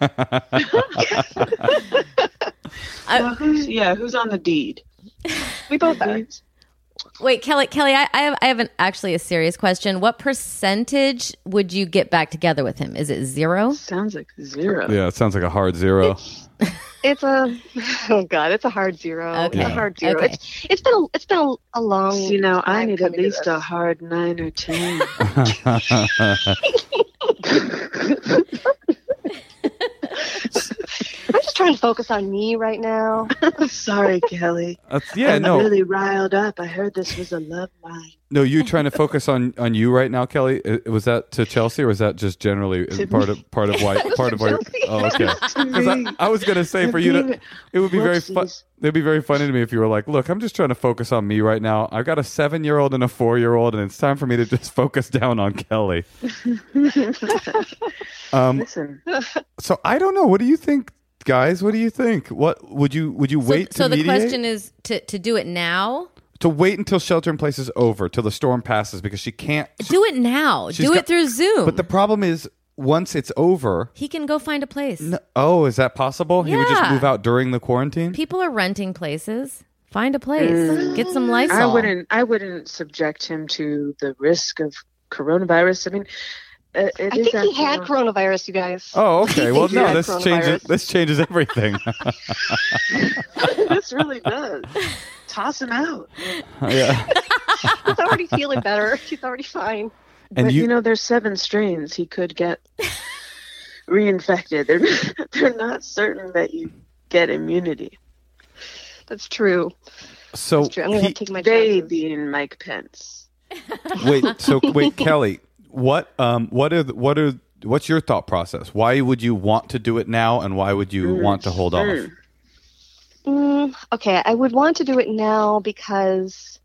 Well, 3.08 3.34
who's 3.34 3.66
yeah? 3.66 3.96
Who's 3.96 4.14
on 4.14 4.28
the 4.28 4.38
deed? 4.38 4.82
We 5.68 5.78
both 5.78 6.00
are. 6.00 6.20
Wait, 7.20 7.42
Kelly, 7.42 7.66
Kelly, 7.66 7.94
I, 7.94 8.08
I 8.12 8.18
have 8.22 8.38
I 8.42 8.46
have 8.46 8.58
an, 8.60 8.68
actually 8.78 9.14
a 9.14 9.18
serious 9.18 9.56
question. 9.56 10.00
What 10.00 10.18
percentage 10.18 11.34
would 11.44 11.72
you 11.72 11.86
get 11.86 12.10
back 12.10 12.30
together 12.30 12.64
with 12.64 12.78
him? 12.78 12.96
Is 12.96 13.10
it 13.10 13.24
zero? 13.24 13.72
Sounds 13.72 14.14
like 14.14 14.28
zero. 14.40 14.90
yeah, 14.90 15.06
it 15.06 15.14
sounds 15.14 15.34
like 15.34 15.44
a 15.44 15.50
hard 15.50 15.76
zero. 15.76 16.16
It's 17.02 17.22
a 17.22 17.58
oh 18.10 18.24
god, 18.24 18.52
it's 18.52 18.64
a 18.64 18.70
hard 18.70 18.98
zero. 18.98 19.32
Okay, 19.44 19.60
It's 19.60 19.68
a 19.68 19.72
hard 19.72 19.98
zero. 19.98 20.18
okay. 20.22 20.34
It's 20.34 20.66
it's 20.68 20.82
been 20.82 20.94
a, 20.94 21.06
it's 21.14 21.24
been 21.24 21.38
a, 21.38 21.54
a 21.74 21.80
long. 21.80 22.18
You 22.18 22.40
know, 22.40 22.62
I 22.64 22.84
need 22.84 23.00
at 23.00 23.12
least 23.12 23.46
a 23.46 23.58
hard 23.58 24.02
nine 24.02 24.38
or 24.40 24.50
ten. 24.50 25.00
I'm 31.34 31.42
just 31.42 31.56
trying 31.56 31.72
to 31.74 31.78
focus 31.78 32.10
on 32.10 32.30
me 32.30 32.56
right 32.56 32.80
now. 32.80 33.28
Sorry, 33.68 34.20
Kelly. 34.28 34.78
That's- 34.90 35.16
yeah, 35.16 35.34
I'm 35.34 35.42
no, 35.42 35.58
really 35.58 35.82
riled 35.82 36.34
up. 36.34 36.58
I 36.60 36.66
heard 36.66 36.94
this 36.94 37.16
was 37.16 37.32
a 37.32 37.40
love 37.40 37.70
line. 37.82 38.12
no. 38.30 38.42
You 38.42 38.62
trying 38.64 38.84
to 38.84 38.90
focus 38.90 39.28
on 39.28 39.54
on 39.58 39.74
you 39.74 39.90
right 39.92 40.10
now, 40.10 40.26
Kelly? 40.26 40.60
I- 40.66 40.88
Was 40.88 41.04
that 41.04 41.30
to 41.32 41.44
Chelsea, 41.54 41.82
or 41.82 41.86
was 41.88 41.98
that 42.00 42.16
just 42.16 42.40
generally 42.40 42.86
To 42.86 43.06
part 43.06 43.28
of 43.28 43.50
part 43.50 43.68
of 43.70 43.80
why 43.82 44.00
part 44.16 44.32
of 44.32 44.40
why? 44.40 44.56
Oh, 44.88 45.06
okay. 45.06 45.28
Because 45.56 45.86
I. 45.86 46.04
I 46.18 46.28
was 46.28 46.42
gonna 46.44 46.64
say 46.64 46.90
for 46.90 46.98
you 46.98 47.12
to, 47.12 47.40
it 47.72 47.80
would 47.80 47.92
be 47.92 47.98
very 47.98 48.20
fun. 48.20 48.46
Whoopsies. 48.46 48.62
It'd 48.82 48.94
be 48.94 49.02
very 49.02 49.20
funny 49.20 49.46
to 49.46 49.52
me 49.52 49.60
if 49.60 49.72
you 49.72 49.78
were 49.78 49.86
like, 49.88 50.08
"Look, 50.08 50.30
I'm 50.30 50.40
just 50.40 50.56
trying 50.56 50.70
to 50.70 50.74
focus 50.74 51.12
on 51.12 51.26
me 51.26 51.42
right 51.42 51.60
now. 51.60 51.88
I've 51.92 52.06
got 52.06 52.18
a 52.18 52.24
seven 52.24 52.64
year 52.64 52.78
old 52.78 52.94
and 52.94 53.04
a 53.04 53.08
four 53.08 53.38
year 53.38 53.54
old, 53.54 53.74
and 53.74 53.84
it's 53.84 53.98
time 53.98 54.16
for 54.16 54.26
me 54.26 54.36
to 54.38 54.46
just 54.46 54.72
focus 54.72 55.10
down 55.10 55.38
on 55.38 55.52
Kelly." 55.52 56.04
Um, 58.32 58.58
Listen, 58.58 59.02
so 59.58 59.78
I 59.84 59.98
don't 59.98 60.14
know. 60.14 60.24
What 60.24 60.40
do 60.40 60.46
you 60.46 60.56
think, 60.56 60.92
guys? 61.24 61.62
What 61.62 61.72
do 61.72 61.78
you 61.78 61.90
think? 61.90 62.28
What 62.28 62.70
would 62.70 62.94
you 62.94 63.12
would 63.12 63.30
you 63.30 63.40
So, 63.42 63.48
wait 63.48 63.72
so 63.74 63.84
to 63.84 63.88
the 63.90 63.96
mediate? 63.96 64.16
question 64.20 64.44
is 64.44 64.72
to 64.84 65.00
to 65.00 65.18
do 65.18 65.36
it 65.36 65.46
now. 65.46 66.08
to 66.40 66.48
wait 66.48 66.78
until 66.78 66.98
shelter 66.98 67.28
in 67.30 67.36
place 67.36 67.58
is 67.58 67.70
over, 67.76 68.08
till 68.08 68.22
the 68.22 68.30
storm 68.30 68.62
passes, 68.62 69.00
because 69.02 69.20
she 69.20 69.30
can't. 69.32 69.68
Do 69.88 70.04
it 70.04 70.16
now. 70.16 70.70
she's 70.70 70.86
Do 70.86 70.94
got- 70.94 71.00
it 71.00 71.06
through 71.06 71.28
Zoom. 71.28 71.64
But 71.66 71.76
the 71.76 71.84
problem 71.84 72.22
is, 72.24 72.48
once 72.76 73.14
it's 73.14 73.30
over, 73.36 73.90
he 73.92 74.08
can 74.08 74.24
go 74.24 74.38
find 74.38 74.62
a 74.62 74.66
place. 74.66 75.00
no, 75.02 75.18
oh, 75.36 75.66
is 75.66 75.76
that 75.76 75.94
possible? 75.94 76.42
He 76.42 76.56
would 76.56 76.66
just 76.68 76.90
move 76.90 77.04
out 77.04 77.22
during 77.22 77.50
the 77.50 77.60
quarantine. 77.60 78.12
People 78.14 78.40
are 78.40 78.50
renting 78.50 78.94
places. 78.94 79.64
Find 79.90 80.14
a 80.14 80.18
place. 80.20 80.50
Mm. 80.50 80.94
Get 80.96 81.08
some 81.08 81.28
life. 81.28 81.50
I 81.50 81.66
wouldn't. 81.66 82.06
I 82.10 82.22
wouldn't 82.22 82.68
subject 82.68 83.26
him 83.26 83.46
to 83.48 83.94
the 84.00 84.14
risk 84.18 84.60
of 84.60 84.74
coronavirus. 85.10 85.88
I 85.88 85.90
mean, 85.94 86.06
uh, 86.74 86.88
it 86.98 87.12
I 87.12 87.16
is 87.16 87.30
think 87.30 87.54
he 87.54 87.54
had 87.54 87.80
all- 87.80 87.86
coronavirus, 87.86 88.48
you 88.48 88.54
guys. 88.54 88.92
Oh, 88.94 89.22
okay. 89.24 89.52
Well, 89.52 89.68
no, 89.68 89.92
this 89.94 90.06
changes. 90.22 90.62
This 90.62 90.86
changes 90.86 91.18
everything. 91.20 91.76
this 93.68 93.92
really 93.92 94.20
does. 94.20 94.64
Toss 95.28 95.62
him 95.62 95.70
out. 95.70 96.08
yeah. 96.62 97.06
He's 97.86 97.98
already 97.98 98.26
feeling 98.26 98.60
better. 98.60 98.96
He's 98.96 99.22
already 99.22 99.42
fine. 99.42 99.90
And 100.36 100.46
but 100.46 100.52
you- 100.54 100.62
you, 100.62 100.68
know, 100.68 100.80
there's 100.80 101.00
seven 101.00 101.36
strains. 101.36 101.94
He 101.94 102.06
could 102.06 102.34
get 102.36 102.60
reinfected. 103.88 104.66
They're 104.66 105.26
they're 105.32 105.56
not 105.56 105.84
certain 105.84 106.32
that 106.32 106.54
you 106.54 106.70
get 107.08 107.30
immunity. 107.30 107.98
That's 109.06 109.28
true. 109.28 109.70
So 110.34 110.62
That's 110.62 110.74
true. 110.74 110.84
I'm 110.84 110.90
gonna 110.92 111.08
to 111.08 111.14
take 111.14 111.30
my 111.30 111.42
They 111.42 111.80
chances. 111.80 111.88
being 111.90 112.30
Mike 112.30 112.58
Pence. 112.64 113.28
wait. 114.06 114.24
So 114.38 114.60
wait, 114.62 114.96
Kelly. 114.96 115.40
What 115.70 116.12
um 116.18 116.48
what 116.48 116.72
are 116.72 116.82
the- 116.82 116.94
what 116.94 117.18
are 117.18 117.38
what's 117.62 117.88
your 117.88 118.00
thought 118.00 118.26
process? 118.26 118.74
Why 118.74 119.00
would 119.00 119.22
you 119.22 119.34
want 119.34 119.70
to 119.70 119.78
do 119.78 119.98
it 119.98 120.08
now, 120.08 120.40
and 120.40 120.56
why 120.56 120.72
would 120.72 120.92
you 120.92 121.14
want 121.14 121.42
to 121.44 121.50
hold 121.50 121.74
off? 121.74 121.86
Mm. 121.86 122.16
Mm, 123.26 123.74
okay, 123.92 124.22
I 124.24 124.34
would 124.34 124.52
want 124.52 124.78
to 124.78 124.84
do 124.84 124.98
it 124.98 125.08
now 125.08 125.60
because 125.60 126.58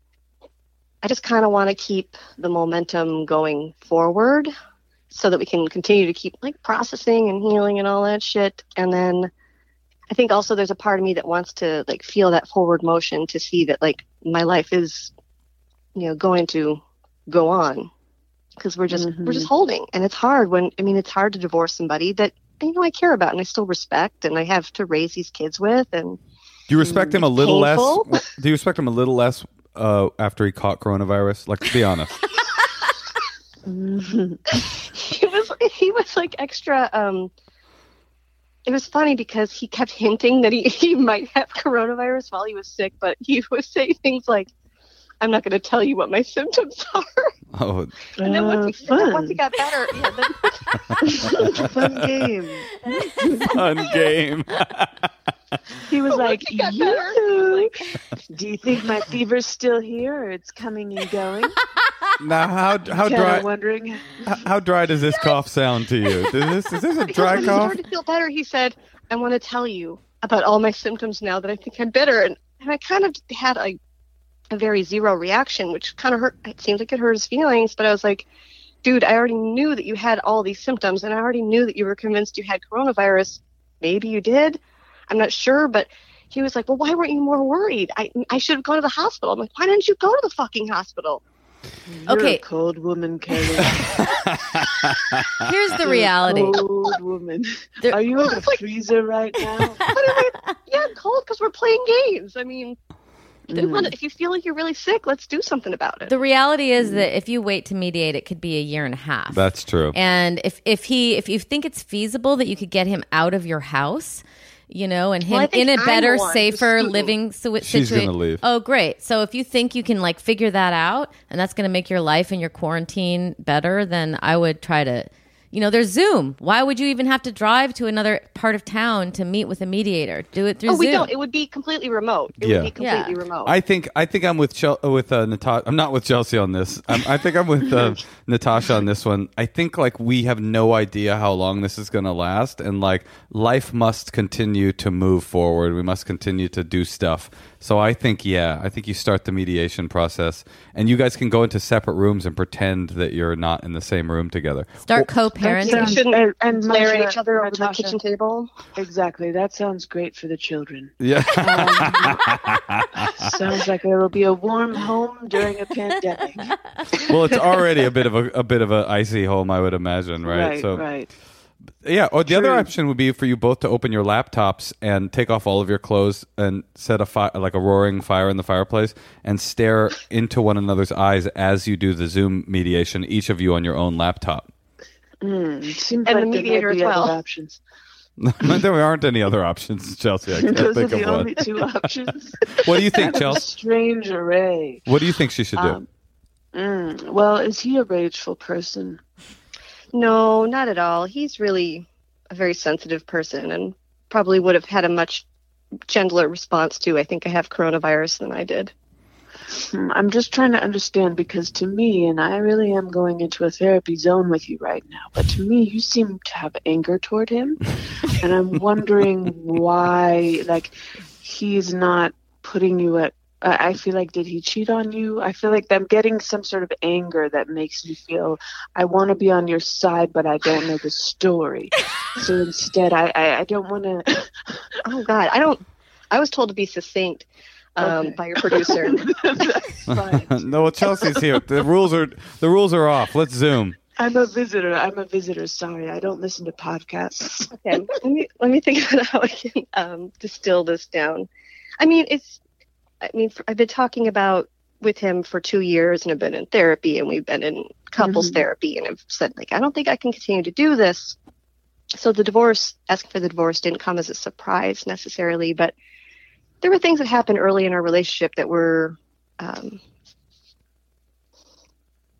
I 1.02 1.08
just 1.08 1.22
kind 1.22 1.44
of 1.44 1.50
want 1.50 1.68
to 1.68 1.76
keep 1.76 2.16
the 2.38 2.48
momentum 2.48 3.26
going 3.26 3.74
forward 3.80 4.48
so 5.08 5.30
that 5.30 5.38
we 5.38 5.46
can 5.46 5.68
continue 5.68 6.06
to 6.06 6.14
keep 6.14 6.34
like 6.42 6.60
processing 6.62 7.28
and 7.28 7.42
healing 7.42 7.78
and 7.78 7.86
all 7.86 8.04
that 8.04 8.22
shit. 8.22 8.64
And 8.76 8.92
then 8.92 9.30
I 10.10 10.14
think 10.14 10.32
also 10.32 10.54
there's 10.54 10.70
a 10.70 10.74
part 10.74 10.98
of 10.98 11.04
me 11.04 11.14
that 11.14 11.28
wants 11.28 11.52
to 11.54 11.84
like 11.86 12.02
feel 12.02 12.30
that 12.30 12.48
forward 12.48 12.82
motion 12.82 13.26
to 13.28 13.38
see 13.38 13.66
that 13.66 13.82
like 13.82 14.04
my 14.24 14.42
life 14.42 14.72
is, 14.72 15.12
you 15.94 16.08
know, 16.08 16.14
going 16.14 16.46
to 16.48 16.80
go 17.28 17.48
on 17.48 17.90
because 18.56 18.76
we're 18.76 18.86
just 18.88 19.08
we're 19.18 19.32
just 19.32 19.46
holding 19.46 19.86
and 19.92 20.04
it's 20.04 20.14
hard 20.14 20.50
when 20.50 20.70
I 20.78 20.82
mean 20.82 20.96
it's 20.96 21.10
hard 21.10 21.32
to 21.34 21.38
divorce 21.38 21.74
somebody 21.74 22.12
that 22.14 22.32
you 22.62 22.72
know 22.72 22.82
I 22.82 22.90
care 22.90 23.12
about 23.12 23.32
and 23.32 23.40
I 23.40 23.44
still 23.44 23.66
respect 23.66 24.24
and 24.24 24.38
I 24.38 24.44
have 24.44 24.72
to 24.72 24.86
raise 24.86 25.14
these 25.14 25.30
kids 25.30 25.60
with 25.60 25.86
and 25.92 26.18
Do 26.18 26.74
you 26.74 26.78
respect 26.78 27.14
him 27.14 27.22
a 27.22 27.28
little 27.28 27.62
Painful. 27.62 28.06
less? 28.08 28.34
Do 28.40 28.48
you 28.48 28.54
respect 28.54 28.78
him 28.78 28.88
a 28.88 28.90
little 28.90 29.14
less 29.14 29.44
uh, 29.74 30.08
after 30.18 30.46
he 30.46 30.52
caught 30.52 30.80
coronavirus? 30.80 31.48
Like, 31.48 31.60
to 31.60 31.72
be 31.72 31.84
honest. 31.84 32.12
he 33.66 35.26
was 35.26 35.52
he 35.72 35.90
was 35.90 36.16
like 36.16 36.36
extra 36.38 36.88
um 36.92 37.30
it 38.64 38.70
was 38.70 38.86
funny 38.86 39.16
because 39.16 39.52
he 39.52 39.66
kept 39.66 39.90
hinting 39.90 40.42
that 40.42 40.52
he, 40.52 40.62
he 40.62 40.94
might 40.94 41.28
have 41.34 41.48
coronavirus 41.48 42.30
while 42.30 42.44
he 42.44 42.54
was 42.54 42.68
sick 42.68 42.92
but 43.00 43.16
he 43.20 43.42
would 43.50 43.64
say 43.64 43.92
things 43.92 44.28
like 44.28 44.48
i'm 45.20 45.32
not 45.32 45.42
going 45.42 45.50
to 45.50 45.58
tell 45.58 45.82
you 45.82 45.96
what 45.96 46.10
my 46.10 46.22
symptoms 46.22 46.86
are 46.94 47.04
Oh, 47.58 47.86
and 48.18 48.34
then 48.34 48.44
Uh, 48.44 48.46
once, 48.64 48.78
he, 48.78 48.86
and 48.88 48.98
fun. 49.00 49.12
once 49.12 49.28
he 49.28 49.34
got 49.34 49.52
better 49.56 49.86
yeah, 49.94 50.10
then, 50.10 50.26
fun 51.68 51.94
game. 52.06 52.48
fun 53.54 53.88
game. 53.94 54.44
He 55.90 56.02
was 56.02 56.10
But 56.16 56.18
like, 56.18 56.42
he 56.48 56.56
got 56.58 56.72
he 56.72 56.82
was 56.82 57.08
"You- 57.16 57.70
"Do 58.36 58.48
you 58.48 58.56
think 58.58 58.84
my 58.84 59.00
fever's 59.00 59.46
still 59.46 59.80
here, 59.80 60.12
or 60.24 60.30
it's 60.30 60.50
coming 60.50 60.98
and 60.98 61.08
going?" 61.10 61.44
now, 62.20 62.48
how 62.48 62.78
how 62.92 63.08
Kinda 63.08 63.16
dry 63.16 63.40
wondering. 63.40 64.00
how, 64.26 64.36
how 64.44 64.60
dry 64.60 64.86
does 64.86 65.00
this 65.00 65.16
cough 65.18 65.46
sound 65.48 65.88
to 65.88 65.96
you? 65.96 66.26
Is 66.26 66.32
this 66.32 66.72
is 66.72 66.82
this 66.82 66.96
a 66.98 67.04
because 67.06 67.14
dry 67.14 67.34
when 67.36 67.44
he 67.44 67.46
cough? 67.46 67.60
started 67.62 67.82
to 67.84 67.88
feel 67.88 68.02
better 68.02 68.28
he 68.28 68.42
said 68.42 68.74
i 69.10 69.16
want 69.16 69.32
to 69.32 69.38
tell 69.38 69.66
you 69.66 69.98
about 70.22 70.42
all 70.42 70.58
my 70.58 70.70
symptoms 70.72 71.22
now 71.22 71.38
that 71.38 71.50
i 71.50 71.56
think 71.56 71.78
i'm 71.78 71.90
better 71.90 72.22
and, 72.22 72.36
and 72.60 72.70
i 72.70 72.76
kind 72.78 73.04
of 73.04 73.14
had 73.30 73.56
a, 73.56 73.78
a 74.50 74.56
very 74.56 74.82
zero 74.82 75.14
reaction 75.14 75.72
which 75.72 75.96
kind 75.96 76.14
of 76.14 76.20
hurt 76.20 76.36
it 76.46 76.60
seems 76.60 76.80
like 76.80 76.92
it 76.92 77.00
hurt 77.00 77.12
his 77.12 77.26
feelings 77.26 77.74
but 77.74 77.86
i 77.86 77.90
was 77.90 78.04
like 78.04 78.26
dude 78.82 79.04
i 79.04 79.14
already 79.14 79.34
knew 79.34 79.74
that 79.74 79.84
you 79.84 79.94
had 79.94 80.18
all 80.20 80.42
these 80.42 80.60
symptoms 80.60 81.04
and 81.04 81.12
i 81.12 81.16
already 81.16 81.42
knew 81.42 81.66
that 81.66 81.76
you 81.76 81.84
were 81.84 81.96
convinced 81.96 82.38
you 82.38 82.44
had 82.44 82.60
coronavirus 82.70 83.40
maybe 83.80 84.08
you 84.08 84.20
did 84.20 84.60
i'm 85.08 85.18
not 85.18 85.32
sure 85.32 85.68
but 85.68 85.86
he 86.28 86.42
was 86.42 86.56
like 86.56 86.68
well 86.68 86.78
why 86.78 86.94
weren't 86.94 87.12
you 87.12 87.20
more 87.20 87.42
worried 87.44 87.90
i, 87.96 88.10
I 88.30 88.38
should 88.38 88.56
have 88.56 88.64
gone 88.64 88.76
to 88.76 88.82
the 88.82 88.88
hospital 88.88 89.32
i'm 89.32 89.38
like 89.38 89.50
why 89.58 89.66
didn't 89.66 89.86
you 89.88 89.94
go 89.96 90.10
to 90.10 90.20
the 90.22 90.30
fucking 90.30 90.68
hospital 90.68 91.22
You're 92.02 92.12
Okay. 92.18 92.36
a 92.36 92.38
cold 92.38 92.78
woman, 92.78 93.18
Kelly. 93.18 93.40
Here's 95.50 95.70
the 95.72 95.78
You're 95.80 95.88
a 95.88 95.90
reality. 95.90 96.42
Cold 96.54 97.00
woman. 97.00 97.42
There- 97.82 97.94
Are 97.94 98.02
you 98.02 98.20
in 98.20 98.32
a 98.32 98.36
It's 98.36 98.46
like- 98.46 98.58
freezer 98.60 99.02
right 99.02 99.34
now? 99.38 99.58
But 99.58 99.76
I 99.80 100.30
mean, 100.46 100.56
yeah 100.66 100.86
cold 100.96 101.24
because 101.24 101.40
we're 101.40 101.50
playing 101.50 101.82
games 102.06 102.36
i 102.36 102.44
mean 102.44 102.76
if 103.48 103.56
you 103.58 103.68
wanna- 103.68 103.90
if 103.92 104.02
you 104.02 104.10
feel 104.10 104.30
like 104.30 104.44
you're 104.44 104.54
really 104.54 104.74
sick 104.74 105.06
let's 105.06 105.26
do 105.26 105.40
something 105.42 105.72
about 105.72 106.00
it 106.02 106.08
The 106.10 106.18
reality 106.18 106.70
is 106.72 106.90
that 106.92 107.12
mm. 107.12 107.16
if 107.16 107.28
you 107.28 107.40
wait 107.42 107.66
to 107.66 107.74
mediate, 107.74 108.14
it 108.14 108.24
could 108.26 108.40
be 108.40 108.56
a 108.58 108.60
year 108.62 108.84
and 108.84 108.94
a 108.94 108.98
half. 108.98 109.34
That's 109.34 109.64
true. 109.64 109.92
And 109.94 110.40
if 110.44 110.60
if 110.64 110.84
he 110.84 111.16
if 111.16 111.28
you 111.28 111.38
think 111.38 111.64
it's 111.64 111.82
feasible 111.82 112.36
that 112.36 112.46
you 112.48 112.56
could 112.56 112.70
get 112.70 112.86
him 112.86 113.04
out 113.12 113.34
of 113.34 113.46
your 113.46 113.60
house, 113.60 114.22
you 114.68 114.88
know, 114.88 115.12
and 115.12 115.22
him 115.22 115.36
Well, 115.38 115.48
in 115.52 115.68
a 115.68 115.74
I'm 115.74 115.84
better, 115.86 116.12
the 116.16 116.18
one 116.18 116.26
who's 116.28 116.32
safer 116.32 116.82
living 116.82 117.30
si- 117.32 117.60
She's 117.62 117.90
situa- 117.90 118.06
gonna 118.06 118.18
leave. 118.18 118.40
Oh, 118.42 118.58
great! 118.58 119.02
So 119.02 119.22
if 119.22 119.32
you 119.34 119.44
think 119.44 119.74
you 119.76 119.82
can 119.84 120.00
like 120.00 120.18
figure 120.18 120.50
that 120.50 120.72
out, 120.72 121.12
and 121.30 121.38
that's 121.38 121.54
going 121.54 121.68
to 121.68 121.72
make 121.72 121.88
your 121.88 122.00
life 122.00 122.32
and 122.32 122.40
your 122.40 122.50
quarantine 122.50 123.36
better, 123.38 123.84
then 123.86 124.18
I 124.22 124.36
would 124.36 124.60
try 124.62 124.82
to. 124.84 125.06
You 125.50 125.60
know, 125.60 125.70
there's 125.70 125.88
Zoom. 125.88 126.36
Why 126.38 126.62
would 126.62 126.78
you 126.80 126.86
even 126.88 127.06
have 127.06 127.22
to 127.22 127.32
drive 127.32 127.72
to 127.74 127.86
another 127.86 128.20
part 128.34 128.54
of 128.54 128.64
town 128.64 129.12
to 129.12 129.24
meet 129.24 129.46
with 129.46 129.60
a 129.60 129.66
mediator? 129.66 130.22
Do 130.32 130.46
it 130.46 130.58
through 130.58 130.70
Oh, 130.70 130.72
Zoom. 130.72 130.78
we 130.80 130.90
don't. 130.90 131.10
It 131.10 131.18
would 131.18 131.30
be 131.32 131.46
completely 131.46 131.88
remote. 131.88 132.32
It 132.40 132.48
Yeah. 132.48 132.56
would 132.56 132.64
be 132.64 132.70
completely 132.72 133.12
Yeah. 133.14 133.18
remote. 133.20 133.44
I 133.46 133.60
think 133.60 133.88
I 133.96 134.04
think 134.06 134.24
I'm 134.24 134.36
with 134.38 134.54
Chel- 134.54 134.80
with 134.82 135.12
uh, 135.12 135.24
Natasha. 135.26 135.62
I'm 135.66 135.76
not 135.76 135.92
with 135.92 136.04
Chelsea 136.04 136.36
on 136.36 136.52
this. 136.52 136.82
I'm, 136.88 137.02
I 137.06 137.16
think 137.16 137.36
I'm 137.36 137.46
with 137.46 137.72
uh, 137.72 137.94
Natasha 138.26 138.74
on 138.74 138.84
this 138.86 139.04
one. 139.06 139.28
I 139.38 139.46
think 139.46 139.78
like 139.78 139.98
we 140.00 140.24
have 140.24 140.40
no 140.40 140.74
idea 140.74 141.16
how 141.16 141.32
long 141.32 141.60
this 141.62 141.78
is 141.78 141.90
going 141.90 142.04
to 142.04 142.12
last, 142.12 142.60
and 142.60 142.80
like 142.80 143.04
life 143.30 143.72
must 143.72 144.12
continue 144.12 144.72
to 144.72 144.90
move 144.90 145.24
forward. 145.24 145.74
We 145.74 145.82
must 145.82 146.06
continue 146.06 146.48
to 146.48 146.64
do 146.64 146.84
stuff. 146.84 147.30
So 147.66 147.80
I 147.80 147.94
think 147.94 148.24
yeah, 148.24 148.60
I 148.62 148.68
think 148.68 148.86
you 148.86 148.94
start 148.94 149.24
the 149.24 149.32
mediation 149.32 149.88
process, 149.88 150.44
and 150.72 150.88
you 150.88 150.96
guys 150.96 151.16
can 151.16 151.28
go 151.28 151.42
into 151.42 151.58
separate 151.58 151.94
rooms 151.94 152.24
and 152.24 152.36
pretend 152.36 152.90
that 152.90 153.12
you're 153.12 153.34
not 153.34 153.64
in 153.64 153.72
the 153.72 153.80
same 153.80 154.08
room 154.08 154.30
together. 154.30 154.68
Start 154.78 155.08
That 155.08 155.12
co-parenting. 155.12 155.70
sounds- 155.70 155.96
and, 155.96 156.32
and 156.40 156.62
glare 156.62 156.94
at 156.94 157.10
each 157.10 157.16
other 157.16 157.44
over 157.44 157.56
the 157.56 157.68
kitchen 157.70 157.98
table. 157.98 158.48
Exactly. 158.76 159.32
That 159.32 159.52
sounds 159.52 159.84
great 159.84 160.14
for 160.14 160.28
the 160.28 160.36
children. 160.36 160.92
Yeah. 161.00 161.24
Um, 161.36 163.08
sounds 163.30 163.66
like 163.66 163.82
there 163.82 163.98
will 163.98 164.10
be 164.10 164.22
a 164.22 164.32
warm 164.32 164.72
home 164.72 165.26
during 165.26 165.58
a 165.58 165.66
pandemic. 165.66 166.36
well, 167.10 167.24
it's 167.24 167.36
already 167.36 167.82
a 167.82 167.90
bit 167.90 168.06
of 168.06 168.14
a, 168.14 168.26
a 168.26 168.44
bit 168.44 168.62
of 168.62 168.70
an 168.70 168.84
icy 168.84 169.24
home, 169.24 169.50
I 169.50 169.58
would 169.58 169.74
imagine, 169.74 170.24
right? 170.24 170.50
right. 170.50 170.60
so 170.60 170.76
right. 170.76 171.12
Yeah, 171.84 172.08
or 172.12 172.24
the 172.24 172.34
other 172.34 172.52
option 172.52 172.88
would 172.88 172.96
be 172.96 173.12
for 173.12 173.26
you 173.26 173.36
both 173.36 173.60
to 173.60 173.68
open 173.68 173.92
your 173.92 174.04
laptops 174.04 174.72
and 174.82 175.12
take 175.12 175.30
off 175.30 175.46
all 175.46 175.60
of 175.60 175.68
your 175.68 175.78
clothes 175.78 176.24
and 176.38 176.64
set 176.74 177.00
a 177.00 177.06
fire, 177.06 177.30
like 177.34 177.54
a 177.54 177.60
roaring 177.60 178.00
fire 178.00 178.28
in 178.28 178.36
the 178.36 178.42
fireplace, 178.42 178.94
and 179.24 179.40
stare 179.40 179.90
into 180.10 180.42
one 180.42 180.56
another's 180.56 180.92
eyes 180.92 181.26
as 181.28 181.66
you 181.68 181.76
do 181.76 181.94
the 181.94 182.08
Zoom 182.08 182.44
mediation, 182.48 183.04
each 183.04 183.30
of 183.30 183.40
you 183.40 183.54
on 183.54 183.64
your 183.64 183.76
own 183.76 183.96
laptop. 183.96 184.52
Mm, 185.22 185.64
seems 185.64 186.06
And 186.08 186.14
like 186.16 186.24
the 186.24 186.30
mediator 186.30 186.70
as 186.70 186.80
well. 186.82 187.10
options. 187.10 187.60
there 188.40 188.72
aren't 188.82 189.04
any 189.04 189.22
other 189.22 189.44
options, 189.44 189.96
Chelsea. 189.96 190.34
I 190.34 190.40
can't 190.40 190.56
Those 190.56 190.76
are 190.78 190.86
the 190.88 190.96
of 190.96 191.06
one. 191.06 191.20
only 191.20 191.34
two 191.34 191.60
options. 191.62 192.32
What 192.64 192.78
do 192.78 192.82
you 192.84 192.90
think, 192.90 193.16
Chelsea? 193.16 193.40
strange 193.40 194.10
array. 194.10 194.82
What 194.86 195.00
do 195.00 195.06
you 195.06 195.12
think 195.12 195.30
she 195.30 195.44
should 195.44 195.60
do? 195.60 195.68
Um, 195.68 195.88
mm, 196.54 197.10
well, 197.10 197.36
is 197.36 197.60
he 197.60 197.76
a 197.76 197.84
rageful 197.84 198.34
person? 198.36 199.00
No, 199.92 200.46
not 200.46 200.68
at 200.68 200.78
all. 200.78 201.04
He's 201.04 201.40
really 201.40 201.86
a 202.30 202.34
very 202.34 202.54
sensitive 202.54 203.06
person 203.06 203.50
and 203.50 203.74
probably 204.08 204.40
would 204.40 204.54
have 204.54 204.64
had 204.64 204.84
a 204.84 204.88
much 204.88 205.26
gentler 205.86 206.28
response 206.28 206.78
to 206.78 206.98
I 206.98 207.04
think 207.04 207.26
I 207.26 207.30
have 207.30 207.48
coronavirus 207.48 208.18
than 208.18 208.32
I 208.32 208.44
did. 208.44 208.72
Hmm, 209.70 209.90
I'm 209.92 210.10
just 210.10 210.32
trying 210.32 210.52
to 210.52 210.62
understand 210.62 211.16
because 211.16 211.50
to 211.52 211.66
me, 211.66 212.06
and 212.06 212.20
I 212.20 212.38
really 212.38 212.72
am 212.72 212.90
going 212.90 213.20
into 213.20 213.44
a 213.44 213.50
therapy 213.50 213.96
zone 213.96 214.30
with 214.30 214.48
you 214.48 214.58
right 214.60 214.84
now, 214.88 215.06
but 215.12 215.28
to 215.30 215.46
me, 215.46 215.62
you 215.62 215.80
seem 215.80 216.18
to 216.24 216.34
have 216.34 216.56
anger 216.64 216.98
toward 216.98 217.28
him. 217.28 217.58
and 218.22 218.32
I'm 218.32 218.58
wondering 218.58 219.26
why, 219.44 220.42
like, 220.46 220.70
he's 221.20 221.74
not 221.74 222.14
putting 222.42 222.78
you 222.78 222.98
at. 222.98 223.14
I 223.42 223.68
I 223.68 223.72
feel 223.74 223.94
like, 223.94 224.12
did 224.12 224.26
he 224.26 224.40
cheat 224.40 224.70
on 224.70 224.92
you? 224.92 225.20
I 225.20 225.32
feel 225.32 225.50
like 225.50 225.66
I'm 225.70 225.84
getting 225.84 226.20
some 226.20 226.42
sort 226.44 226.62
of 226.62 226.72
anger 226.82 227.28
that 227.28 227.48
makes 227.48 227.84
me 227.84 227.94
feel 227.94 228.38
I 228.74 228.84
want 228.84 229.08
to 229.08 229.14
be 229.14 229.30
on 229.30 229.48
your 229.48 229.60
side, 229.60 230.12
but 230.12 230.26
I 230.26 230.38
don't 230.38 230.66
know 230.66 230.78
the 230.78 230.90
story. 230.90 231.70
so 232.16 232.34
instead, 232.34 232.92
I, 232.92 233.12
I, 233.14 233.40
I 233.40 233.44
don't 233.44 233.68
want 233.70 233.84
to. 233.84 234.02
Oh 234.88 235.02
God, 235.02 235.30
I 235.32 235.40
don't. 235.40 235.64
I 236.12 236.20
was 236.20 236.30
told 236.30 236.48
to 236.50 236.54
be 236.54 236.64
succinct 236.66 237.26
um, 237.74 238.06
Okay. 238.06 238.14
by 238.16 238.26
your 238.28 238.36
producer. 238.36 238.88
That's 239.24 239.84
fine. 239.84 240.26
no, 240.30 240.62
well, 240.62 240.70
Chelsea's 240.70 241.18
here. 241.18 241.40
The 241.40 241.64
rules 241.64 241.92
are 241.92 242.06
the 242.38 242.48
rules 242.48 242.72
are 242.72 242.88
off. 242.88 243.16
Let's 243.16 243.34
zoom. 243.34 243.74
I'm 243.98 244.16
a 244.16 244.26
visitor. 244.26 244.74
I'm 244.74 244.96
a 244.98 245.04
visitor. 245.06 245.46
Sorry, 245.48 245.90
I 245.90 245.98
don't 245.98 246.20
listen 246.20 246.44
to 246.46 246.52
podcasts. 246.52 247.52
okay, 247.52 247.80
let 248.02 248.04
me 248.04 248.28
let 248.40 248.50
me 248.50 248.60
think 248.60 248.92
about 248.92 249.06
how 249.06 249.20
I 249.22 249.28
can 249.28 249.66
um, 249.74 250.12
distill 250.20 250.62
this 250.62 250.86
down. 250.86 251.28
I 251.80 251.86
mean, 251.86 252.06
it's. 252.08 252.40
I 253.00 253.10
mean, 253.14 253.30
I've 253.46 253.56
been 253.56 253.68
talking 253.68 254.08
about 254.08 254.48
with 254.80 254.98
him 254.98 255.22
for 255.22 255.40
two 255.40 255.60
years, 255.60 256.02
and 256.02 256.12
I've 256.12 256.18
been 256.18 256.34
in 256.34 256.46
therapy, 256.46 256.98
and 256.98 257.08
we've 257.08 257.24
been 257.24 257.42
in 257.42 257.64
couples 257.90 258.30
Mhm. 258.30 258.34
therapy, 258.34 258.78
and 258.78 258.86
I've 258.86 259.04
said 259.08 259.32
like, 259.36 259.52
I 259.52 259.60
don't 259.60 259.74
think 259.74 259.88
I 259.88 259.96
can 259.96 260.12
continue 260.12 260.42
to 260.42 260.50
do 260.50 260.76
this. 260.76 261.16
So 261.88 262.12
the 262.12 262.24
divorce, 262.24 262.74
asking 262.88 263.10
for 263.10 263.20
the 263.20 263.28
divorce, 263.28 263.60
didn't 263.60 263.78
come 263.78 263.98
as 263.98 264.10
a 264.10 264.14
surprise 264.14 264.86
necessarily, 264.86 265.54
but 265.54 265.74
there 266.60 266.70
were 266.70 266.78
things 266.78 266.98
that 266.98 267.06
happened 267.06 267.38
early 267.38 267.64
in 267.64 267.72
our 267.72 267.82
relationship 267.82 268.34
that 268.36 268.48
were 268.48 268.96
um, 269.38 269.80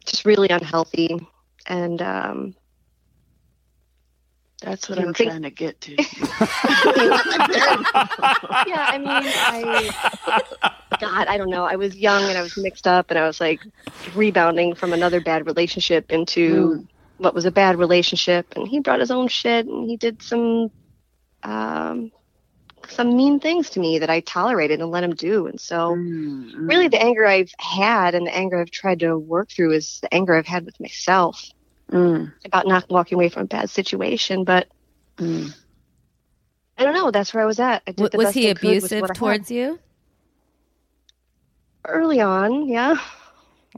just 0.05 0.25
really 0.25 0.49
unhealthy, 0.49 1.19
and 1.67 2.01
um, 2.01 2.55
That's 4.63 4.89
what 4.89 4.99
I'm 4.99 5.13
think- 5.13 5.31
trying 5.31 5.43
to 5.43 5.51
get 5.51 5.81
to. 5.83 5.93
yeah, 5.97 6.07
I 8.89 8.99
mean, 8.99 9.11
I, 9.11 9.91
God, 11.01 11.27
I 11.29 11.37
don't 11.37 11.51
know. 11.51 11.65
I 11.65 11.77
was 11.77 11.95
young 11.97 12.25
and 12.25 12.39
I 12.39 12.43
was 12.43 12.57
mixed 12.57 12.87
up 12.87 13.11
and 13.11 13.19
I 13.19 13.27
was 13.27 13.41
like 13.41 13.61
rebounding 14.15 14.75
from 14.75 14.93
another 14.93 15.21
bad 15.21 15.47
relationship 15.47 16.11
into 16.11 16.87
what 17.19 17.35
was 17.35 17.45
a 17.45 17.51
bad 17.51 17.79
relationship. 17.79 18.47
And 18.57 18.67
he 18.67 18.81
brought 18.81 19.01
his 19.01 19.11
own 19.11 19.29
shit 19.29 19.67
and 19.67 19.89
he 19.89 19.97
did 19.97 20.23
some, 20.23 20.71
um, 21.43 22.11
some 22.89 23.17
mean 23.17 23.41
things 23.41 23.69
to 23.71 23.81
me 23.81 23.99
that 23.99 24.11
I 24.11 24.21
tolerated 24.21 24.81
and 24.81 24.91
let 24.91 25.05
him 25.05 25.15
do. 25.15 25.47
And 25.49 25.61
so, 25.61 25.95
Mm, 25.97 26.55
mm. 26.55 26.69
really, 26.69 26.89
the 26.89 27.03
anger 27.03 27.27
I've 27.27 27.53
had 27.59 28.15
and 28.15 28.27
the 28.27 28.35
anger 28.35 28.59
I've 28.61 28.71
tried 28.71 29.01
to 29.01 29.19
work 29.19 29.51
through 29.51 29.73
is 29.73 29.99
the 30.01 30.15
anger 30.15 30.35
I've 30.37 30.47
had 30.47 30.65
with 30.65 30.79
myself 30.81 31.51
Mm, 31.93 32.33
about 32.45 32.67
not 32.67 32.91
walking 32.91 33.17
away 33.17 33.29
from 33.29 33.45
a 33.45 33.47
bad 33.47 33.71
situation. 33.71 34.45
But 34.45 34.69
mm. 35.19 35.55
I 36.79 36.85
don't 36.85 36.95
know. 36.95 37.11
That's 37.11 37.35
where 37.35 37.43
I 37.43 37.47
was 37.47 37.61
at. 37.61 37.83
I 37.87 37.93
did 37.93 38.11
W- 38.11 38.11
the 38.11 38.19
was 38.19 38.33
best 38.33 38.35
he 38.35 38.49
I 38.49 38.53
could 38.53 38.81
with 38.81 38.93
abusive 38.93 38.99
what 38.99 39.11
I 39.13 39.15
had. 39.15 39.19
towards 39.19 39.51
you? 39.51 39.79
early 41.87 42.21
on? 42.21 42.69
Yeah. 42.69 42.97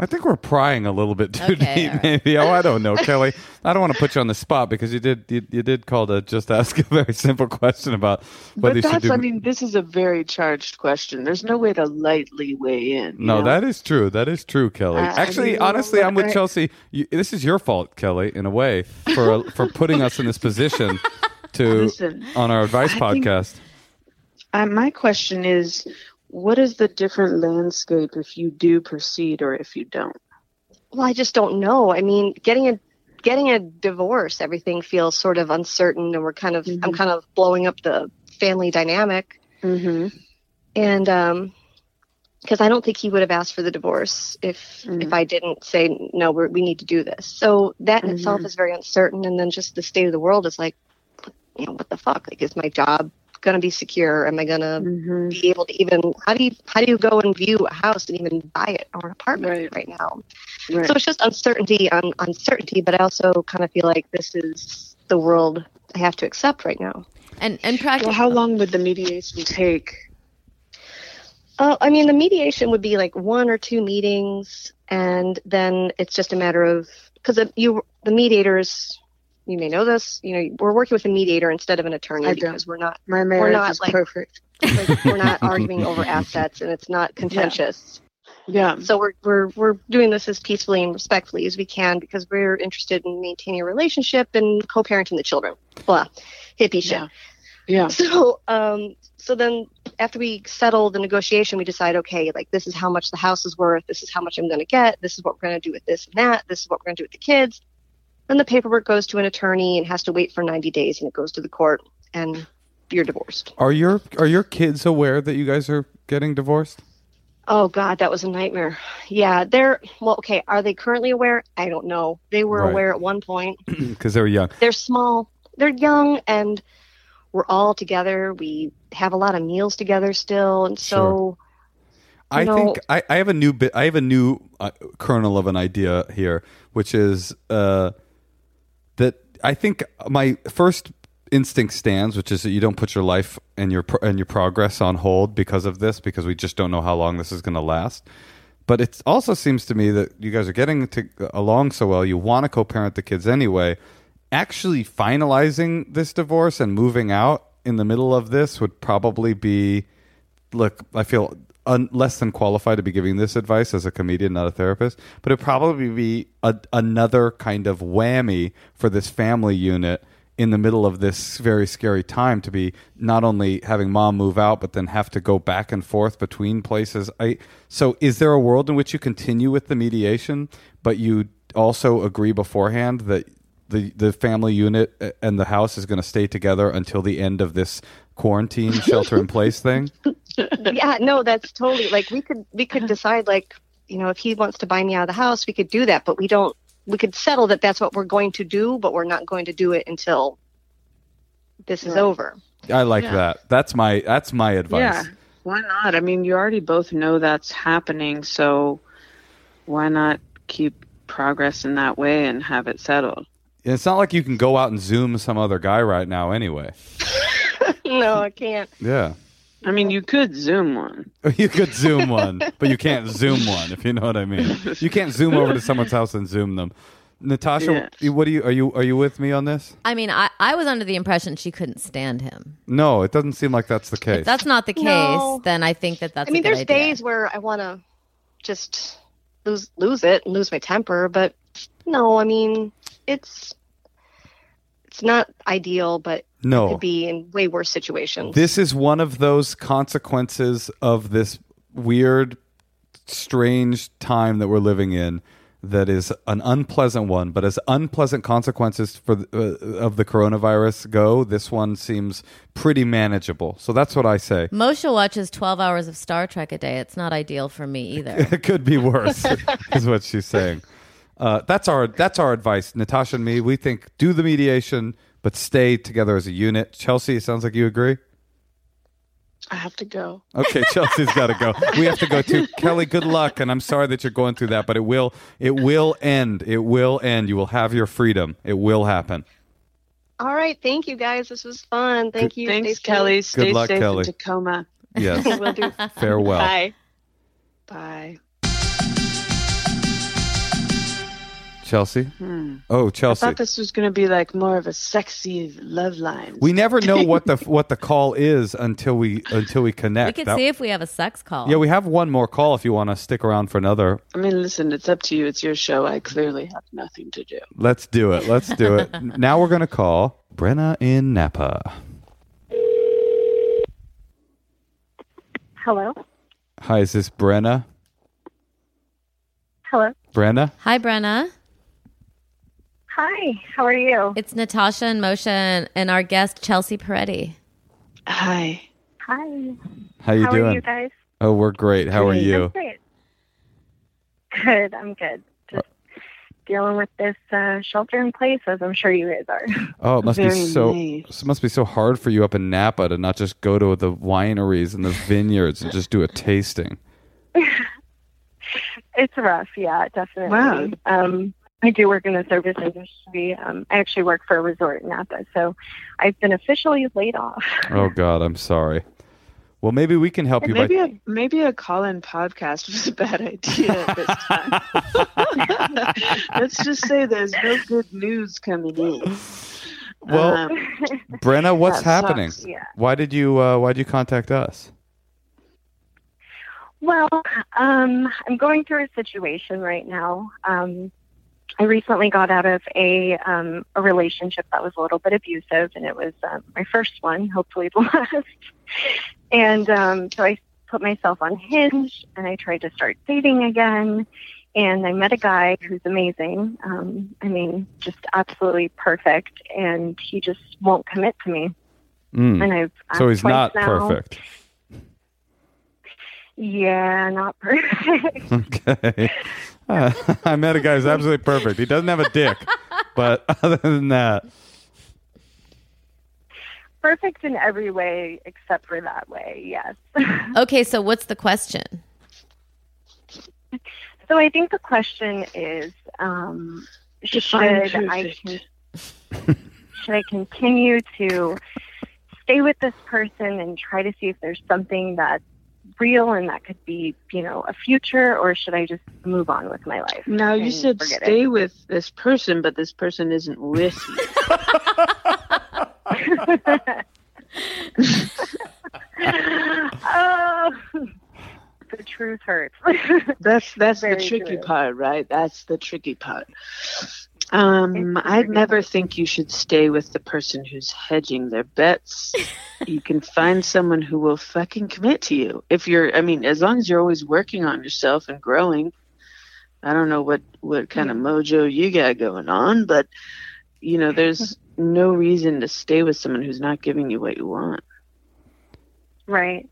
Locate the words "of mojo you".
480.88-481.72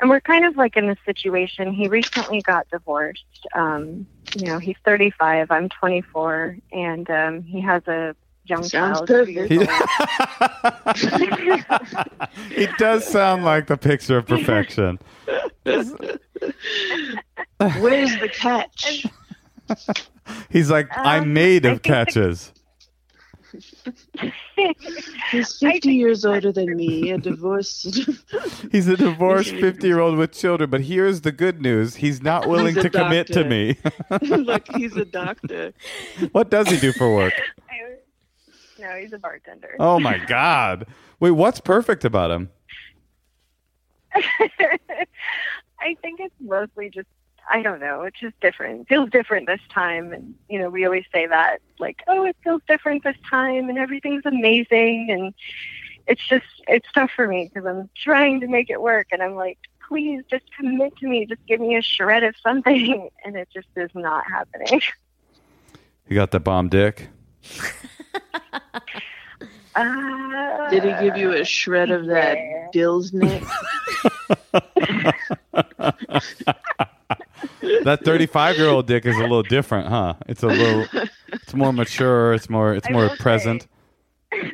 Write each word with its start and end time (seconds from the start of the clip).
And 0.00 0.10
we're 0.10 0.20
kind 0.20 0.44
of 0.44 0.56
like 0.56 0.76
in 0.76 0.86
this 0.86 0.98
situation. 1.04 1.72
He 1.72 1.88
recently 1.88 2.40
got 2.42 2.68
divorced. 2.70 3.46
Um, 3.54 4.06
you 4.36 4.46
know, 4.46 4.58
he's 4.58 4.76
35, 4.84 5.50
I'm 5.50 5.68
24, 5.68 6.56
and 6.72 7.10
um, 7.10 7.42
he 7.42 7.60
has 7.60 7.82
a 7.88 8.14
young 8.44 8.62
Sounds 8.62 8.98
child. 8.98 9.08
two 9.08 9.24
years 9.30 9.50
old. 9.50 9.60
he 12.50 12.66
does 12.78 13.04
sound 13.06 13.44
like 13.44 13.66
the 13.66 13.76
picture 13.76 14.16
of 14.18 14.26
perfection. 14.26 14.98
Where's 15.64 15.90
the 18.20 18.30
catch? 18.32 19.04
He's 20.50 20.70
like, 20.70 20.88
I'm 20.96 21.24
Um, 21.24 21.32
made 21.34 21.64
of 21.66 21.72
think 21.72 21.82
the- 21.82 21.88
catches. 21.88 22.52
He's 25.30 25.56
50 25.60 25.92
years 25.94 26.24
older 26.24 26.52
than 26.52 26.76
me, 26.76 27.10
a 27.10 27.18
divorced. 27.18 28.00
He's 28.72 28.88
a 28.88 28.96
divorced 28.96 29.50
50 29.60 29.86
year 29.86 30.00
old 30.00 30.16
with 30.18 30.32
children, 30.32 30.70
but 30.70 30.82
here's 30.82 31.20
the 31.22 31.32
good 31.32 31.60
news 31.60 31.96
he's 31.96 32.22
not 32.22 32.48
willing 32.48 32.74
He's 32.74 32.82
to 32.84 32.88
a 32.88 32.90
commit 32.90 33.26
to 33.28 33.44
me. 33.44 33.76
Look, 34.22 34.66
he's 34.76 34.96
a 34.96 35.04
doctor. 35.04 35.72
what 36.32 36.50
does 36.50 36.68
he 36.68 36.78
do 36.78 36.92
for 36.92 37.14
work? 37.14 37.34
No, 38.78 38.90
he's 38.94 39.12
a 39.12 39.18
bartender. 39.18 39.74
Oh 39.80 39.98
my 39.98 40.18
God. 40.18 40.86
Wait, 41.20 41.32
what's 41.32 41.60
perfect 41.60 42.04
about 42.04 42.30
him? 42.30 42.50
I 45.80 45.94
think 46.00 46.20
it's 46.20 46.34
mostly 46.40 46.88
just 46.90 47.08
I 47.50 47.62
don't 47.62 47.80
know, 47.80 48.02
it's 48.02 48.18
just 48.20 48.38
different. 48.40 48.82
It 48.82 48.88
feels 48.88 49.10
different 49.10 49.46
this 49.46 49.60
time 49.72 50.12
and 50.12 50.34
you 50.48 50.58
know, 50.58 50.70
we 50.70 50.84
always 50.84 51.04
say 51.12 51.26
that 51.26 51.60
like, 51.78 52.02
oh, 52.08 52.24
it 52.24 52.36
feels 52.44 52.62
different 52.68 53.04
this 53.04 53.16
time 53.28 53.68
and 53.68 53.78
everything's 53.78 54.26
amazing 54.26 55.08
and 55.10 55.34
it's 56.06 56.26
just 56.26 56.46
it's 56.66 56.88
tough 56.92 57.10
for 57.14 57.26
me 57.26 57.50
because 57.52 57.66
I'm 57.66 57.88
trying 57.94 58.40
to 58.40 58.46
make 58.46 58.70
it 58.70 58.80
work 58.80 59.08
and 59.12 59.22
I'm 59.22 59.34
like, 59.34 59.58
please 59.86 60.22
just 60.30 60.44
commit 60.56 60.96
to 60.98 61.06
me, 61.06 61.26
just 61.26 61.44
give 61.46 61.60
me 61.60 61.76
a 61.76 61.82
shred 61.82 62.24
of 62.24 62.34
something 62.42 63.08
and 63.24 63.36
it 63.36 63.48
just 63.52 63.68
is 63.76 63.90
not 63.94 64.24
happening. 64.26 64.80
You 66.10 66.14
got 66.14 66.30
the 66.30 66.40
bomb 66.40 66.70
dick? 66.70 67.08
Uh, 69.74 70.70
Did 70.70 70.82
he 70.82 70.90
give 71.04 71.16
you 71.16 71.32
a 71.32 71.44
shred 71.44 71.90
of 71.90 72.06
that 72.06 72.36
yeah. 72.36 72.66
dill's 72.72 73.12
neck? 73.12 73.44
That 77.84 78.04
35 78.04 78.56
year 78.56 78.68
old 78.68 78.86
dick 78.86 79.04
is 79.06 79.16
a 79.16 79.20
little 79.20 79.42
different, 79.42 79.88
huh? 79.88 80.14
It's 80.26 80.42
a 80.42 80.46
little, 80.48 80.86
it's 81.32 81.54
more 81.54 81.72
mature. 81.72 82.32
It's 82.34 82.48
more, 82.48 82.74
it's 82.74 82.86
I 82.88 82.92
more 82.92 83.02
will 83.02 83.10
say- 83.10 83.16
present. 83.16 83.66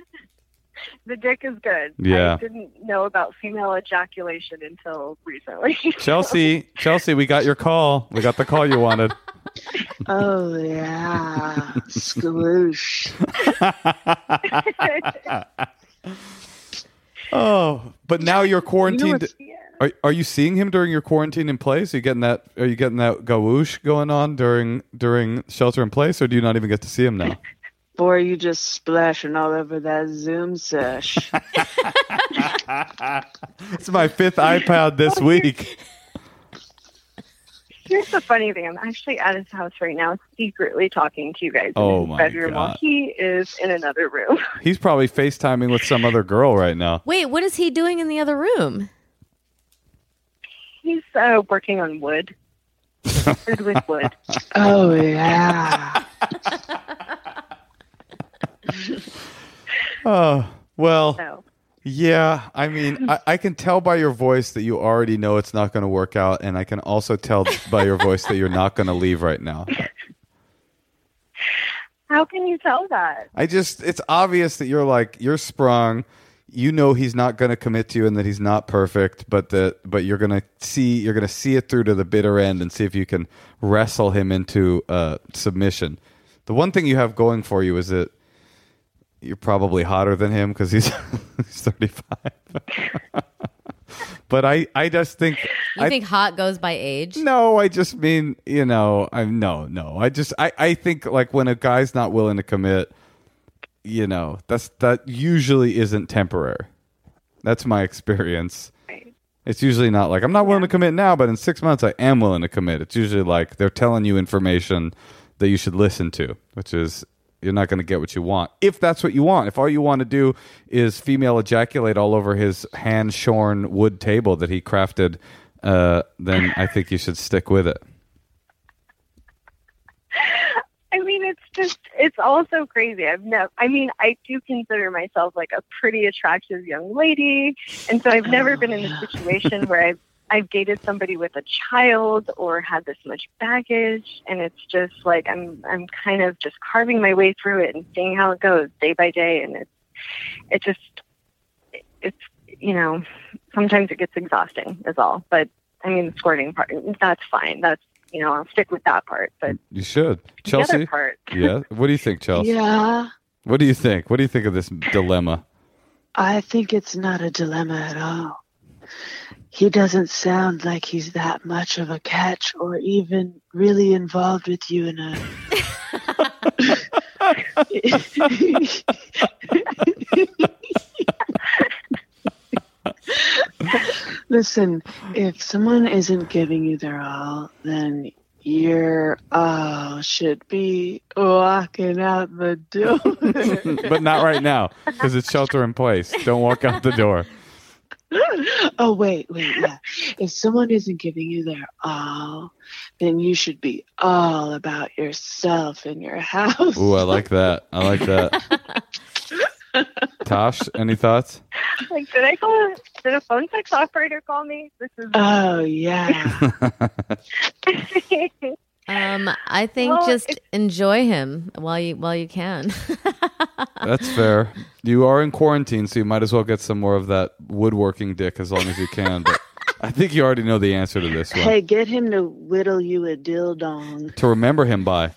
The 1.07 1.17
dick 1.19 1.41
is 1.43 1.59
good. 1.63 1.93
Yeah. 1.99 2.33
I 2.33 2.37
didn't 2.39 2.83
know 2.83 3.05
about 3.05 3.35
female 3.39 3.77
ejaculation 3.77 4.61
until 4.63 5.19
recently. 5.27 5.75
Chelsea, 5.99 6.67
Chelsea, 6.79 7.13
we 7.13 7.27
got 7.27 7.45
your 7.45 7.55
call. 7.55 8.09
We 8.11 8.23
got 8.23 8.39
the 8.39 8.47
call 8.47 8.67
you 8.67 8.79
wanted. 8.81 9.13
Oh, 10.09 10.57
yeah. 10.57 11.75
Squoosh. 11.89 13.13
Oh, 17.33 17.93
but 18.07 18.23
now 18.23 18.43
you're 18.43 18.61
quarantined. 18.63 19.13
what's- 19.23 19.35
yeah. 19.39 19.55
Are, 19.81 19.93
are 20.03 20.13
you 20.13 20.25
seeing 20.25 20.57
him 20.57 20.71
during 20.71 20.91
your 20.91 21.01
quarantine 21.01 21.49
in 21.49 21.59
place? 21.59 21.95
Are 21.95 21.99
you 21.99 22.03
getting 22.03 22.21
that? 22.21 22.45
Are 22.57 22.67
you 22.67 22.77
getting 22.77 22.99
that 22.99 23.25
gawoosh 23.25 23.79
going 23.79 24.11
on 24.11 24.37
during 24.37 24.83
during 24.97 25.45
shelter 25.49 25.83
in 25.83 25.91
place, 25.91 26.23
or 26.23 26.29
do 26.29 26.37
you 26.37 26.43
not 26.43 26.57
even 26.57 26.69
get 26.69 26.81
to 26.83 26.89
see 26.89 27.05
him 27.05 27.17
now? 27.17 27.37
Boy, 27.97 28.19
you 28.19 28.37
just 28.37 28.73
splashing 28.73 29.37
all 29.37 29.53
over 29.53 29.79
that 29.79 30.09
Zoom 30.09 30.57
sesh. 30.57 31.17
it's 33.73 33.89
my 33.89 34.09
fifth 34.09 34.35
iPad 34.35 34.97
this 34.97 35.21
week. 35.21 35.79
Here's 37.85 38.09
the 38.09 38.21
funny 38.21 38.53
thing. 38.53 38.67
I'm 38.67 38.79
actually 38.79 39.21
at 39.21 39.37
his 39.37 39.47
house 39.53 39.71
right 39.81 39.95
now, 39.95 40.17
secretly 40.37 40.89
talking 40.89 41.35
to 41.35 41.45
you 41.45 41.53
guys 41.53 41.73
Oh 41.77 41.97
in 41.97 42.01
his 42.01 42.09
my 42.09 42.17
bedroom 42.17 42.55
while 42.55 42.77
he 42.81 43.15
is 43.17 43.57
in 43.63 43.71
another 43.71 44.09
room. 44.09 44.39
He's 44.61 44.79
probably 44.79 45.07
FaceTiming 45.07 45.71
with 45.71 45.85
some 45.85 46.05
other 46.05 46.25
girl 46.25 46.57
right 46.57 46.77
now. 46.77 47.03
Wait, 47.05 47.27
what 47.27 47.45
is 47.45 47.55
he 47.57 47.71
doing 47.71 48.01
in 48.01 48.09
the 48.09 48.19
other 48.19 48.37
room? 48.37 48.91
He's 50.85 51.03
uh, 51.15 51.43
working 51.49 51.81
on 51.81 51.99
wood. 51.99 52.35
Wood 53.47 53.61
with 53.63 53.89
wood. 53.89 54.15
oh, 54.55 54.95
yeah. 54.95 56.05
Oh 60.07 60.47
well, 60.77 61.17
So 61.17 61.45
yeah. 61.83 62.51
I 62.55 62.69
mean, 62.69 63.09
I, 63.09 63.21
I 63.27 63.37
can 63.39 63.55
tell 63.55 63.81
by 63.81 63.97
your 63.97 64.11
voice 64.11 64.53
that 64.53 64.63
you 64.63 64.79
already 64.79 65.17
know 65.17 65.39
it's 65.39 65.55
not 65.55 65.73
going 65.73 65.83
to 65.83 65.89
work 65.89 66.15
out, 66.17 66.41
and 66.43 66.59
I 66.59 66.65
can 66.65 66.81
also 66.81 67.17
tell 67.17 67.47
by 67.71 67.85
your 67.85 67.97
voice 67.97 68.27
that 68.27 68.37
you're 68.37 68.49
not 68.51 68.75
going 68.75 68.87
to 68.89 68.93
leave 68.93 69.23
right 69.23 69.41
now. 69.41 69.65
how 72.11 72.25
can 72.27 72.47
you 72.47 72.59
tell 72.59 72.87
that? 72.89 73.29
I 73.35 73.47
just 73.47 73.83
it's 73.83 74.01
obvious 74.09 74.59
that 74.59 74.67
you're 74.67 74.85
like 74.85 75.17
you're 75.21 75.39
sprung. 75.39 76.05
You 76.55 76.71
know 76.73 76.95
he's 76.95 77.15
not 77.15 77.37
going 77.37 77.51
to 77.51 77.57
commit 77.57 77.89
to 77.91 77.99
you 77.99 78.07
and 78.07 78.17
that 78.17 78.25
he's 78.25 78.41
not 78.41 78.69
perfect, 78.69 79.29
but 79.29 79.49
that 79.51 79.79
but 79.85 80.05
you're 80.05 80.19
going 80.19 80.31
to 80.31 80.43
see 80.59 80.99
you're 81.01 81.15
going 81.15 81.27
to 81.27 81.33
see 81.33 81.57
it 81.57 81.69
through 81.69 81.85
to 81.85 81.95
the 81.95 82.05
bitter 82.05 82.39
end 82.39 82.63
and 82.63 82.71
see 82.71 82.85
if 82.85 82.95
you 82.95 83.05
can 83.07 83.27
wrestle 83.61 84.13
him 84.13 84.31
into 84.31 84.83
uh, 84.89 85.19
submission. 85.33 85.99
The 86.47 86.55
one 86.55 86.73
thing 86.73 86.87
you 86.87 86.97
have 86.97 87.15
going 87.17 87.43
for 87.43 87.63
you 87.63 87.77
is 87.77 87.89
that 87.89 88.11
you're 89.21 89.37
probably 89.37 89.83
hotter 89.83 90.15
than 90.17 90.31
him 90.31 90.53
because 90.53 90.71
he's 90.71 90.87
he's 91.39 91.63
35. 91.63 92.03
but 94.29 94.45
I 94.45 94.67
I 94.75 94.89
just 94.89 95.19
think 95.19 95.43
You 95.77 95.85
I 95.85 95.89
think 95.89 96.05
hot 96.05 96.37
goes 96.37 96.59
by 96.59 96.73
age? 96.73 97.17
no, 97.17 97.59
I 97.59 97.69
just 97.69 97.97
mean, 97.97 98.37
you 98.47 98.65
know, 98.65 99.09
I 99.13 99.25
no, 99.25 99.67
no. 99.67 99.99
I 99.99 100.09
just 100.09 100.33
I 100.39 100.53
I 100.59 100.75
think 100.75 101.07
like 101.07 101.33
when 101.33 101.49
a 101.49 101.55
guy's 101.55 101.95
not 101.95 102.13
willing 102.13 102.37
to 102.37 102.43
commit, 102.43 102.93
you 103.85 104.07
know, 104.07 104.39
that's 104.47 104.71
that 104.81 105.07
usually 105.07 105.79
isn't 105.79 106.09
temporary. 106.09 106.67
That's 107.43 107.67
my 107.67 107.83
experience. 107.83 108.73
Right. 108.89 109.15
It's 109.45 109.63
usually 109.63 109.91
not 109.91 110.11
like 110.11 110.23
I'm 110.23 110.33
not 110.33 110.47
willing 110.47 110.63
to 110.63 110.69
commit 110.69 110.95
now, 110.95 111.15
but 111.15 111.29
in 111.29 111.37
6 111.37 111.63
months 111.63 111.85
I 111.85 111.95
am 111.99 112.21
willing 112.21 112.43
to 112.43 112.49
commit. 112.49 112.81
It's 112.81 112.97
usually 112.97 113.23
like 113.23 113.57
they're 113.57 113.71
telling 113.71 114.05
you 114.05 114.17
information 114.17 114.95
that 115.39 115.49
you 115.49 115.57
should 115.57 115.75
listen 115.75 116.11
to, 116.13 116.37
which 116.55 116.73
is 116.73 117.05
you're 117.43 117.53
not 117.53 117.69
going 117.69 117.79
to 117.79 117.85
get 117.85 118.01
what 118.01 118.15
you 118.15 118.23
want. 118.23 118.51
If 118.63 118.81
that's 118.81 119.05
what 119.05 119.13
you 119.13 119.23
want, 119.23 119.49
if 119.49 119.59
all 119.59 119.69
you 119.69 119.83
want 119.83 119.99
to 119.99 120.07
do 120.07 120.35
is 120.69 120.99
female 120.99 121.39
ejaculate 121.39 121.99
all 121.99 122.15
over 122.15 122.35
his 122.35 122.67
hand 122.73 123.13
shorn 123.13 123.71
wood 123.71 124.01
table 124.01 124.35
that 124.37 124.49
he 124.49 124.63
crafted, 124.63 125.17
uh, 125.63 126.03
then 126.19 126.55
I 126.57 126.67
think 126.67 126.91
you 126.91 126.97
should 126.97 127.19
stick 127.19 127.51
with 127.51 127.67
it. 127.67 127.83
I 130.95 131.01
mean, 131.01 131.25
it's 131.25 131.43
just, 131.53 131.81
it's 131.99 132.21
all 132.21 132.47
so 132.47 132.67
crazy. 132.67 133.09
I've 133.09 133.25
never, 133.25 133.51
I 133.59 133.67
mean, 133.67 133.91
I 133.99 134.17
do 134.25 134.41
consider 134.41 134.93
myself 134.93 135.35
like 135.35 135.51
a 135.51 135.61
pretty 135.81 136.07
attractive 136.07 136.65
young 136.65 136.95
lady. 136.95 137.57
And 137.91 138.01
so 138.01 138.11
I've 138.11 138.29
never 138.29 138.57
been 138.57 138.73
in 138.73 138.85
a 138.85 139.01
situation 139.01 139.67
where 139.67 139.85
I've, 139.85 139.99
I've 140.31 140.49
dated 140.51 140.81
somebody 140.85 141.17
with 141.17 141.35
a 141.35 141.43
child 141.43 142.31
or 142.37 142.61
had 142.61 142.85
this 142.85 142.97
much 143.05 143.29
baggage. 143.41 144.23
And 144.29 144.41
it's 144.41 144.65
just 144.71 144.95
like, 145.05 145.29
I'm, 145.29 145.65
I'm 145.69 145.89
kind 145.89 146.23
of 146.23 146.39
just 146.39 146.61
carving 146.61 147.03
my 147.03 147.13
way 147.13 147.35
through 147.43 147.65
it 147.65 147.75
and 147.75 147.85
seeing 147.93 148.17
how 148.17 148.31
it 148.31 148.39
goes 148.39 148.69
day 148.81 148.93
by 148.93 149.11
day. 149.11 149.43
And 149.43 149.57
it's, 149.57 149.71
it 150.53 150.63
just, 150.63 151.03
it's, 152.03 152.17
you 152.61 152.73
know, 152.73 153.03
sometimes 153.53 153.91
it 153.91 153.99
gets 153.99 154.13
exhausting 154.15 154.85
is 154.87 154.97
all. 154.97 155.25
But 155.29 155.49
I 155.83 155.89
mean, 155.89 156.07
the 156.07 156.17
squirting 156.17 156.53
part, 156.53 156.73
that's 157.01 157.23
fine. 157.33 157.63
That's, 157.63 157.83
you 158.15 158.21
know, 158.21 158.33
I'll 158.33 158.47
stick 158.53 158.71
with 158.71 158.85
that 158.85 159.05
part. 159.07 159.33
But 159.41 159.57
You 159.73 159.83
should. 159.83 160.21
the 160.45 160.51
Chelsea? 160.51 160.75
other 160.77 160.87
part, 160.87 161.19
Yeah. 161.35 161.63
What 161.69 161.89
do 161.89 161.93
you 161.93 161.99
think, 161.99 162.21
Chelsea? 162.21 162.53
Yeah. 162.53 163.09
What 163.43 163.59
do 163.59 163.67
you 163.67 163.75
think? 163.75 164.09
What 164.09 164.19
do 164.19 164.23
you 164.23 164.29
think 164.29 164.47
of 164.47 164.55
this 164.55 164.69
dilemma? 164.93 165.45
I 166.15 166.41
think 166.41 166.73
it's 166.73 166.95
not 166.95 167.21
a 167.21 167.31
dilemma 167.31 167.77
at 167.77 167.97
all. 167.97 168.45
He 169.51 169.69
doesn't 169.69 170.11
sound 170.11 170.65
like 170.65 170.85
he's 170.85 171.13
that 171.15 171.45
much 171.45 171.79
of 171.79 171.91
a 171.91 171.99
catch 171.99 172.53
or 172.59 172.77
even 172.77 173.41
really 173.53 173.95
involved 173.95 174.47
with 174.47 174.71
you 174.71 174.87
in 174.87 174.99
a. 175.01 175.19
Listen, 184.29 184.83
if 185.15 185.43
someone 185.43 185.87
isn't 185.87 186.29
giving 186.29 186.65
you 186.65 186.77
their 186.77 187.01
all, 187.01 187.51
then 187.63 188.11
You're 188.47 189.19
oh 189.33 190.03
should 190.03 190.47
be 190.49 191.01
walking 191.17 191.99
out 191.99 192.37
the 192.37 192.57
door. 192.57 192.99
but 193.89 194.03
not 194.03 194.23
right 194.23 194.43
now 194.43 194.69
because 194.85 195.15
it's 195.15 195.31
shelter 195.31 195.65
in 195.65 195.73
place. 195.73 196.13
Don't 196.25 196.43
walk 196.43 196.63
out 196.63 196.83
the 196.83 196.93
door. 196.93 197.25
oh 198.79 198.93
wait, 198.93 199.31
wait, 199.31 199.57
yeah. 199.57 199.79
If 200.19 200.31
someone 200.31 200.71
isn't 200.71 201.01
giving 201.01 201.31
you 201.31 201.43
their 201.45 201.67
all, 201.83 202.53
then 203.01 203.19
you 203.19 203.35
should 203.35 203.63
be 203.63 203.87
all 203.97 204.53
about 204.53 204.91
yourself 204.99 205.87
and 205.87 206.03
your 206.03 206.19
house. 206.19 206.77
Ooh, 206.77 206.97
I 206.97 207.03
like 207.03 207.31
that. 207.31 207.67
I 207.73 207.83
like 207.83 208.01
that. 208.01 208.85
Tosh, 210.25 210.61
any 210.75 210.95
thoughts? 210.95 211.41
Like, 211.91 212.11
did 212.13 212.25
I 212.25 212.37
call? 212.37 212.75
Did 213.03 213.15
a 213.15 213.21
phone 213.21 213.49
sex 213.51 213.73
operator 213.73 214.21
call 214.21 214.45
me? 214.45 214.71
This 214.81 214.91
is. 214.99 215.11
Oh 215.15 215.61
yeah. 215.65 216.51
Um, 218.87 219.31
I 219.47 219.67
think 219.67 219.97
Well, 219.99 220.07
just 220.07 220.29
it- 220.31 220.41
enjoy 220.53 221.07
him 221.07 221.51
while 221.57 221.81
you 221.81 221.97
while 221.97 222.15
you 222.15 222.29
can. 222.29 222.71
That's 223.83 224.09
fair. 224.15 224.53
You 224.83 225.07
are 225.07 225.23
in 225.23 225.31
quarantine, 225.31 225.87
so 225.87 225.99
you 226.01 226.05
might 226.05 226.23
as 226.23 226.33
well 226.33 226.45
get 226.45 226.61
some 226.61 226.81
more 226.81 226.95
of 226.95 227.07
that 227.07 227.33
woodworking 227.49 228.15
dick 228.15 228.39
as 228.41 228.53
long 228.53 228.67
as 228.69 228.79
you 228.79 228.87
can. 228.89 229.23
But 229.23 229.41
I 229.81 229.91
think 229.91 230.13
you 230.15 230.23
already 230.23 230.43
know 230.43 230.59
the 230.59 230.75
answer 230.75 231.01
to 231.01 231.09
this 231.09 231.33
one. 231.33 231.43
hey, 231.43 231.61
get 231.63 231.89
him 231.89 232.11
to 232.11 232.25
whittle 232.25 232.81
you 232.81 233.07
a 233.07 233.17
dildong. 233.17 234.15
To 234.17 234.27
remember 234.27 234.67
him 234.67 234.85
by. 234.85 235.13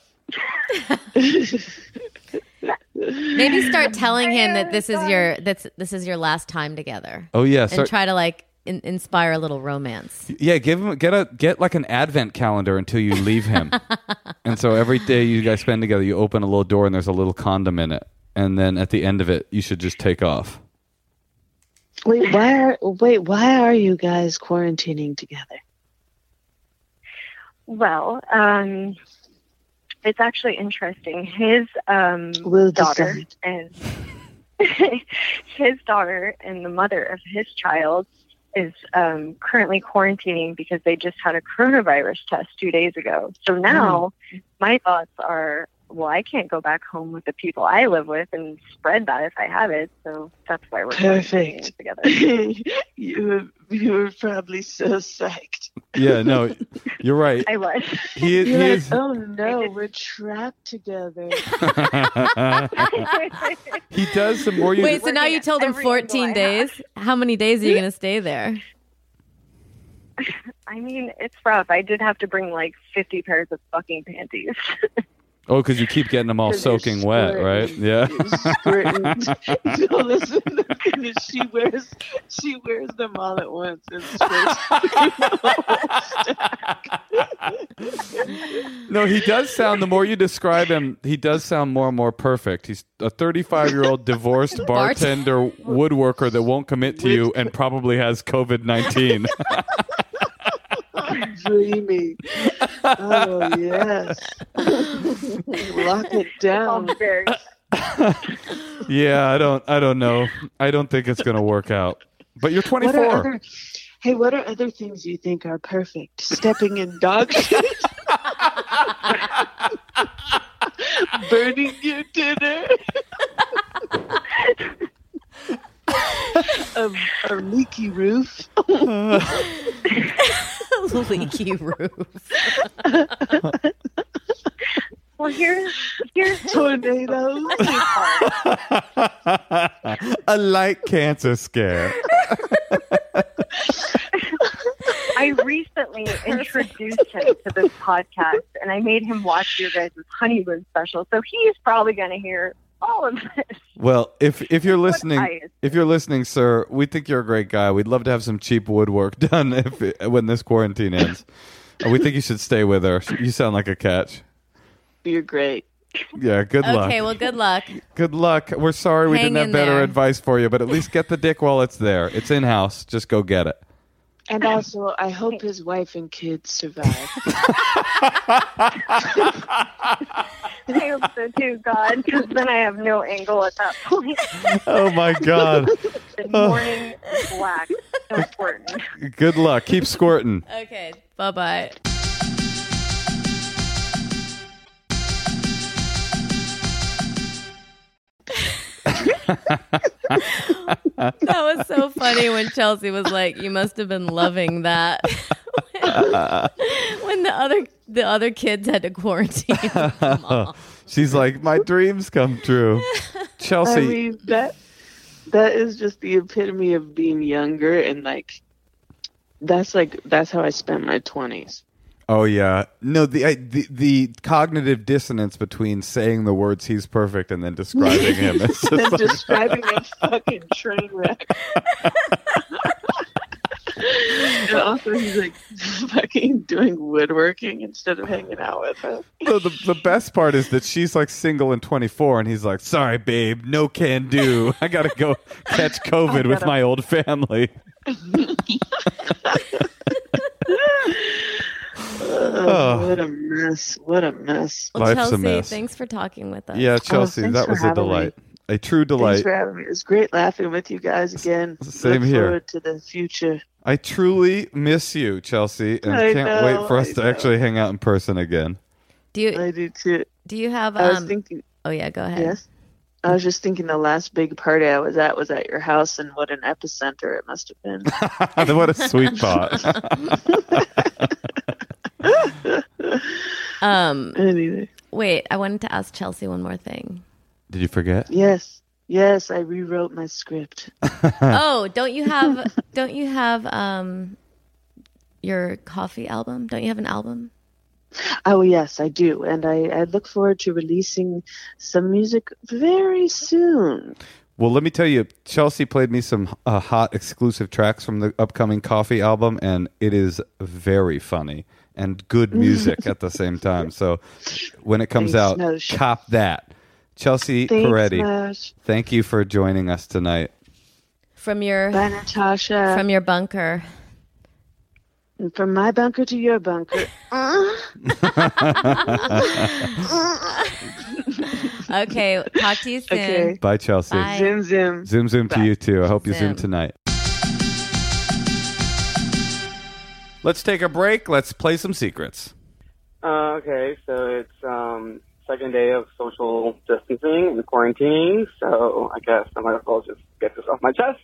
Maybe 3.11 3.61
start 3.69 3.93
telling 4.03 4.31
him 4.31 4.53
that 4.53 4.71
this 4.71 4.89
is 4.89 5.01
your 5.09 5.37
that's 5.37 5.65
this 5.77 5.93
is 5.93 6.05
your 6.05 6.17
last 6.17 6.47
time 6.47 6.75
together, 6.75 7.29
Oh 7.33 7.43
yeah, 7.43 7.67
and 7.71 7.87
try 7.87 8.05
to 8.05 8.13
like 8.13 8.45
in, 8.65 8.81
inspire 8.83 9.31
a 9.31 9.37
little 9.37 9.61
romance. 9.61 10.29
yeah. 10.39 10.57
Give 10.57 10.79
him 10.81 10.95
get 10.95 11.13
a 11.13 11.29
get 11.37 11.59
like 11.59 11.73
an 11.75 11.85
advent 11.85 12.33
calendar 12.33 12.77
until 12.77 12.99
you 12.99 13.15
leave 13.15 13.45
him, 13.45 13.71
and 14.45 14.59
so 14.59 14.71
every 14.75 14.99
day 14.99 15.23
you 15.23 15.41
guys 15.41 15.61
spend 15.61 15.81
together, 15.81 16.03
you 16.03 16.17
open 16.17 16.43
a 16.43 16.45
little 16.45 16.63
door 16.65 16.85
and 16.85 16.93
there's 16.93 17.07
a 17.07 17.13
little 17.13 17.33
condom 17.33 17.79
in 17.79 17.91
it, 17.91 18.05
and 18.35 18.59
then 18.59 18.77
at 18.77 18.89
the 18.89 19.03
end 19.05 19.21
of 19.21 19.29
it, 19.29 19.47
you 19.51 19.61
should 19.61 19.79
just 19.79 19.97
take 19.99 20.21
off. 20.21 20.59
Wait, 22.05 22.31
why 22.33 22.53
are 22.61 22.77
wait, 22.81 23.19
why 23.19 23.59
are 23.59 23.73
you 23.73 23.95
guys 23.95 24.37
quarantining 24.37 25.15
together? 25.17 25.59
Well, 27.65 28.21
um, 28.31 28.95
it's 30.03 30.19
actually 30.19 30.55
interesting. 30.55 31.25
His 31.25 31.67
um, 31.87 32.33
We'll 32.43 32.71
daughter 32.71 33.13
decide. 33.13 33.35
and 33.43 33.69
his 35.55 35.79
daughter 35.85 36.35
and 36.41 36.65
the 36.65 36.69
mother 36.69 37.03
of 37.03 37.19
his 37.25 37.47
child 37.53 38.07
is 38.55 38.73
um, 38.93 39.35
currently 39.39 39.79
quarantining 39.81 40.55
because 40.55 40.81
they 40.83 40.95
just 40.95 41.17
had 41.23 41.35
a 41.35 41.41
coronavirus 41.41 42.17
test 42.27 42.49
two 42.59 42.71
days 42.71 42.93
ago. 42.97 43.31
So 43.45 43.55
now 43.55 44.13
my 44.59 44.79
thoughts 44.79 45.11
are, 45.19 45.67
well, 45.89 46.07
I 46.07 46.23
can't 46.23 46.47
go 46.49 46.59
back 46.59 46.83
home 46.83 47.11
with 47.11 47.25
the 47.25 47.33
people 47.33 47.63
I 47.63 47.85
live 47.85 48.07
with 48.07 48.29
and 48.33 48.57
spread 48.73 49.05
that 49.05 49.25
if 49.25 49.33
I 49.37 49.45
have 49.45 49.69
it. 49.69 49.91
So 50.03 50.31
that's 50.47 50.63
why 50.71 50.85
we're 50.85 50.91
Perfect. 50.91 51.77
together. 51.77 52.01
you 52.95 53.27
were, 53.27 53.47
you 53.69 53.91
were 53.91 54.11
probably 54.19 54.63
so 54.63 54.87
psyched. 54.97 55.56
Yeah, 55.95 56.21
no, 56.21 56.55
you're 57.01 57.15
right. 57.15 57.43
I 57.47 57.57
was. 57.57 57.83
He, 58.15 58.43
he 58.43 58.51
You're 58.51 58.59
like, 58.59 58.69
is. 58.69 58.91
oh 58.91 59.13
no, 59.13 59.69
we're 59.69 59.87
trapped 59.87 60.65
together. 60.65 61.29
he 63.89 64.05
does. 64.13 64.45
The 64.45 64.53
more 64.55 64.75
Wait, 64.75 65.03
so 65.03 65.11
now 65.11 65.25
you 65.25 65.39
told 65.39 65.63
him 65.63 65.73
14 65.73 66.33
days? 66.33 66.81
How 66.95 67.15
many 67.15 67.35
days 67.35 67.63
are 67.63 67.67
you 67.67 67.73
going 67.73 67.83
to 67.83 67.91
stay 67.91 68.19
there? 68.19 68.57
I 70.67 70.79
mean, 70.79 71.11
it's 71.19 71.35
rough. 71.45 71.67
I 71.69 71.81
did 71.81 72.01
have 72.01 72.17
to 72.19 72.27
bring 72.27 72.51
like 72.51 72.73
50 72.93 73.21
pairs 73.21 73.47
of 73.51 73.59
fucking 73.71 74.03
panties. 74.05 74.55
Oh, 75.49 75.57
because 75.57 75.79
you 75.79 75.87
keep 75.87 76.09
getting 76.09 76.27
them 76.27 76.41
all 76.41 76.51
soaking 76.51 77.03
wet, 77.03 77.41
right? 77.41 77.69
Yeah. 77.69 78.07
You're 78.09 78.27
squirting. 78.27 79.01
no, 79.01 79.97
listen, 79.97 80.41
listen, 80.47 81.13
she 81.21 81.41
wears 81.53 81.89
she 82.29 82.57
wears 82.65 82.89
them 82.97 83.15
all 83.17 83.39
at 83.39 83.49
once. 83.49 83.81
and 83.91 84.03
no, 88.89 89.05
he 89.05 89.21
does 89.21 89.49
sound. 89.55 89.81
The 89.81 89.87
more 89.87 90.03
you 90.03 90.17
describe 90.17 90.67
him, 90.67 90.97
he 91.03 91.15
does 91.15 91.45
sound 91.45 91.71
more 91.73 91.87
and 91.87 91.95
more 91.95 92.11
perfect. 92.11 92.67
He's 92.67 92.83
a 92.99 93.09
35 93.09 93.71
year 93.71 93.85
old 93.85 94.03
divorced 94.05 94.59
bartender 94.67 95.49
woodworker 95.49 96.29
that 96.31 96.43
won't 96.43 96.67
commit 96.67 96.99
to 96.99 97.09
you 97.09 97.31
and 97.35 97.53
probably 97.53 97.97
has 97.97 98.21
COVID 98.21 98.65
19. 98.65 99.27
I'm 101.21 101.35
dreaming. 101.35 102.17
Oh 102.83 103.49
yes. 103.57 104.19
Lock 105.75 106.05
it 106.13 106.27
down. 106.39 106.89
yeah, 108.89 109.29
I 109.29 109.37
don't. 109.37 109.63
I 109.67 109.79
don't 109.79 109.99
know. 109.99 110.27
I 110.59 110.71
don't 110.71 110.89
think 110.89 111.07
it's 111.07 111.21
gonna 111.21 111.41
work 111.41 111.71
out. 111.71 112.03
But 112.39 112.51
you're 112.51 112.61
What 112.63 112.81
24. 112.81 113.05
other 113.05 113.41
Hey, 113.99 114.13
what 114.13 114.33
are 114.33 114.47
other 114.47 114.69
things 114.69 115.05
you 115.05 115.17
think 115.17 115.45
are 115.45 115.57
perfect? 115.57 116.21
Stepping 116.21 116.77
in 116.77 116.99
dog 116.99 117.31
shit? 117.33 117.65
Burning 121.29 121.73
your 121.81 122.03
dinner? 122.13 122.67
a, 126.75 126.91
a 127.29 127.35
leaky 127.35 127.89
roof? 127.89 128.47
Leaky 131.09 131.55
roof. 131.55 132.31
Well, 135.17 135.31
here's 135.31 135.73
here's 136.13 136.39
Tornadoes? 136.53 137.43
a 140.27 140.37
light 140.37 140.85
cancer 140.85 141.35
scare. 141.35 141.91
I 145.17 145.29
recently 145.43 146.07
introduced 146.27 147.01
him 147.11 147.23
to 147.23 147.51
this 147.55 147.71
podcast, 147.81 148.43
and 148.61 148.71
I 148.71 148.79
made 148.79 149.03
him 149.03 149.23
watch 149.23 149.59
your 149.59 149.71
guys' 149.71 149.89
honeymoon 150.19 150.63
special. 150.69 151.07
So 151.11 151.21
he's 151.25 151.55
probably 151.63 151.93
going 151.93 152.11
to 152.11 152.19
hear 152.19 152.53
all 152.81 153.07
of 153.07 153.15
this. 153.15 153.57
Well, 153.77 154.13
if 154.19 154.41
if 154.51 154.63
you're 154.65 154.77
listening, 154.89 155.41
if 155.61 155.73
you're 155.73 155.85
listening, 155.85 156.23
sir, 156.25 156.65
we 156.69 156.85
think 156.85 157.07
you're 157.07 157.19
a 157.21 157.25
great 157.25 157.49
guy. 157.49 157.71
We'd 157.71 157.87
love 157.87 158.03
to 158.05 158.11
have 158.11 158.23
some 158.23 158.39
cheap 158.39 158.67
woodwork 158.69 159.17
done 159.19 159.53
if 159.53 159.81
it, 159.81 160.09
when 160.11 160.25
this 160.25 160.43
quarantine 160.43 160.93
ends. 160.93 161.25
We 161.85 161.99
think 161.99 162.15
you 162.15 162.21
should 162.21 162.39
stay 162.39 162.63
with 162.63 162.83
her. 162.83 163.01
You 163.19 163.29
sound 163.29 163.53
like 163.53 163.67
a 163.67 163.75
catch. 163.75 164.21
You're 165.03 165.21
great. 165.21 165.65
Yeah, 166.19 166.43
good 166.43 166.65
luck. 166.65 166.87
Okay, 166.87 167.01
well, 167.01 167.13
good 167.15 167.35
luck. 167.35 167.63
Good 167.95 168.13
luck. 168.13 168.51
We're 168.51 168.71
sorry 168.71 169.07
we 169.09 169.17
Hang 169.17 169.33
didn't 169.33 169.37
have 169.47 169.51
better 169.53 169.75
there. 169.75 169.83
advice 169.83 170.19
for 170.19 170.39
you, 170.39 170.49
but 170.49 170.61
at 170.61 170.67
least 170.67 170.91
get 170.91 171.07
the 171.07 171.17
dick 171.17 171.41
while 171.41 171.61
it's 171.61 171.77
there. 171.77 172.09
It's 172.09 172.29
in 172.31 172.43
house. 172.43 172.83
Just 172.83 173.07
go 173.07 173.23
get 173.23 173.47
it. 173.47 173.57
And 174.29 174.45
also, 174.45 174.93
I 174.97 175.09
hope 175.09 175.41
his 175.41 175.63
wife 175.63 175.95
and 175.95 176.11
kids 176.11 176.51
survive. 176.51 176.85
I 180.69 180.89
hope 180.89 181.11
so 181.15 181.29
too, 181.39 181.57
God, 181.59 182.03
because 182.03 182.25
then 182.29 182.49
I 182.49 182.57
have 182.57 182.77
no 182.77 183.03
angle 183.03 183.43
at 183.45 183.55
that 183.55 183.75
point. 183.85 184.19
Oh 184.67 184.91
my 184.91 185.13
god. 185.13 185.69
The 186.17 186.27
morning 186.29 186.95
black, 187.37 187.69
so 188.09 188.15
important. 188.15 188.81
Good 189.17 189.35
luck. 189.35 189.65
Keep 189.65 189.85
squirting. 189.85 190.43
Okay, 190.51 190.91
bye 191.15 191.29
bye. 191.29 191.71
that 200.97 201.15
was 201.27 201.67
so 201.67 201.89
funny 201.89 202.29
when 202.29 202.49
Chelsea 202.49 202.91
was 202.91 203.09
like, 203.11 203.37
"You 203.41 203.51
must 203.51 203.77
have 203.77 203.87
been 203.87 204.07
loving 204.07 204.61
that." 204.61 205.01
when 207.03 207.23
the 207.23 207.33
other 207.33 207.65
the 207.87 208.03
other 208.03 208.31
kids 208.31 208.67
had 208.67 208.81
to 208.83 208.89
quarantine. 208.89 209.57
She's 210.87 211.13
like, 211.13 211.41
my 211.41 211.59
dreams 211.59 212.09
come 212.09 212.39
true. 212.43 212.81
Chelsea, 213.37 213.81
I 213.81 213.81
mean 213.81 214.19
that 214.25 214.55
that 215.27 215.53
is 215.53 215.77
just 215.77 215.99
the 216.01 216.15
epitome 216.15 216.73
of 216.73 216.95
being 216.95 217.21
younger 217.21 217.81
and 217.81 218.03
like 218.03 218.41
that's 219.41 219.75
like 219.75 219.99
that's 220.05 220.31
how 220.31 220.41
I 220.41 220.49
spent 220.49 220.85
my 220.85 220.99
twenties. 220.99 221.63
Oh 222.09 222.23
yeah, 222.23 222.65
no 222.81 223.05
the, 223.05 223.25
I, 223.25 223.33
the 223.35 223.67
the 223.69 224.13
cognitive 224.23 224.85
dissonance 224.85 225.35
between 225.35 225.81
saying 225.81 226.23
the 226.23 226.33
words 226.33 226.65
"he's 226.65 226.85
perfect" 226.85 227.31
and 227.31 227.43
then 227.43 227.53
describing 227.53 228.15
him. 228.15 228.39
And 228.41 228.49
like- 228.71 228.97
describing 228.97 229.63
a 229.65 229.83
fucking 229.99 230.43
train 230.53 230.89
wreck. 230.93 231.25
and 233.77 234.55
also 234.59 234.91
he's 234.93 235.17
like 235.17 235.35
fucking 235.89 236.41
doing 236.41 236.79
woodworking 236.79 237.61
instead 237.61 237.99
of 237.99 238.07
hanging 238.07 238.39
out 238.39 238.61
with 238.61 238.83
us. 238.85 239.03
No, 239.21 239.39
the, 239.39 239.49
the 239.65 239.75
best 239.75 240.13
part 240.13 240.33
is 240.35 240.49
that 240.49 240.63
she's 240.63 240.95
like 240.95 241.09
single 241.09 241.51
and 241.51 241.61
24, 241.61 242.19
and 242.21 242.29
he's 242.29 242.45
like, 242.45 242.59
"Sorry, 242.61 242.97
babe, 242.97 243.43
no 243.45 243.67
can 243.67 244.07
do. 244.07 244.53
I 244.61 244.67
gotta 244.69 244.91
go 244.95 245.15
catch 245.45 245.81
COVID 245.83 246.25
with 246.27 246.45
my 246.45 246.61
old 246.61 246.85
family." 246.85 247.49
Oh, 252.35 252.89
what 252.89 252.99
a 252.99 253.07
mess. 253.07 253.77
Well, 253.81 254.11
Life's 254.75 255.11
a 255.11 255.17
mess. 255.17 255.49
thanks 255.49 255.75
for 255.75 255.85
talking 255.85 256.31
with 256.31 256.49
us. 256.49 256.57
Yeah, 256.57 256.77
Chelsea, 256.79 257.21
thanks 257.21 257.33
that 257.35 257.49
was 257.49 257.59
a 257.59 257.67
having 257.67 257.83
me. 257.83 257.89
delight. 257.89 258.13
A 258.49 258.57
true 258.57 258.85
delight. 258.85 259.15
Thanks 259.15 259.23
delight. 259.23 259.33
for 259.33 259.37
having 259.37 259.55
me. 259.57 259.63
It 259.63 259.69
was 259.69 259.83
great 259.83 260.13
laughing 260.13 260.51
with 260.51 260.71
you 260.71 260.79
guys 260.79 261.13
again. 261.13 261.57
Same 261.63 262.01
Look 262.01 262.03
here. 262.03 262.23
Forward 262.23 262.47
to 262.49 262.59
the 262.59 262.79
future. 262.79 263.41
I 263.65 263.75
truly 263.75 264.47
miss 264.53 264.95
you, 264.95 265.19
Chelsea, 265.19 265.81
and 265.83 265.93
I 265.93 266.13
can't 266.13 266.29
know, 266.29 266.61
wait 266.61 266.67
for 266.67 266.77
us 266.77 266.89
I 266.89 266.93
to 266.93 267.03
know. 267.03 267.09
actually 267.09 267.39
hang 267.39 267.57
out 267.57 267.69
in 267.69 267.77
person 267.77 268.17
again. 268.17 268.57
Do 269.11 269.21
you 269.21 269.41
I 269.41 269.51
do 269.51 269.69
too. 269.69 270.05
do 270.25 270.37
you 270.37 270.49
have 270.49 270.77
I 270.77 270.89
was 270.89 270.99
um? 270.99 271.07
thinking. 271.07 271.43
oh 271.65 271.71
yeah, 271.71 271.89
go 271.89 272.05
ahead. 272.05 272.21
Yes. 272.21 272.47
I 273.03 273.13
was 273.13 273.23
just 273.23 273.43
thinking 273.43 273.67
the 273.67 273.77
last 273.77 274.13
big 274.13 274.35
party 274.37 274.65
I 274.65 274.79
was 274.79 274.97
at 274.97 275.17
was 275.17 275.29
at 275.29 275.47
your 275.47 275.59
house, 275.59 275.99
and 275.99 276.11
what 276.15 276.31
an 276.31 276.39
epicenter 276.41 277.17
it 277.17 277.25
must 277.27 277.49
have 277.49 277.61
been. 277.63 278.55
what 278.57 278.69
a 278.69 278.73
sweet 278.73 279.17
pot. 279.17 279.51
Um, 283.61 284.13
anyway, 284.17 284.69
wait, 284.91 285.27
I 285.31 285.37
wanted 285.37 285.61
to 285.61 285.71
ask 285.73 285.93
Chelsea 285.93 286.27
one 286.27 286.41
more 286.41 286.57
thing. 286.57 287.03
Did 287.49 287.61
you 287.61 287.67
forget? 287.67 288.11
yes, 288.11 288.61
yes, 288.87 289.31
I 289.31 289.39
rewrote 289.39 289.91
my 289.93 290.05
script. 290.05 290.69
oh, 291.21 291.67
don't 291.73 291.93
you 291.93 292.05
have 292.05 292.53
don't 292.73 292.93
you 292.93 293.07
have 293.07 293.45
um 293.47 294.17
your 295.21 295.57
coffee 295.57 296.07
album? 296.07 296.47
Don't 296.47 296.61
you 296.61 296.67
have 296.67 296.77
an 296.77 296.85
album? 296.85 297.31
Oh 298.25 298.41
yes, 298.41 298.79
I 298.79 298.89
do, 298.89 299.23
and 299.23 299.45
I, 299.45 299.63
I 299.65 299.83
look 299.85 300.07
forward 300.07 300.39
to 300.41 300.53
releasing 300.53 301.23
some 301.57 301.89
music 301.89 302.29
very 302.45 303.07
soon. 303.07 303.95
Well, 304.37 304.51
let 304.51 304.61
me 304.61 304.69
tell 304.69 304.85
you, 304.85 305.07
Chelsea 305.25 305.65
played 305.65 305.89
me 305.89 305.99
some 305.99 306.35
uh, 306.45 306.59
hot 306.59 306.93
exclusive 306.93 307.49
tracks 307.49 307.83
from 307.83 308.01
the 308.01 308.13
upcoming 308.19 308.61
Coffee 308.61 309.01
album, 309.01 309.39
and 309.41 309.67
it 309.79 309.95
is 309.95 310.21
very 310.39 310.99
funny 310.99 311.45
and 311.77 312.05
good 312.09 312.33
music 312.33 312.85
at 312.85 312.99
the 312.99 313.09
same 313.09 313.39
time. 313.49 313.71
So 313.71 313.99
when 314.63 314.81
it 314.81 314.87
comes 314.87 315.13
Thanks, 315.13 315.41
out, 315.41 315.47
Nosh. 315.53 315.77
cop 315.77 316.05
that. 316.07 316.51
Chelsea 316.95 317.47
Thanks, 317.47 317.69
Peretti, 317.69 318.01
Nosh. 318.01 318.53
thank 318.63 318.91
you 318.91 319.03
for 319.03 319.23
joining 319.23 319.69
us 319.69 319.85
tonight. 319.87 320.31
From 321.13 321.41
your 321.43 321.71
Bye, 321.71 321.89
Natasha. 321.89 322.73
from 322.77 322.89
your 322.89 323.01
bunker. 323.01 323.63
And 325.19 325.33
from 325.35 325.53
my 325.53 325.71
bunker 325.71 326.05
to 326.05 326.17
your 326.17 326.39
bunker. 326.39 326.85
Okay, 331.69 332.23
talk 332.39 332.57
to 332.59 332.71
you 332.71 332.79
soon. 332.79 332.97
okay. 332.97 333.37
Bye, 333.41 333.57
Chelsea. 333.57 333.95
Bye. 333.95 334.17
Zoom, 334.19 334.41
zoom. 334.41 334.85
Zoom, 334.85 335.07
zoom 335.09 335.27
to 335.29 335.43
you 335.43 335.53
too. 335.55 335.83
I 335.83 335.87
hope 335.87 336.07
you 336.07 336.13
zoom 336.13 336.29
Zoom. 336.29 336.35
tonight. 336.37 336.75
Let's 340.27 340.43
take 340.43 340.61
a 340.61 340.67
break. 340.67 341.07
Let's 341.07 341.31
play 341.31 341.55
some 341.55 341.73
secrets. 341.73 342.33
Uh, 343.01 343.39
okay, 343.39 343.77
so 343.85 344.07
it's 344.07 344.43
um, 344.43 344.99
second 345.25 345.53
day 345.53 345.71
of 345.71 345.85
social 345.97 346.59
distancing 346.67 347.29
and 347.29 347.45
quarantining, 347.45 348.25
so 348.37 348.91
I 348.93 348.99
guess 348.99 349.31
I 349.37 349.39
might 349.39 349.55
as 349.55 349.61
well 349.65 349.83
just 349.87 350.01
get 350.19 350.35
this 350.35 350.43
off 350.51 350.59
my 350.61 350.73
chest. 350.73 350.99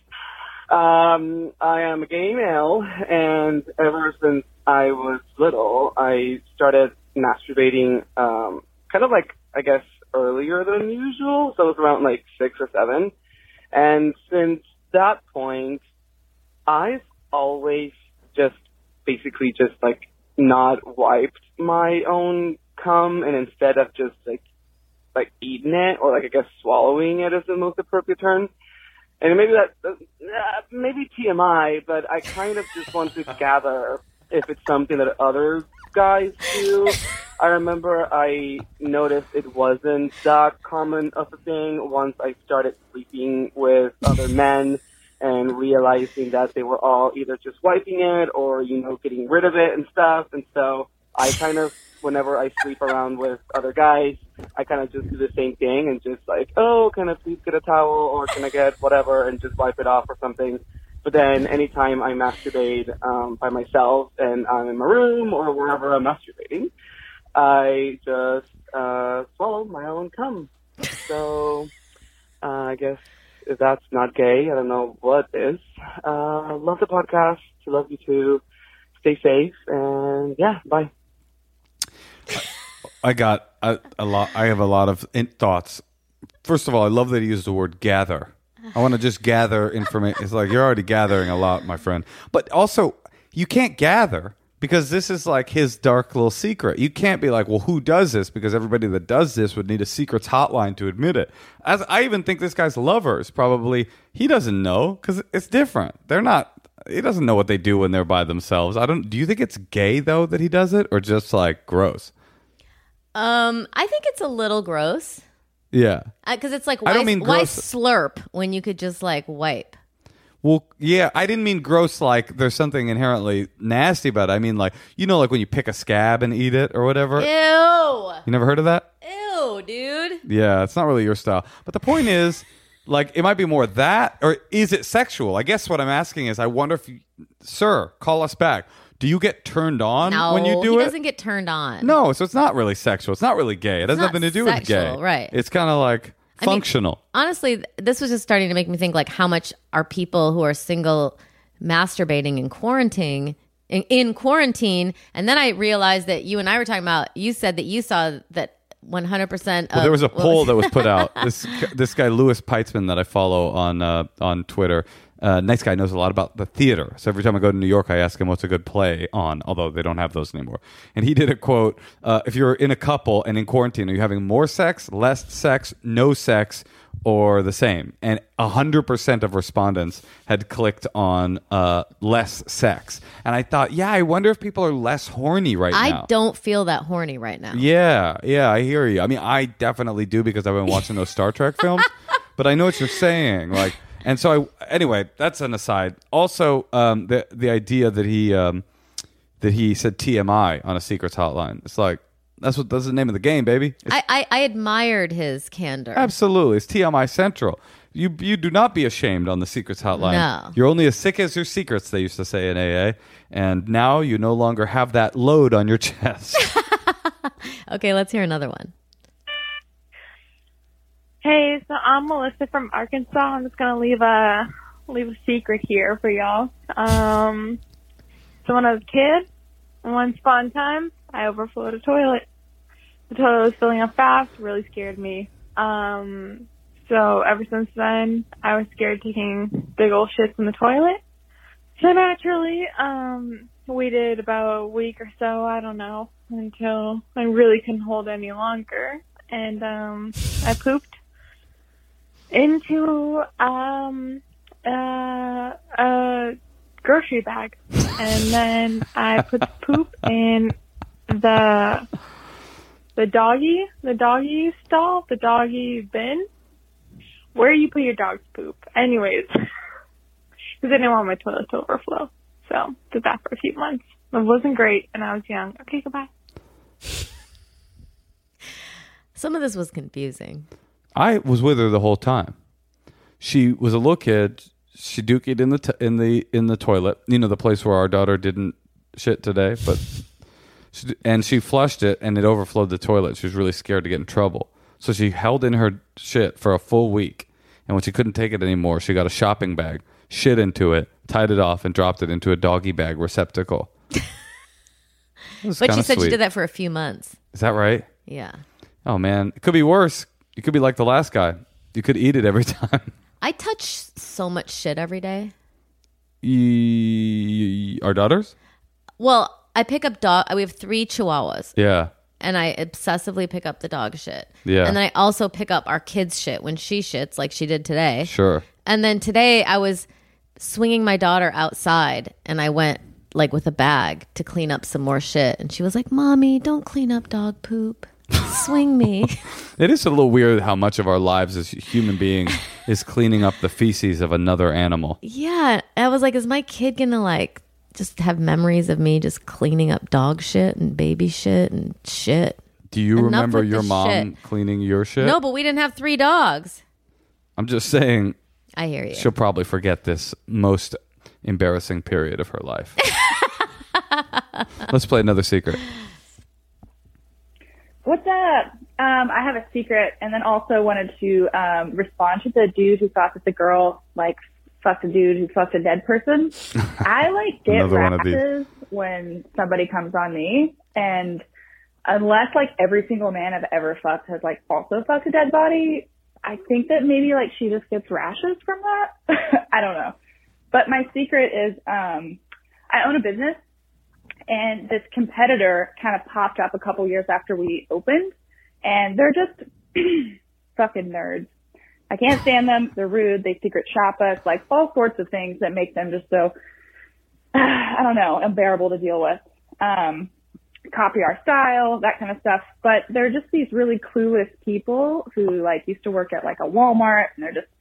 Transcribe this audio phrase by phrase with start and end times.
[0.68, 8.04] Um, I am a gay male, and ever since I was little, I started masturbating,
[8.18, 8.60] um,
[8.92, 12.68] kind of like, I guess, earlier than usual, so it was around like six or
[12.74, 13.10] seven.
[13.72, 14.60] And since
[14.92, 15.80] that point,
[16.66, 17.00] I've
[17.32, 17.92] always
[18.36, 18.56] just
[19.04, 24.42] basically just like not wiped my own cum and instead of just like
[25.14, 28.48] like eating it or like I guess swallowing it is the most appropriate term.
[29.20, 29.94] And maybe that uh,
[30.70, 34.00] maybe TMI, but I kind of just want to gather
[34.30, 36.90] if it's something that other guys do.
[37.40, 43.52] I remember I noticed it wasn't that common of a thing once I started sleeping
[43.54, 44.78] with other men
[45.24, 49.46] and realizing that they were all either just wiping it or, you know, getting rid
[49.46, 50.26] of it and stuff.
[50.34, 51.72] And so I kind of,
[52.02, 54.16] whenever I sleep around with other guys,
[54.54, 57.38] I kind of just do the same thing and just like, oh, can I please
[57.42, 60.58] get a towel or can I get whatever and just wipe it off or something.
[61.02, 65.94] But then anytime I masturbate um, by myself and I'm in my room or wherever
[65.94, 66.70] I'm masturbating,
[67.34, 70.50] I just uh, swallow my own cum.
[71.08, 71.70] So
[72.42, 72.98] uh, I guess
[73.46, 75.58] if that's not gay, I don't know what is.
[76.04, 77.38] Uh, love the podcast.
[77.66, 78.42] Love you too.
[79.00, 80.90] Stay safe and yeah, bye.
[83.02, 84.30] I got a, a lot.
[84.34, 85.82] I have a lot of in- thoughts.
[86.42, 88.34] First of all, I love that he used the word gather.
[88.74, 90.22] I want to just gather information.
[90.24, 92.04] It's like you're already gathering a lot, my friend.
[92.32, 92.94] But also,
[93.32, 96.78] you can't gather because this is like his dark little secret.
[96.78, 98.30] You can't be like, well, who does this?
[98.30, 101.30] Because everybody that does this would need a secrets hotline to admit it.
[101.66, 105.96] As I even think this guy's lovers probably he doesn't know because it's different.
[106.08, 106.50] They're not.
[106.88, 108.78] He doesn't know what they do when they're by themselves.
[108.78, 109.10] I don't.
[109.10, 112.12] Do you think it's gay though that he does it, or just like gross?
[113.14, 115.20] Um, I think it's a little gross
[115.72, 116.04] Yeah.
[116.26, 117.54] because it's like I why, don't mean why gross.
[117.72, 119.76] slurp when you could just like wipe.
[120.44, 124.34] Well, yeah, I didn't mean gross like there's something inherently nasty about it.
[124.34, 126.84] I mean like you know like when you pick a scab and eat it or
[126.84, 127.20] whatever.
[127.20, 128.92] Ew, You never heard of that?
[129.02, 130.20] ew, dude.
[130.28, 131.44] Yeah, it's not really your style.
[131.64, 132.44] But the point is
[132.86, 135.36] like it might be more that or is it sexual?
[135.36, 137.00] I guess what I'm asking is I wonder if you,
[137.40, 138.68] sir, call us back.
[138.98, 140.84] Do you get turned on No, when you do he it?
[140.84, 141.84] doesn't get turned on.
[141.86, 143.12] no, so it's not really sexual.
[143.14, 143.82] It's not really gay.
[143.82, 144.64] It has nothing to do with gay.
[144.74, 145.30] sexual, right.
[145.32, 147.02] It's kind of like I mean, functional.
[147.14, 150.42] honestly, this was just starting to make me think like how much are people who
[150.42, 151.18] are single
[151.62, 153.36] masturbating in quarantine
[153.68, 157.32] in, in quarantine and then I realized that you and I were talking about you
[157.32, 158.58] said that you saw that
[158.90, 161.12] 100% of Well, there was a poll that was put out.
[161.24, 164.84] This this guy Louis Peitzman that I follow on uh, on Twitter.
[165.24, 166.92] Uh, nice guy knows a lot about the theater.
[166.98, 169.08] So every time I go to New York, I ask him what's a good play
[169.10, 169.40] on.
[169.46, 170.60] Although they don't have those anymore.
[170.94, 173.94] And he did a quote: uh, "If you're in a couple and in quarantine, are
[173.94, 176.62] you having more sex, less sex, no sex,
[177.04, 183.00] or the same?" And hundred percent of respondents had clicked on uh, less sex.
[183.24, 186.02] And I thought, yeah, I wonder if people are less horny right I now.
[186.02, 187.54] I don't feel that horny right now.
[187.54, 189.00] Yeah, yeah, I hear you.
[189.00, 191.82] I mean, I definitely do because I've been watching those Star Trek films.
[192.36, 193.50] But I know what you're saying.
[193.50, 194.64] Like, and so I.
[194.66, 195.96] Anyway, that's an aside.
[196.10, 198.64] Also, um, the the idea that he um,
[199.40, 201.60] that he said TMI on a secrets hotline.
[201.64, 201.98] It's like
[202.40, 203.74] That's what that's the name of the game, baby.
[203.90, 205.92] I, I, I admired his candor.
[205.96, 207.58] absolutely, it's TMI Central.
[207.92, 210.12] You you do not be ashamed on the secrets hotline.
[210.14, 210.50] No.
[210.56, 211.90] You're only as sick as your secrets.
[211.90, 212.98] They used to say in AA,
[213.30, 216.36] and now you no longer have that load on your chest.
[217.70, 218.72] Okay, let's hear another one.
[221.24, 223.18] Hey, so I'm Melissa from Arkansas.
[223.18, 224.46] I'm just gonna leave a
[224.86, 226.50] leave a secret here for y'all.
[226.76, 227.58] Um,
[228.46, 229.30] so when I was a kid,
[229.80, 232.28] one fun time, I overflowed a toilet.
[233.08, 235.30] The toilet was filling up fast, really scared me.
[235.56, 236.46] Um,
[236.90, 241.00] so ever since then, I was scared taking big old shits in the toilet.
[241.80, 247.62] So naturally, um, waited about a week or so, I don't know, until I really
[247.64, 249.02] couldn't hold any longer.
[249.30, 250.12] And, um,
[250.44, 250.94] I pooped
[252.34, 254.22] into, um,
[254.66, 256.32] uh, a
[256.82, 257.56] grocery bag.
[257.70, 260.50] And then I put the poop in
[261.08, 261.88] the,
[262.96, 266.26] the doggy, the doggy stall, the doggy bin,
[267.32, 268.56] where you put your dog's poop.
[268.76, 269.48] Anyways, because
[270.62, 272.10] I didn't want my toilet to overflow.
[272.48, 273.84] So did that for a few months.
[274.12, 275.56] It wasn't great, and I was young.
[275.62, 276.08] Okay, goodbye.
[279.14, 280.46] Some of this was confusing.
[280.94, 282.34] I was with her the whole time.
[283.18, 284.44] She was a little kid.
[284.74, 286.98] She dookied in the t- in the in the toilet.
[287.06, 288.54] You know the place where our daughter didn't
[288.96, 289.78] shit today, but
[290.72, 293.16] she, and she flushed it and it overflowed the toilet.
[293.16, 296.54] She was really scared to get in trouble, so she held in her shit for
[296.54, 297.28] a full week.
[297.66, 300.88] And when she couldn't take it anymore, she got a shopping bag, shit into it,
[301.06, 303.70] tied it off, and dropped it into a doggy bag receptacle.
[305.42, 306.04] But she said sweet.
[306.04, 307.16] she did that for a few months.
[307.32, 307.84] Is that right?
[308.06, 308.32] Yeah.
[308.86, 310.06] Oh man, it could be worse.
[310.36, 311.34] You could be like the last guy.
[311.74, 312.92] You could eat it every time.
[313.22, 313.62] I touch
[313.96, 315.32] so much shit every day.
[316.22, 318.34] E- our daughters?
[318.98, 320.26] Well, I pick up dog.
[320.34, 321.88] We have three chihuahuas, Yeah.
[322.20, 324.28] and I obsessively pick up the dog shit.
[324.44, 324.66] Yeah.
[324.66, 327.64] And then I also pick up our kids' shit when she shits, like she did
[327.64, 328.04] today.
[328.04, 328.42] Sure.
[328.66, 329.86] And then today I was
[330.38, 332.80] swinging my daughter outside, and I went
[333.14, 336.38] like with a bag to clean up some more shit, and she was like, "Mommy,
[336.40, 337.86] don't clean up dog poop.
[338.44, 339.06] Swing me."
[339.56, 342.32] It is a little weird how much of our lives as human beings
[342.66, 344.98] is cleaning up the feces of another animal.
[345.00, 345.60] yeah.
[345.76, 347.40] I was like, "Is my kid gonna like?"
[347.72, 352.36] Just have memories of me just cleaning up dog shit and baby shit and shit.
[352.72, 354.22] Do you Enough remember your mom shit.
[354.24, 355.06] cleaning your shit?
[355.06, 356.62] No, but we didn't have three dogs.
[357.38, 358.16] I'm just saying
[358.56, 358.94] I hear you.
[358.96, 360.74] she'll probably forget this most
[361.22, 362.74] embarrassing period of her life.
[364.72, 365.60] Let's play another secret.
[367.84, 368.52] What's up?
[368.78, 372.80] Um, I have a secret, and then also wanted to um, respond to the dude
[372.80, 374.16] who thought that the girl like
[374.62, 376.32] fucked a dude who fucked a dead person.
[376.78, 378.14] I like get Another one of these.
[378.14, 381.22] rashes when somebody comes on me, and
[381.86, 385.88] unless like every single man I've ever fucked has like also fucked a dead body,
[386.24, 389.46] I think that maybe like she just gets rashes from that.
[389.52, 389.92] I don't know.
[390.50, 392.18] But my secret is um,
[392.72, 393.36] I own a business
[394.28, 398.12] and this competitor kind of popped up a couple years after we opened
[398.64, 399.50] and they're just
[400.56, 401.26] fucking nerds.
[401.90, 402.72] I can't stand them.
[402.74, 403.22] They're rude.
[403.22, 406.32] They secret shop us, like all sorts of things that make them just so,
[407.34, 409.20] I don't know, unbearable to deal with.
[409.60, 410.10] Um,
[410.74, 412.40] copy our style, that kind of stuff.
[412.62, 416.48] But they're just these really clueless people who like used to work at like a
[416.48, 417.52] Walmart and they're just,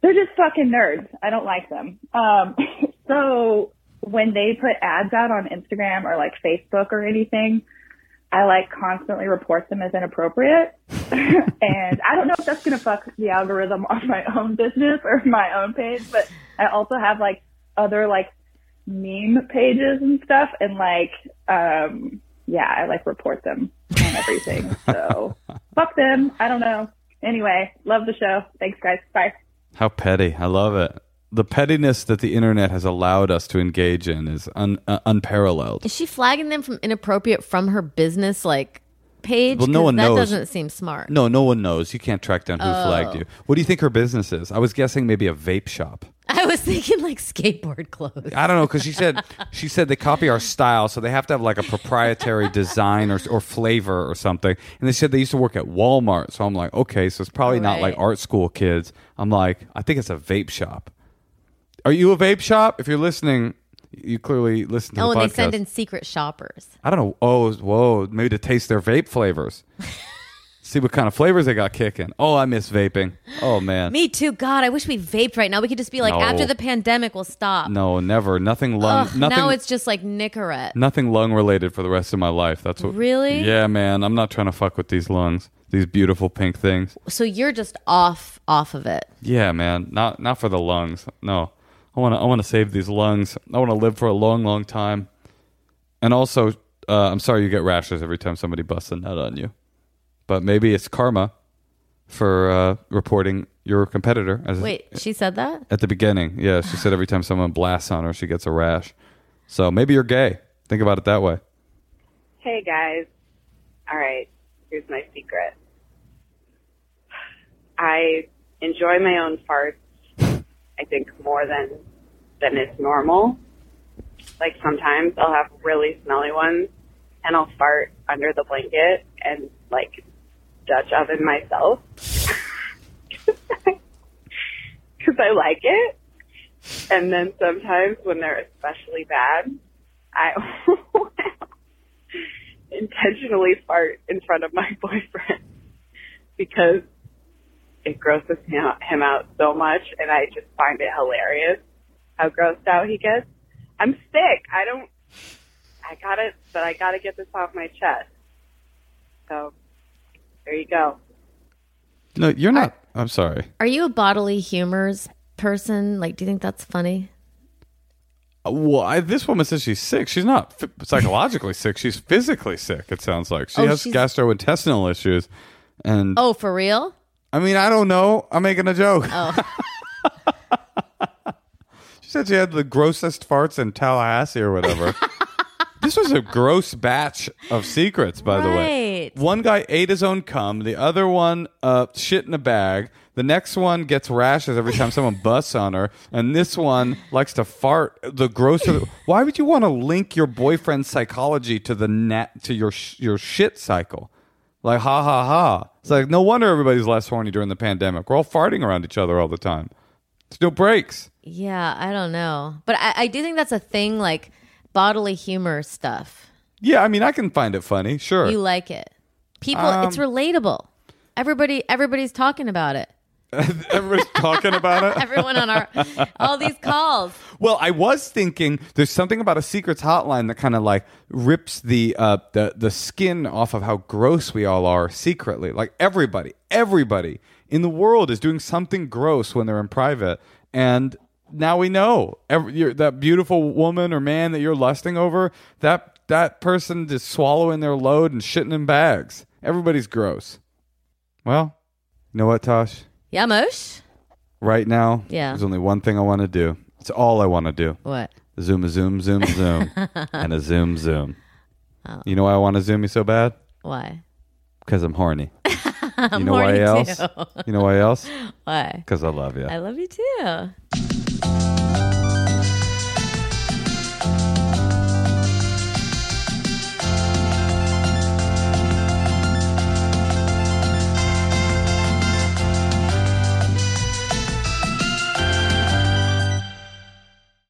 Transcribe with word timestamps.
they're 0.00 0.14
just 0.14 0.36
fucking 0.36 0.70
nerds. 0.70 1.08
I 1.22 1.30
don't 1.30 1.44
like 1.44 1.68
them. 1.68 1.98
Um, 2.14 2.56
so 3.08 3.72
when 4.04 4.34
they 4.34 4.58
put 4.60 4.72
ads 4.82 5.12
out 5.12 5.30
on 5.30 5.48
Instagram 5.48 6.04
or 6.04 6.16
like 6.16 6.34
Facebook 6.44 6.92
or 6.92 7.06
anything, 7.06 7.62
I 8.34 8.44
like 8.44 8.70
constantly 8.70 9.26
report 9.26 9.68
them 9.68 9.80
as 9.80 9.94
inappropriate. 9.94 10.74
and 10.88 12.00
I 12.08 12.16
don't 12.16 12.26
know 12.26 12.34
if 12.38 12.44
that's 12.44 12.64
going 12.64 12.76
to 12.76 12.82
fuck 12.82 13.04
the 13.16 13.30
algorithm 13.30 13.86
on 13.90 14.06
my 14.08 14.24
own 14.36 14.56
business 14.56 15.00
or 15.04 15.22
my 15.24 15.62
own 15.62 15.72
page, 15.74 16.02
but 16.10 16.28
I 16.58 16.66
also 16.66 16.96
have 16.96 17.20
like 17.20 17.42
other 17.76 18.08
like 18.08 18.30
meme 18.86 19.48
pages 19.48 20.02
and 20.02 20.20
stuff 20.24 20.50
and 20.60 20.74
like, 20.74 21.12
um, 21.48 22.20
yeah, 22.46 22.66
I 22.66 22.86
like 22.86 23.06
report 23.06 23.42
them 23.44 23.70
on 23.96 24.16
everything. 24.16 24.76
so 24.86 25.36
fuck 25.74 25.94
them. 25.96 26.32
I 26.38 26.48
don't 26.48 26.60
know. 26.60 26.88
Anyway, 27.22 27.72
love 27.84 28.02
the 28.04 28.14
show. 28.14 28.42
Thanks 28.58 28.78
guys. 28.82 28.98
Bye. 29.12 29.32
How 29.76 29.88
petty. 29.88 30.34
I 30.38 30.46
love 30.46 30.76
it. 30.76 31.03
The 31.34 31.44
pettiness 31.44 32.04
that 32.04 32.20
the 32.20 32.34
internet 32.36 32.70
has 32.70 32.84
allowed 32.84 33.30
us 33.30 33.48
to 33.48 33.58
engage 33.58 34.08
in 34.08 34.28
is 34.28 34.48
un, 34.54 34.78
uh, 34.86 35.00
unparalleled. 35.04 35.84
Is 35.84 35.92
she 35.94 36.06
flagging 36.06 36.48
them 36.48 36.62
from 36.62 36.78
inappropriate 36.82 37.42
from 37.42 37.68
her 37.68 37.82
business 37.82 38.44
like 38.44 38.82
page? 39.22 39.58
Well, 39.58 39.66
no 39.66 39.82
one 39.82 39.96
that 39.96 40.04
knows. 40.04 40.16
doesn't 40.18 40.46
seem 40.46 40.68
smart. 40.68 41.10
No, 41.10 41.26
no 41.26 41.42
one 41.42 41.60
knows. 41.60 41.92
You 41.92 41.98
can't 41.98 42.22
track 42.22 42.44
down 42.44 42.60
who 42.60 42.66
flagged 42.66 43.16
you. 43.16 43.24
What 43.46 43.56
do 43.56 43.60
you 43.60 43.64
think 43.64 43.80
her 43.80 43.90
business 43.90 44.32
is? 44.32 44.52
I 44.52 44.58
was 44.58 44.72
guessing 44.72 45.08
maybe 45.08 45.26
a 45.26 45.34
vape 45.34 45.66
shop. 45.68 46.04
I 46.28 46.46
was 46.46 46.60
thinking 46.60 47.00
like 47.02 47.18
skateboard 47.18 47.90
clothes. 47.90 48.32
I 48.34 48.46
don't 48.46 48.56
know 48.56 48.66
because 48.66 48.84
she 48.84 48.92
said 48.92 49.20
she 49.50 49.66
said 49.66 49.88
they 49.88 49.96
copy 49.96 50.28
our 50.28 50.38
style, 50.40 50.88
so 50.88 51.00
they 51.00 51.10
have 51.10 51.26
to 51.26 51.34
have 51.34 51.40
like 51.42 51.58
a 51.58 51.64
proprietary 51.64 52.48
design 52.48 53.10
or 53.10 53.18
or 53.28 53.40
flavor 53.40 54.08
or 54.08 54.14
something. 54.14 54.56
And 54.78 54.88
they 54.88 54.92
said 54.92 55.10
they 55.10 55.18
used 55.18 55.32
to 55.32 55.36
work 55.36 55.56
at 55.56 55.64
Walmart, 55.64 56.30
so 56.30 56.46
I'm 56.46 56.54
like, 56.54 56.72
okay, 56.72 57.10
so 57.10 57.22
it's 57.22 57.28
probably 57.30 57.58
not 57.60 57.80
like 57.80 57.96
Right. 57.96 58.02
art 58.04 58.18
school 58.20 58.48
kids. 58.48 58.92
I'm 59.18 59.30
like, 59.30 59.66
I 59.74 59.82
think 59.82 59.98
it's 59.98 60.10
a 60.10 60.16
vape 60.16 60.48
shop. 60.50 60.90
Are 61.84 61.92
you 61.92 62.12
a 62.12 62.16
vape 62.16 62.40
shop? 62.40 62.80
If 62.80 62.88
you're 62.88 62.98
listening, 62.98 63.54
you 63.92 64.18
clearly 64.18 64.64
listen 64.64 64.94
to 64.96 65.02
Oh, 65.02 65.12
the 65.14 65.20
and 65.20 65.30
they 65.30 65.34
send 65.34 65.54
in 65.54 65.66
secret 65.66 66.06
shoppers. 66.06 66.68
I 66.82 66.90
don't 66.90 66.98
know. 66.98 67.16
Oh, 67.20 67.52
whoa, 67.54 68.08
maybe 68.10 68.30
to 68.30 68.38
taste 68.38 68.68
their 68.68 68.80
vape 68.80 69.08
flavors. 69.08 69.64
See 70.66 70.80
what 70.80 70.92
kind 70.92 71.06
of 71.06 71.14
flavors 71.14 71.44
they 71.44 71.52
got 71.52 71.74
kicking. 71.74 72.10
Oh, 72.18 72.34
I 72.36 72.46
miss 72.46 72.70
vaping. 72.70 73.12
Oh 73.42 73.60
man. 73.60 73.92
Me 73.92 74.08
too. 74.08 74.32
God, 74.32 74.64
I 74.64 74.70
wish 74.70 74.88
we 74.88 74.96
vaped 74.96 75.36
right 75.36 75.50
now. 75.50 75.60
We 75.60 75.68
could 75.68 75.76
just 75.76 75.92
be 75.92 76.00
like, 76.00 76.14
No. 76.14 76.20
after 76.20 76.46
the 76.46 76.54
pandemic, 76.54 77.14
we'll 77.14 77.22
stop. 77.24 77.70
No, 77.70 78.00
never. 78.00 78.40
Nothing 78.40 78.80
lung. 78.80 79.06
Ugh, 79.08 79.16
nothing. 79.16 79.36
now 79.38 79.50
it's 79.50 79.66
just 79.66 79.86
like 79.86 80.02
Nicorette. 80.02 80.74
nothing 80.74 81.12
lung 81.12 81.34
related 81.34 81.74
for 81.74 81.82
the 81.82 81.90
rest 81.90 82.14
of 82.14 82.18
my 82.18 82.30
life. 82.30 82.62
That's 82.62 82.82
what. 82.82 82.94
Really? 82.94 83.42
Yeah, 83.42 83.66
man. 83.66 84.02
I'm 84.02 84.14
not 84.14 84.30
trying 84.30 84.46
to 84.46 84.52
fuck 84.52 84.78
with 84.78 84.88
these 84.88 85.10
lungs. 85.10 85.50
These 85.68 85.84
beautiful 85.86 86.30
pink 86.30 86.58
things. 86.58 86.96
So 87.08 87.24
you're 87.24 87.52
just 87.52 87.76
off 87.86 88.40
off 88.48 88.72
of 88.74 88.86
it. 88.86 89.04
Yeah, 89.20 89.52
man. 89.52 89.88
Not 89.90 90.18
not 90.18 90.38
for 90.38 90.48
the 90.48 90.58
lungs. 90.58 91.04
No. 91.20 91.50
I 91.96 92.00
want 92.00 92.14
to 92.14 92.18
I 92.18 92.24
want 92.24 92.42
to 92.42 92.46
save 92.46 92.72
these 92.72 92.88
lungs. 92.88 93.38
I 93.52 93.58
want 93.58 93.70
to 93.70 93.76
live 93.76 93.96
for 93.96 94.08
a 94.08 94.12
long, 94.12 94.44
long 94.44 94.64
time. 94.64 95.08
And 96.02 96.12
also, 96.12 96.48
uh, 96.88 97.10
I'm 97.10 97.20
sorry 97.20 97.42
you 97.42 97.48
get 97.48 97.62
rashes 97.62 98.02
every 98.02 98.18
time 98.18 98.36
somebody 98.36 98.62
busts 98.62 98.92
a 98.92 98.96
nut 98.96 99.16
on 99.16 99.36
you. 99.36 99.52
But 100.26 100.42
maybe 100.42 100.74
it's 100.74 100.88
karma 100.88 101.32
for 102.06 102.50
uh, 102.50 102.76
reporting 102.90 103.46
your 103.64 103.86
competitor. 103.86 104.42
As 104.44 104.60
Wait, 104.60 104.86
she 104.96 105.12
said 105.12 105.36
that? 105.36 105.64
At 105.70 105.80
the 105.80 105.86
beginning, 105.86 106.38
yeah, 106.38 106.60
she 106.60 106.76
said 106.76 106.92
every 106.92 107.06
time 107.06 107.22
someone 107.22 107.52
blasts 107.52 107.90
on 107.90 108.04
her, 108.04 108.12
she 108.12 108.26
gets 108.26 108.46
a 108.46 108.50
rash. 108.50 108.94
So 109.46 109.70
maybe 109.70 109.94
you're 109.94 110.02
gay. 110.02 110.38
Think 110.68 110.82
about 110.82 110.98
it 110.98 111.04
that 111.04 111.22
way. 111.22 111.38
Hey 112.38 112.62
guys. 112.62 113.06
All 113.90 113.98
right, 113.98 114.28
here's 114.70 114.88
my 114.88 115.04
secret. 115.14 115.54
I 117.78 118.28
enjoy 118.60 118.98
my 118.98 119.18
own 119.18 119.38
farts. 119.48 119.74
I 120.78 120.84
think 120.84 121.08
more 121.22 121.46
than 121.46 121.78
than 122.40 122.56
is 122.56 122.78
normal. 122.78 123.38
Like 124.40 124.56
sometimes 124.62 125.14
I'll 125.18 125.32
have 125.32 125.50
really 125.62 126.00
smelly 126.04 126.32
ones 126.32 126.68
and 127.24 127.36
I'll 127.36 127.50
fart 127.58 127.92
under 128.08 128.32
the 128.34 128.44
blanket 128.44 129.06
and 129.22 129.50
like 129.70 130.04
Dutch 130.66 130.92
oven 130.92 131.24
myself 131.24 131.80
because 134.98 135.16
I 135.18 135.30
like 135.32 135.60
it. 135.62 135.98
And 136.90 137.12
then 137.12 137.32
sometimes 137.38 137.98
when 138.04 138.20
they're 138.20 138.46
especially 138.54 139.04
bad, 139.04 139.50
I 140.14 140.32
intentionally 142.70 143.54
fart 143.66 144.00
in 144.08 144.20
front 144.22 144.44
of 144.44 144.52
my 144.52 144.70
boyfriend 144.80 145.44
because 146.36 146.82
it 147.84 147.98
grosses 148.00 148.36
him 148.46 148.64
out, 148.64 148.82
him 148.82 149.02
out 149.02 149.26
so 149.38 149.54
much, 149.54 149.82
and 149.98 150.10
I 150.10 150.26
just 150.26 150.46
find 150.56 150.80
it 150.80 150.88
hilarious 150.96 151.60
how 152.16 152.28
grossed 152.30 152.66
out 152.66 152.88
he 152.88 152.96
gets. 152.98 153.26
I'm 153.78 153.92
sick. 154.12 154.44
I 154.52 154.64
don't. 154.64 154.88
I 155.88 155.96
got 155.96 156.18
it, 156.18 156.34
but 156.52 156.62
I 156.62 156.72
got 156.72 156.92
to 156.92 156.98
get 156.98 157.16
this 157.16 157.26
off 157.34 157.54
my 157.54 157.66
chest. 157.68 158.08
So 159.28 159.52
there 160.44 160.54
you 160.54 160.66
go. 160.66 160.96
No, 162.16 162.28
you're 162.28 162.52
not. 162.52 162.74
I'm 162.94 163.08
sorry. 163.08 163.46
Are 163.60 163.66
you 163.66 163.84
a 163.84 163.88
bodily 163.88 164.38
humors 164.40 165.08
person? 165.36 165.98
Like, 166.00 166.16
do 166.16 166.24
you 166.24 166.28
think 166.28 166.40
that's 166.42 166.64
funny? 166.64 167.10
Uh, 168.46 168.52
Well, 168.52 168.80
I, 168.82 169.00
this 169.00 169.26
woman 169.26 169.44
says 169.44 169.62
she's 169.62 169.80
sick. 169.80 170.06
She's 170.08 170.24
not 170.24 170.54
f- 170.62 170.70
psychologically 170.86 171.54
sick. 171.54 171.76
She's 171.76 171.96
physically 171.98 172.56
sick. 172.56 172.84
It 172.90 173.00
sounds 173.02 173.30
like 173.32 173.48
she 173.48 173.62
Oh, 173.62 173.66
has 173.66 173.82
gastrointestinal 173.84 174.88
issues. 174.90 175.28
And 175.84 176.14
Oh, 176.16 176.32
for 176.34 176.54
real? 176.54 176.94
I 177.34 177.40
mean, 177.40 177.56
I 177.56 177.68
don't 177.68 177.88
know. 177.88 178.28
I'm 178.30 178.44
making 178.44 178.68
a 178.68 178.74
joke. 178.74 179.06
Oh, 179.10 179.36
She 182.00 182.10
said 182.10 182.28
she 182.28 182.34
had 182.34 182.52
the 182.52 182.62
grossest 182.62 183.28
farts 183.28 183.58
in 183.58 183.72
Tallahassee 183.72 184.40
or 184.40 184.52
whatever. 184.52 184.94
this 185.82 185.96
was 185.96 186.12
a 186.12 186.20
gross 186.20 186.74
batch 186.74 187.28
of 187.50 187.66
secrets, 187.66 188.22
by 188.22 188.40
the 188.40 188.48
way. 188.50 189.02
Right. 189.06 189.16
One 189.16 189.42
guy 189.42 189.66
ate 189.68 189.88
his 189.88 190.04
own 190.04 190.22
cum. 190.22 190.60
The 190.60 190.76
other 190.76 191.08
one 191.08 191.48
uh, 191.60 191.88
shit 191.94 192.24
in 192.24 192.34
a 192.34 192.38
bag. 192.38 192.90
The 193.16 193.24
next 193.24 193.56
one 193.56 193.82
gets 193.82 194.08
rashes 194.08 194.56
every 194.56 194.74
time 194.74 194.92
someone 194.92 195.16
busts 195.16 195.56
on 195.56 195.72
her, 195.72 195.90
and 196.12 196.36
this 196.36 196.56
one 196.56 196.98
likes 197.10 197.32
to 197.32 197.44
fart. 197.44 197.98
The 198.04 198.28
grosser. 198.28 198.82
Why 199.06 199.24
would 199.24 199.38
you 199.38 199.44
want 199.44 199.62
to 199.64 199.68
link 199.68 200.14
your 200.14 200.28
boyfriend's 200.28 200.88
psychology 200.88 201.58
to 201.60 201.74
the 201.74 201.88
net 201.88 202.44
to 202.44 202.54
your 202.54 202.70
sh- 202.70 203.00
your 203.00 203.18
shit 203.18 203.58
cycle? 203.58 204.12
Like 204.64 204.80
ha 204.80 205.02
ha 205.04 205.24
ha. 205.24 205.68
It's 205.82 205.90
like 205.90 206.08
no 206.10 206.22
wonder 206.22 206.48
everybody's 206.48 206.86
less 206.86 207.06
horny 207.08 207.30
during 207.30 207.48
the 207.50 207.54
pandemic. 207.56 208.10
We're 208.10 208.16
all 208.16 208.24
farting 208.24 208.64
around 208.64 208.84
each 208.84 208.98
other 208.98 209.20
all 209.20 209.28
the 209.28 209.38
time. 209.38 209.70
No 210.40 210.50
breaks. 210.50 211.10
yeah. 211.22 211.76
I 211.78 211.92
don't 211.92 212.10
know, 212.10 212.56
but 212.66 212.74
I, 212.80 212.94
I 212.96 213.06
do 213.06 213.22
think 213.22 213.36
that's 213.36 213.52
a 213.52 213.58
thing. 213.60 213.98
Like 214.00 214.32
bodily 214.72 215.14
humor 215.14 215.62
stuff. 215.62 216.26
Yeah, 216.60 216.82
I 216.82 216.88
mean, 216.88 217.02
I 217.02 217.12
can 217.12 217.30
find 217.30 217.54
it 217.54 217.62
funny, 217.62 217.98
sure. 217.98 218.28
You 218.30 218.38
like 218.38 218.70
it? 218.70 218.90
People, 219.40 219.66
Um, 219.66 219.86
it's 219.86 219.98
relatable. 219.98 220.66
Everybody, 221.14 221.62
everybody's 221.68 222.10
talking 222.10 222.48
about 222.48 222.74
it. 222.74 222.90
Everybody's 223.70 224.10
talking 224.14 224.54
about 224.54 224.84
it. 224.84 224.96
Everyone 225.02 225.36
on 225.36 225.50
our 225.50 225.68
all 226.18 226.38
these 226.38 226.56
calls. 226.60 227.12
Well, 227.38 227.58
I 227.60 227.70
was 227.70 228.08
thinking 228.08 228.60
there's 228.74 228.90
something 228.90 229.20
about 229.20 229.38
a 229.38 229.42
secrets 229.42 229.82
hotline 229.82 230.28
that 230.28 230.36
kind 230.36 230.54
of 230.54 230.62
like 230.62 230.86
rips 231.08 231.60
the 231.60 231.96
uh, 231.98 232.18
the 232.32 232.54
the 232.56 232.70
skin 232.70 233.26
off 233.26 233.54
of 233.54 233.62
how 233.62 233.78
gross 233.78 234.32
we 234.32 234.44
all 234.44 234.66
are 234.66 234.88
secretly. 234.88 235.52
Like 235.52 235.74
everybody, 235.80 236.34
everybody 236.50 237.20
in 237.48 237.62
the 237.62 237.70
world 237.70 238.10
is 238.10 238.20
doing 238.20 238.38
something 238.38 238.88
gross 238.88 239.34
when 239.34 239.46
they're 239.46 239.60
in 239.60 239.68
private, 239.68 240.20
and 240.52 240.96
now 241.32 241.58
we 241.58 241.68
know 241.68 242.18
Every, 242.30 242.52
you're, 242.52 242.74
that 242.74 243.00
beautiful 243.00 243.52
woman 243.52 243.92
or 243.92 244.00
man 244.00 244.32
that 244.32 244.40
you're 244.40 244.54
lusting 244.54 244.96
over. 244.96 245.32
That 245.60 245.98
that 246.06 246.40
person 246.40 246.90
is 246.90 247.02
swallowing 247.02 247.60
their 247.60 247.74
load 247.74 248.12
and 248.12 248.20
shitting 248.20 248.52
in 248.52 248.66
bags. 248.66 249.26
Everybody's 249.42 249.86
gross. 249.86 250.38
Well, 251.24 251.56
you 252.12 252.18
know 252.18 252.26
what, 252.26 252.42
Tosh? 252.42 252.84
Yeah, 253.14 253.26
Mosh. 253.26 253.78
Right 254.40 254.66
now, 254.66 255.04
Yeah. 255.08 255.30
there's 255.30 255.44
only 255.44 255.58
one 255.60 255.80
thing 255.80 255.96
I 255.96 256.00
want 256.00 256.20
to 256.22 256.26
do. 256.26 256.56
It's 256.80 256.90
all 256.90 257.20
I 257.22 257.26
want 257.26 257.46
to 257.46 257.52
do. 257.52 257.76
What? 257.84 258.10
Zoom 258.40 258.64
a 258.64 258.68
zoom 258.68 259.00
zoom 259.00 259.24
zoom 259.38 259.70
and 260.12 260.32
a 260.32 260.40
zoom 260.40 260.76
zoom. 260.76 261.14
Oh. 261.88 262.02
You 262.04 262.16
know 262.16 262.24
why 262.24 262.32
I 262.32 262.38
want 262.38 262.56
to 262.56 262.62
zoom 262.62 262.82
you 262.82 262.88
so 262.88 263.04
bad? 263.04 263.34
Why? 263.62 264.02
Because 264.64 264.82
I'm 264.82 264.94
horny. 264.94 265.30
I'm 265.96 266.22
you 266.22 266.24
know 266.26 266.32
why 266.32 266.42
horny 266.58 266.60
else? 266.60 266.96
too. 266.96 267.06
You 267.46 267.52
know 267.52 267.62
why 267.62 267.78
else? 267.78 268.10
Why? 268.44 268.72
Because 268.84 269.04
I 269.04 269.10
love 269.10 269.36
you. 269.36 269.46
I 269.46 269.58
love 269.58 269.78
you 269.78 269.86
too. 269.86 270.50